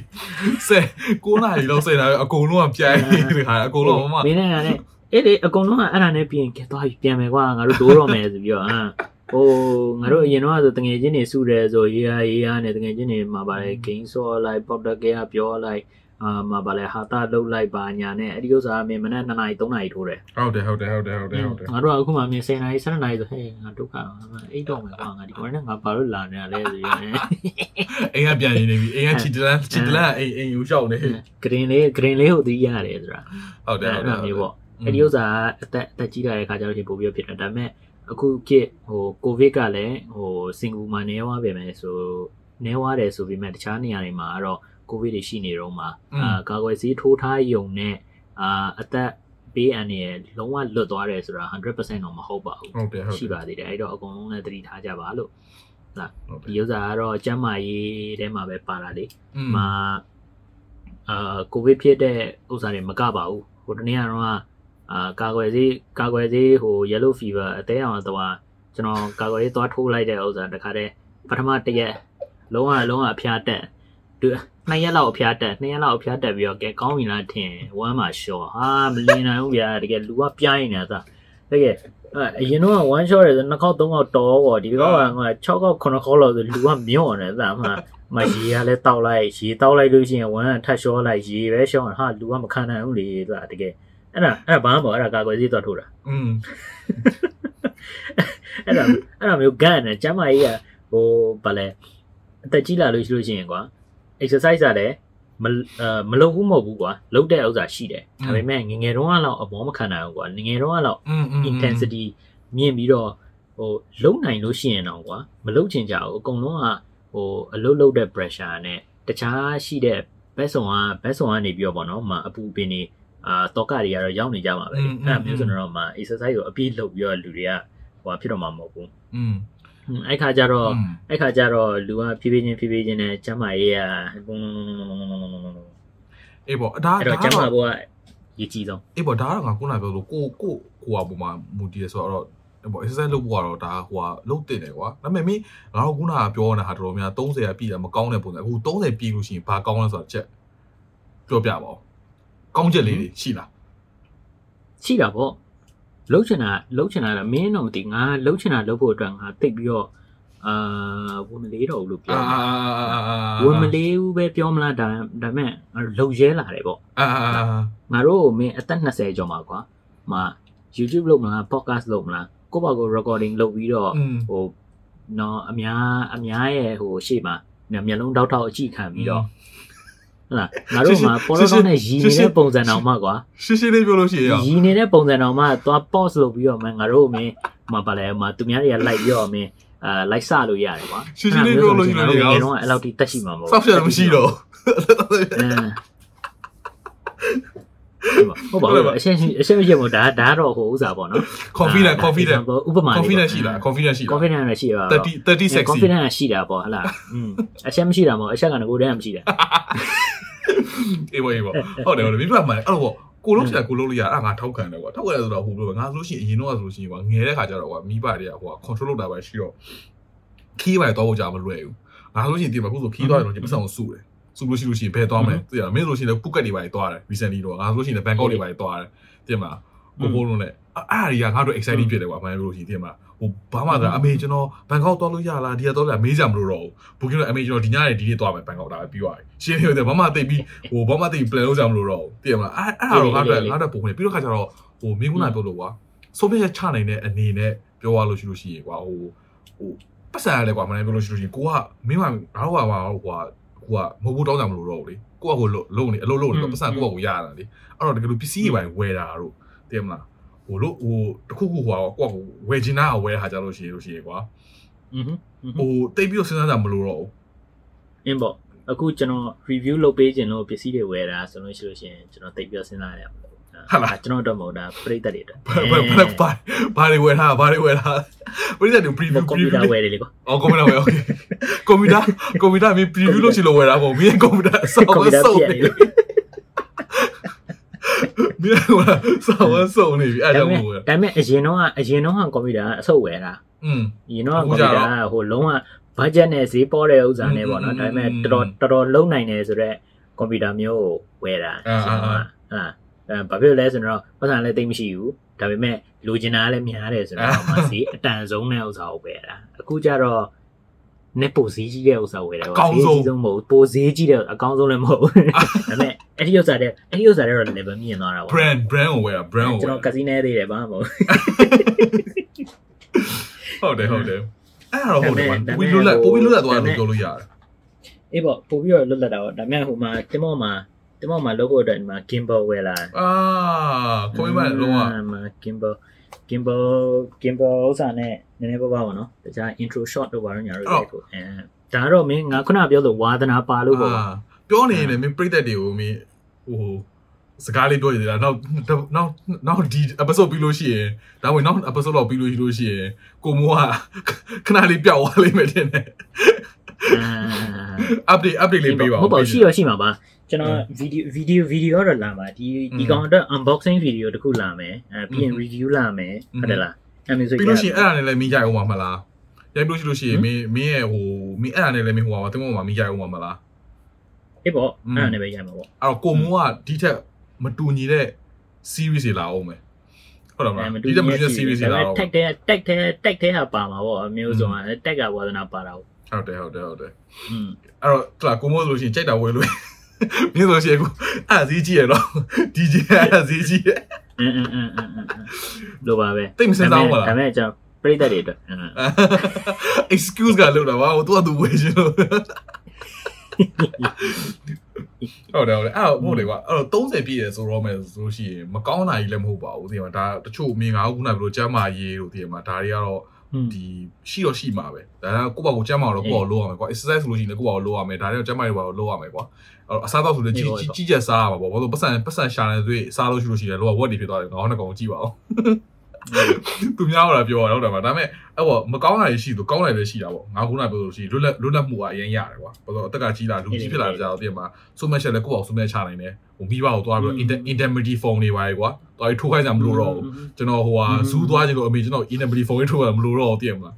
[0.68, 0.84] ဆယ်
[1.24, 4.80] 9နာရီလောက်ဆက်တာအကုန်လုံးကပြိုင်နေခါအကုန်လုံးမမမင်းနဲ့ကလည်း
[5.12, 8.88] အဲ့လေအကုန်လုံးကအဲ့ဒါနဲ့ပြင်ကဲသွားပြီပြန်မယ်ကွာငါတို့ဒိုးတော့မယ်ဆိုပြီးတော့ဟမ်
[9.32, 9.46] ဟို
[10.00, 15.82] ငါတို့အရင်တော့ဆိုတငယ်ချင်းတွေစုတယ်ဆိုရေးရရေးရနဲ့တငယ်ချင်းတွေမှာပါတယ်ဂိမ်းဆော့လိုက်ပေါက်တက်ကဲပြောလိုက်
[16.22, 23.94] အာမဗာလဲဟာတာလုတ်လိုက်ပါညာနဲ့အဲ့ဒီဥစ္စာကမင်းမနေ့2နာရီ3နာရီထိုးတယ်ဟုတ်တယ်ဟုတ်တယ်ဟုတ်တယ်ဟုတ်တယ်ဟုတ်တယ်ငါတို့ကအခုမှမင်း10နာရီ7နာရီဆိုဟဲ့ငါဒုက္ခ
[24.52, 27.14] အိတ်တော့မယ်ကွာငါဒီကွာနဲ့ငါဘာလို့လာနေရလဲဆိုရင်
[28.14, 33.24] အိမ်ကပြန်နေပြီအိမ်ကချီတလန်ချီတလန်အိမ်အိမ်ယူရှောက်နေဟုတ်ဂရင်လေးဂရင်လေးကိုသိရတယ်ဆိုတာတယ်
[33.66, 34.52] ဟုတ်တယ်အဲ့လိုမျိုးပေါ့
[34.84, 37.70] အဲ့ဒီဥစ္စာကအသက်အသက်ကြီးလာတဲ့ခါကျတော့ဒီပို့ပြီးဖြစ်တယ်ဒါပေမဲ့
[38.10, 41.96] အခုခေတ်ဟိုကိုဗစ်ကလည်းဟိုစင်ကူမှာနေသွားပြီမယ်ဆို
[42.64, 44.58] နေသွားတယ်ဆိုပြီးမဲ့တခြားနေရာတွေမှာကတော့
[44.92, 45.88] ကိုဗစ်တွေရှိနေတော့မှာ
[46.22, 47.94] အာကာကွယ်ဆေးထိုးထားယုံနဲ့
[48.40, 49.10] အာအသက်
[49.54, 50.04] ပေးအန်ရ
[50.38, 55.30] လုံးဝလွတ်သွားတယ်ဆိုတာ100%တော့မဟုတ်ပါဘူးဟုတ်တယ်ဟုတ်ရှိပါသေးတယ်အဲ့တော့အကုန်လုံးလည်းသတိထားကြပါလို့
[56.28, 59.04] ဟုတ်တဒီယ်ဥစ္စာကတော့ကျန်းမာရေးထဲမှာပဲပါလာလေ
[59.36, 59.66] อืมမှာ
[61.08, 62.18] အာကိုဗစ်ဖြစ်တဲ့
[62.52, 64.24] ဥစ္စာတွေမကပါဘူးဟိုတနေ့ကတော့
[64.92, 68.34] အာကာကွယ်ဆေးကာကွယ်ဆေးဟို yellow fever အသေးအောင်တော့
[68.74, 70.90] ကျွန်တော်ကာကွယ်ဆေးသွားထိုးလိုက်တဲ့ဥစ္စာတခါတည်း
[71.28, 71.94] ပထမတစ်ရက်
[72.54, 73.62] လုံးဝလုံးဝအဖျားတက်
[74.22, 74.28] သူ
[74.68, 81.00] နှစ်ရက်လောက်အဖျားတက်နှစ်ရက်လောက်အဖျားတက်ပြီးတော့ကဲကောင်းပြီလားထင်ဝမ်းမှာလျှော့ဟာမလင်းနိုင်ဘူးဗျာတကယ်လူကပြိုင်းနေတာ
[81.50, 81.74] သတကယ်
[82.14, 87.68] အဲအရင်တော့ one shot ရဲနှစ်ခေါက်သုံးခေါက်တော်ပေါ့ဒီကောက်ကငါ6ခေါက်9ခေါက်လောက်ဆိုလူကမြော့နေသလားမှ
[88.14, 93.72] မရေကလည်းတောက်လိုက်ရေတောက်လိုက်လို့ရှိရင်ဝမ်းကထတ်လျှောလိုက်ရေပဲလျှောဟာလူကမခံနိုင်ဘူးလေသလားတကယ်
[94.14, 96.28] အဲ့ဒါအဲ့ဒါဘာမှမဟုတ်အဲ့ဒါကာကွယ်ဆေးသွားထိုးတာอืม
[98.66, 98.84] အဲ့ဒါ
[99.18, 100.48] အဲ့ဒါမျိုးကန်နဲ့ကျမ်းမာရေးက
[100.90, 101.06] ဟို
[101.44, 101.66] ဗာလဲ
[102.44, 103.60] အသက်ကြီးလာလို့ရှိလို့ရှိရင်ကွာ
[104.24, 104.94] exercise ကလည်း
[105.42, 105.46] မ
[106.10, 111.00] မလုပ်ဘူးမဟုတ်ဘူးကွာလုပ်တဲ့ဥစ္စာရှိတယ်ဒါပေမဲ့ငငယ်တုန်းကလောက်အပေါ်မခံနိုင်ဘူးကွာငငယ်တုန်းကလောက်
[111.50, 112.04] intensity
[112.56, 113.10] မြင့်ပြီးတော့
[113.56, 113.70] ဟို
[114.02, 116.66] လုံနိုင်လို့ရှိရင်တော့ကွာမလုံချင်ကြဘူးအကုန်လုံးက
[117.12, 119.98] ဟိုအလုပ်လုပ်တဲ့ pressure နဲ့တခြားရှိတဲ့
[120.36, 122.80] ဘက်ဆောင်ကဘက်ဆောင်ကနေပြီးတော့ဗောနော်မအပူပင်နေ
[123.26, 127.52] အာတော့ကတွေကတော့ရောက်နေကြမှာပဲအဲ့ဒါမျိုးဆိုတော့မှ exercise ကိုအပြည့်လုပ်ပြီးတော့လူတွေက
[128.02, 129.34] ဟိုဖြစ်တော့မှာမဟုတ်ဘူးอืม
[130.08, 133.80] အဲ့ခါကျတော့อืมအဲ့ခါကျတော့လူကဖြည်းဖြည်းချင်းဖြည်းဖြည်းချင်းနဲ့ကျမ်းမာရေးက
[134.26, 134.38] ဘုံ
[136.48, 137.68] အေးပေါ့ဒါအဲ့ဒါတော့ကျမ်းမာတော့ဖို့က
[138.40, 142.24] ရည်ကြီးဆုံးအေးပေါ့ဒါကတော့ငါခုနကပြောလို့ကိုကိုကိုဟာပုံမှာမူတည်ရဆိုတော့
[142.72, 145.40] ပေါ့ exercise လုပ်ဖို့ကတော့ဒါဟိုဟာလုပ်တင်တယ်ကွာဒါပေမဲ့မင်း
[145.74, 150.26] ငါတို့ခုနကပြောနေတာတော်တော်များ30ကပြည်တာမကောင်းတဲ့ပုံစံအခု30ပြည်လို့ရှိရင်ဘာကောင်းလဲဆိုတာချက်
[151.28, 151.78] ပြောပြပါဦး
[152.56, 153.48] ကောင်းချက်လေးတွေရှိလား
[154.84, 155.30] ရှိတာပေါ့
[156.12, 159.86] လှုပ်ချင်တာလှုပ်ချင်တာကမင်းတော့မသိငါလှုပ်ချင်တာလှုပ်ဖို့အတွက်ငါတိတ်ပြီးတော့
[160.46, 162.38] အာဝင်မလေးတော့ဘူးလို့ပြောအာ
[163.40, 167.06] တယ်ဝင်မလေးဘူးပဲပြောမလားဒါဒါပေမဲ့ငါလှုပ်ရဲလာတယ်ပေါ့အာ
[167.92, 169.58] ငါတို့မင်းအသက်20ကျော်မှာကွာ
[170.12, 170.14] မ
[170.76, 174.44] YouTube လုပ်မလား podcast လုပ်မလားကိုယ့်ဘာကို recording လုပ်ပြီးတော့อืมဟို
[175.18, 175.82] နော်အများ
[176.14, 177.34] အများရဲ့ဟိုရှေ့မှာ
[177.72, 179.22] မျက်လုံးတောက်တောက်အကြည့်ခံပြီးတော့
[180.32, 183.14] ဟုတ်လားငါတို့မှာပေါ်တော့နဲ့ရည်နေတဲ့ပုံစံတော်မှကွာ
[183.44, 187.32] ရှင်းရှင်းလေးပြောလို့ရှိရင်ရောရည်နေတဲ့ပုံစံတော်မှသွား pause လုပ်ပြီးတော့မှငါတို့မင်း
[187.72, 189.48] မပါလဲမသူများတွေက like ပြီးတော့မင်း
[189.84, 194.30] အာ like စလို့ရတယ်ကွာရှင်းရှင်းလေးပြောလို့ရှိရင်ငါလေတို့ကောငယ်တော့အဲ့လောက်ထိတက်ရှိမှာမဟုတ်စောက်ချက်မရှိတော့
[198.52, 201.22] ဟုတ်ပါဘူးအရှင်းအရှင်းမရှိမို့ဒါဒါတော့ဟိုဥစားပေါ့နော်
[201.58, 206.84] confident confident ဥပမာ confident ရှိလား confident ရှိလား confident လည်းရှိပါ30 30 sexy confident ရှိတာပေါ့ဟလား
[207.14, 207.30] อืม
[207.68, 209.22] အရှက်မရှိတာမဟုတ်အရှက်ကငကိုတည်းမရှိတာ
[211.14, 211.52] အေးဘောအေးဘော
[211.86, 212.94] ဟုတ်တယ်ဟုတ်တယ်မိဘမှန်အဲ့တော့
[213.26, 219.52] ကိုလုံးချင်ကိုလုံးလို့ရအဲ့ငါထောက်ခံတယ်ကွာထောက်ခံတယ်ဆိုတော့ဟိုလိုငါဆိုလို့ရှိရင်အရင်တော့ဆိုလို့ရှိရင်ကွာငယ်တဲ့ခါကျတော့ကွာမိဘတွေကဟို control လုပ်တာပဲရှိတော့
[220.60, 221.74] ခီးပါတော့ဖို့ကြာမလွယ်ဘူး
[222.14, 224.02] ငါဆိုလို့ရှိရင်ဒီမှာခုဆိုခီးသွားတယ်တော့ဒီပတ်စံကိုစုတယ်
[224.38, 228.88] စုလို့ရှိလို့ရှိရင်ဘယ်သွားမလဲသိရမင်းဆိုလို့ရှိရင်ပူကတ်တွေပါသွားတယ် recently တော့ငါဆိုလို့ရှိရင်ဘန်ကောက်တွေပါသွားတယ်
[229.26, 229.58] သိမလား
[230.00, 236.66] ကိုကိုလုံးနဲ့အဲ့အရာကငါတို့ excited ဖြစ်တယ်ကွာမှန်လို့ရှိရင်သိမလားဟိုဘာမှသာအမေကျွန်တော်ဘန်ကောက်သွားလို့ရလားဒီကတော့လည်းမေးကြမလို့တော့
[236.98, 244.48] ဘူးဘုကင်းတော့အမေကျွန်တော်ဒီညနေဒီနေ့သွားမယ်ဘန်ကောက်ဒါပဲပြီးသွားပြီရှင်းနေတယ်ဘာမှသိပြီးဟိုဘာမှသိ plan လုပ်ကြမလို့တော့ဘူးသိရမလားအဲ့အဲ့တော့ငါတို့ငါတို့ပုံနေပြီးတော့ခါကျတော့
[244.80, 245.68] ဟိုမင်းခုနပြောလို့ကွာ
[246.18, 248.98] ဆိုပြချက်ချနိုင်တဲ့အနေနဲ့ပြောရလို့ရှိလို့ရှိရင်ကွာဟို
[249.58, 249.70] ဟို
[250.12, 251.50] ပတ်စံရတယ်ကွာမနေ့ပြောလို့ရှိလို့ရှိရင်ကိုက
[251.88, 252.08] မင်းကငါ
[252.44, 253.18] တို့ကဟိုဟိုကို
[253.66, 257.44] ကိုကမဟုတ်ဘူးတောင်းတာမလို့တော့ဘူးလေကိုကကိုလုံနေအလုပ်လုပ်နေတော့ပတ်စံကိုကကိုရရတာလေ
[257.78, 259.32] အဲ့တော့တကယ်လို့ပစ္စည်းတွေပိုင်းဝယ်တာတို့
[259.70, 260.04] သိမလား
[260.46, 260.98] ဟိုလို့ဟို
[261.28, 264.18] တခုခုဟိုကွာကိုဝယ်ချင်တာဝယ်တာကြလို့ရှိရလို့ရှိရကွာ
[264.94, 265.04] อือ
[265.58, 267.10] ဟိုတိတ်ပြီးတော့စဉ်းစားတာမလို့တော့ဘူး
[268.06, 268.34] အင်းပေါ့
[268.70, 273.08] အခုကျွန်တော် review လုပ်ပေးခြင်းလို့ပစ္စည်းတွေဝယ်တာဆိုလို့ရှိလို့ရှင်ကျွန်တော်တိတ်ပြီးတော့စဉ်းစားရတယ်
[273.82, 275.38] မှာကျွန်တော်တော့မဟုတ်တာပြိတ္တတွေအတွက်
[275.70, 276.30] ဘာဘာဘာ
[276.76, 277.98] ဘာတွေဝယ်ထားဘာတွေဝယ်ထား
[278.58, 280.98] ပြိတ္တတွေ preview ကွန်ပျူ preview တာဝယ်တယ်လေကွာအော်ကွန်ပျူတာဝယ် okay
[281.68, 282.00] ကွန်ပျူတာ
[282.40, 284.88] ကွန်ပျူတာမင်း preview လုပ်ချင်လို့ဝယ်တာပေါ့မင်းကွန်ပျူတာစောင်း
[285.24, 285.70] စုံနေပြီ
[288.42, 288.72] မင်းက
[289.26, 293.32] စောင်းစုံနေပြီအဲ့ဒါကြောင့်ပေမို့မဲ့ဒါပေမဲ့အရင်တော့အရင်တော့ကွန်ပျူတာအဆုတ်ဝယ်တာ
[293.64, 294.82] อืมအရင်တော့ကွန်ပျူတာ
[295.12, 295.50] ဟိုလုံးဝ
[295.98, 299.76] budget နဲ့ဈေးပေါ်တဲ့ဥစ္စာနဲ့ပေါ့နော်ဒါပေမဲ့တော်တော်တော်လုံးနိုင်တယ်ဆိုတော့
[300.18, 300.92] ကွန်ပျူတာမျိုးကို
[301.24, 301.94] ဝယ်တာဟာ
[302.52, 302.62] အဲ
[303.30, 310.22] ဘာဖြစ်လဲဆိုတော့ပတ်စံလည်းသိမရှိဘူးဒါပေမဲ့လိုချင်တာလည်းများတယ်ဆိုတော့မှဈေးအတန်ဆုံးတဲ့ဥစ္စာကိုဝယ်တာအခုကျတော့
[311.20, 315.06] နဲ့ပိုဈေးကြီးတဲ့ဥစ္စာဝယ်တယ်ပေါ့ဈေးကြီးဆုံးမဟုတ်ပိုဈေးကြီးတဲ့အကောင်းဆုံးလည်းမဟုတ်ဒါ
[315.68, 320.84] ပေမဲ့အဲ့ဒီဥစ္စာတဲ့အဲ့ဒီဥစ္စာတဲ့တော့ level မြင်သွားတာပေါ့ brand brand ကိုဝယ်တာ brand ကိုကျွန်ဝယ်တော်ကစီနဲသေးတယ်ဘာမှမဟုတ်
[323.62, 324.20] ဟုတ်တယ်ဟုတ်တယ်
[324.72, 327.26] အဲ့ဒါတော့ဟုတ်တယ်ကွာဒါပေပိုမဲ့ပြီးလွတ်လပ်ဟိုပိုပြီးလွတ်လပ်သွားတယ်ဒါပေမဲ့လို့ပြောလို့ရတယ်
[328.12, 330.52] အေးပေါ့ပို့ပြီးတော့လွတ်လပ်တာပေါ့ဒါပေမဲ့ဟိုမှာတင်မော့မှာ
[331.02, 333.10] တင်မော့မှာ logo အတွက်ဒီမှာ gimbal ဝယ်လာအာ
[334.16, 334.78] ကိုမင်းမလုံးဝ
[335.12, 335.74] မှာ gimbal
[336.28, 336.62] gimbal
[337.22, 341.20] gimbal ဥစ္စာနဲ့နည်းနည်းပါးပါပါနော်တခြား intro shot တို့ပါတော့ညာတို့ရိုက်ဖို့အဲ
[341.74, 344.14] ဒါတော့မင်းငါခုနပြောလို့ဝါသနာပါလို့ပေါ့ကွာအာ
[344.48, 345.98] ပြောနေရင်လည်းမင်းပြိသက်တွေကိုမင်း
[346.46, 346.72] ဟို
[347.46, 348.36] စကားလေးပြောရသေးတာနောက်
[348.96, 349.10] နောက်
[349.46, 350.88] နောက်ဒီ episode ပြီးလို့ရှိရင်
[351.22, 352.88] ဒါဝင်နောက် episode တော့ပြီးလို့ရှိလို့ရှိရင်
[353.24, 354.10] ကိုမိုးက
[354.46, 355.86] ခဏလေးပျောက်သွားလိမ့်မယ်တင်တယ်
[358.12, 359.90] update update လေးပေးပါဦးဟုတ်ပါဘူးရှိရရှိမှာပါ
[360.30, 362.46] ကျွန်တော် video video video တော့လာမှာဒီ
[362.78, 366.74] ဒီကောင်အတွက် unboxing video တခုလာမယ်အဲပြီးရင် review လာမယ်ဟုတ်တယ်လား
[367.08, 368.98] အဲ့မျိုးဆိုပြီးလို့ရှိရင်အဲ့ဒါနဲ့လည်းမင်းကြိုက်အောင်ပါမလား
[369.56, 371.06] ရိုက်လို့ရှိလို့ရှိရင်မင်းမင်းရဲ့ဟို
[371.42, 373.36] မင်းအဲ့ဒါနဲ့လည်းမင်းဟိုပါတင်မောမှာမင်းကြိုက်အောင်ပါမလား
[374.44, 376.96] အေးပေါ့အဲ့ဒါနဲ့ပဲရမှာပေါ့အဲ့တော့ကိုမိုးကဒီထက်
[377.42, 378.06] မတူညီတဲ့
[378.72, 379.60] series တွေလာအောင်မယ်
[380.36, 384.56] ဟုတ်တယ်မလားဒီထက်မတူညီတဲ့ series တွေလာအောင်တက်တဲ့တက်တဲ့တက်တဲ့ဟာပါမှာပေါ့အမျိုးစုံက
[384.86, 386.92] တက်ကဝါသနာပါတာပေါ့ ဟုတ်တယ်ဟုတ်တယ်ဟုတ်တယ်
[387.30, 387.48] อืม
[387.82, 389.48] အဲ့တော့တလားကိုမိုးဆိုလို့ရှိရင်ကြိုက်တာဝယ်လို့
[390.34, 390.90] မင်းဆိုလို့ရှိရင်ကို
[391.30, 392.04] အဲ့ဈေးကြီးရတော့
[392.56, 392.74] DJ
[393.12, 393.70] အဲ့ဈေးကြီးရ
[394.20, 394.90] အင်းအင်းအင်းအင်း
[395.86, 398.38] လိုပါပဲတိတ်မစင်စားဘူးမလားဒါပေမဲ့ကျွန်တော်ပြိတ္တတွေအတွက်
[399.94, 401.90] excuse ကလောက်တာပါဟိုသူကသူဝယ်ချင်လို့
[405.32, 413.00] ဟုတ်တယ်ဟုတ်တယ်အဲ့တော့ဟုတ်တယ်ကွာအဲ့တော့30ပြည့်ရဆိုတော့မယ်ဆိုလို့ရှိရင်မကောင်းတာကြီးလည်းမဟုတ်ပါဘူးဒီမှာဒါတချို့မင်းငါခုနကပြောကျမ်းမာရေးတို့ဒီမှာဒါတွေကတော့
[413.52, 413.64] ဒီ
[414.10, 419.24] ရှိတော့ရှိမှာပဲဒါကကိုယ့်ဘာကိုကျမ်းမာတော့ကိုယ့်ဘာကိုလုပ်ရမယ်ကွာ exercise ဆိုလို့ရှိရင်လည်းကိုယ့်ဘာကိုလုပ်ရမယ်ဒါတွေကကျမ်းမာရေးဘာကိုလုပ်ရမယ်ကွာ
[419.68, 425.10] အဲ့တော့အစားတော့ဆိုလည်းကြီးကြီးကြီးကျက်စားရမှာပေါ့ဘာလို့ပတ်စံပတ်စံရှာနေသွေးစားလို့ရှိလို့ရှိရင်လောကဝက်တွေဖြစ်သွားတယ်ငါတို့ကောင်ကြည့်ပါဦး
[426.78, 434.46] သူများတော့ပြောရတော့တယ်မှာဒါပေမဲ့အဲ့ပေါ့မကောင်းတာတွေရှိသူကောင်းတယ်လည်းရှိတာပေါ့ငါခုနပြောလို့ရှိရင်လွတ်လပ်လွတ်လပ်မှုကအရင်ရတယ်ကွာဘာလို့အသက်ကကြီးလာလူကြီးဖြစ်လာကြတော့ပြင်မှာ
[434.78, 438.70] စုမဲ့ချက်လည်းကိုယ့်ဘာကိုစုမဲ့ချနိုင်တယ်ဟိုမိဘကိုသွားပြီးတော့ indemnity phone တွေပါကွာ
[439.01, 440.03] သွားပြီးထိုးခိုင်းကြမလို့တော့ဘူး
[440.37, 443.75] ကျွန်တော်ဟိုဟာဇူးသွားခြင်းလို့အမေကျွန်တော် inability phone ထုတ်ရမလို့တော့တည်မလား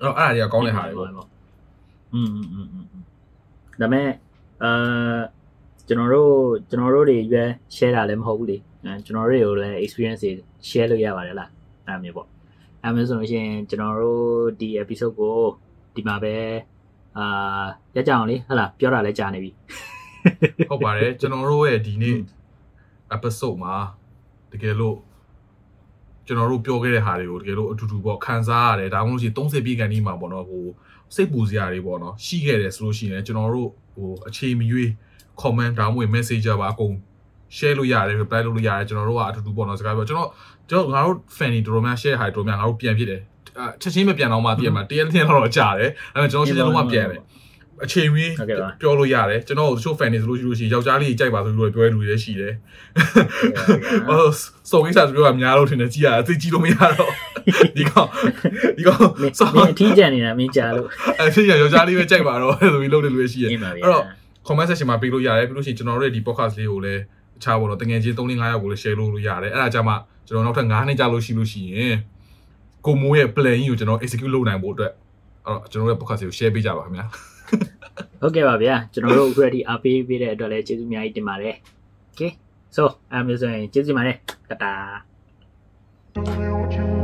[0.00, 1.28] အဲ့တော့အဲ့ဒါတွေကကောင်းတဲ့ဟာတွေပေါ့
[2.14, 2.84] อืมอืมอืม
[3.80, 4.08] ဒါမဲ့
[4.64, 5.18] အာ
[5.88, 6.32] ကျွန်တော်တို့
[6.68, 10.32] ကျွန်တော်တို့တွေရွေး share တာလည်းမဟုတ်ဘူးလေအဲကျွန်တော်တို့တွေကိုလည်း experience တွေ
[10.68, 11.50] share လုပ်ရပါတယ်လား
[11.86, 12.28] အဲ့မျိုးပေါ့
[12.82, 14.22] အဲ့မျိုးဆိုလို့ရှိရင်ကျွန်တော်တို့
[14.60, 15.38] ဒီ episode ကို
[15.94, 16.36] ဒီမှာပဲ
[17.18, 17.64] အာ
[17.96, 19.50] ရကြအောင်လေဟုတ်လားပြောတာလည်းကြာနေပြီ
[20.70, 22.16] ဟုတ်ပါတယ်ကျွန်တော်တို့ရဲ့ဒီနေ့
[23.15, 23.75] episode မှာ
[24.51, 24.97] တကယ်လို့
[26.25, 30.65] ကျွန်တော်တို့ပြောခဲ့တဲ့ဟာတွေကိုတကယ်လို့အတူတူပေါ့ခံစားရတယ်ဒါမှမဟုတ်ရှိရင်30ပြည့်ကန်ဒီမှာပေါ့နော်ဟို
[31.15, 34.89] စိတ်ပူစရာတွေပေါ့နော်ရှိခဲ့တယ်ဆိုလို့ရှိရင်ကျွန်တော်တို့ဟိုအခြေမရွေး
[35.41, 36.93] comment ဒါမှမဟုတ် messenger ပါအကုန်
[37.57, 40.29] share လို့ရတယ် reply လုပ်လို့ရတယ်ကျွန်တော်တို့ကအတူတူပေါ့နော်စကားပြောကျွန်တော်
[40.69, 43.21] ကျွန်တော်ငါတို့ fan တွေတော်တော်များ share ဟာတော်တော်များငါတို့ပြန်ဖြစ်တယ်
[43.59, 47.21] အချက်ချင်းမပြန်တော့မှတည်ရမှာတရက်တစ်ရက်တော့ကြာတယ်ဒါပေမဲ့ကျွန်တော်ချက်ချင်းလုံးဝပြန်တယ်
[47.83, 48.25] အချိန်မီ
[48.81, 52.53] ပြောလို့ရတယ်ကျွန်တော်တို့တချို့ fan တွေဆိုလို့ရှိလို့ရှိရင်ယောက်ျားလေးကြိုက်ပါဆိုပြီးတော့ပြောရလူတွေရှိတယ်
[54.07, 54.19] ဟို
[54.69, 57.11] စောကိစ္စဆိုပြောတာများလို့ထင်တယ်ကြည်ရသိကြည့်လို့မရတော့
[57.77, 58.07] ဒီကောင်
[58.77, 58.99] ဒီကောင်
[59.39, 60.87] စောမင်းအထီးကျန်နေတာမင်းကြာလို့
[61.19, 64.05] အဲ့ဒီယောက်ျားလေးပဲကြိုက်ပါတော့ဆိုပြီးလုပ်တယ်လူတွေရှိတယ်အင်းပါဗျာအဲ့တော့
[64.47, 67.01] comment section မှာပေးလို့ရတယ်ပြီးလို့ရှိရင်ကျွန်တော်တို့ရဲ့ဒီ podcast လေးကိုလည်း
[67.35, 69.95] တခြားဘောတော့တငယ်ချင်း3 5ယောက်ကိုလည်း share လုပ်လို့ရတယ်အဲ့ဒါကြမှာ
[70.27, 71.95] ကျွန်တော်နောက်ထပ်9နှစ်ကြာလို့ရှိလို့ရှိရင်
[72.85, 74.91] ကိုမိုးရဲ့ plan ကြီးကိုကျွန်တော် execute လုပ်နိုင်ဖို့အတွက်
[75.45, 77.05] အဲ့တော့ကျွန်တော်တို့ရဲ့ podcast ကို share ပေးကြပါခင်ဗျာ
[78.21, 81.55] ဟုတ်ကဲ့ပါဗျာကျွန်တော်တို့အခုရဒီအားပေးပေးတဲ့အတွက်လည်းကျေးဇူးအများကြီးတင်ပါတယ်
[82.11, 82.31] Okay
[82.75, 84.17] so အဲ့မျိုးဆိုရင်ကျေးဇူးတင်ပါတယ်
[84.49, 84.73] တတာ
[86.15, 86.94] Don't you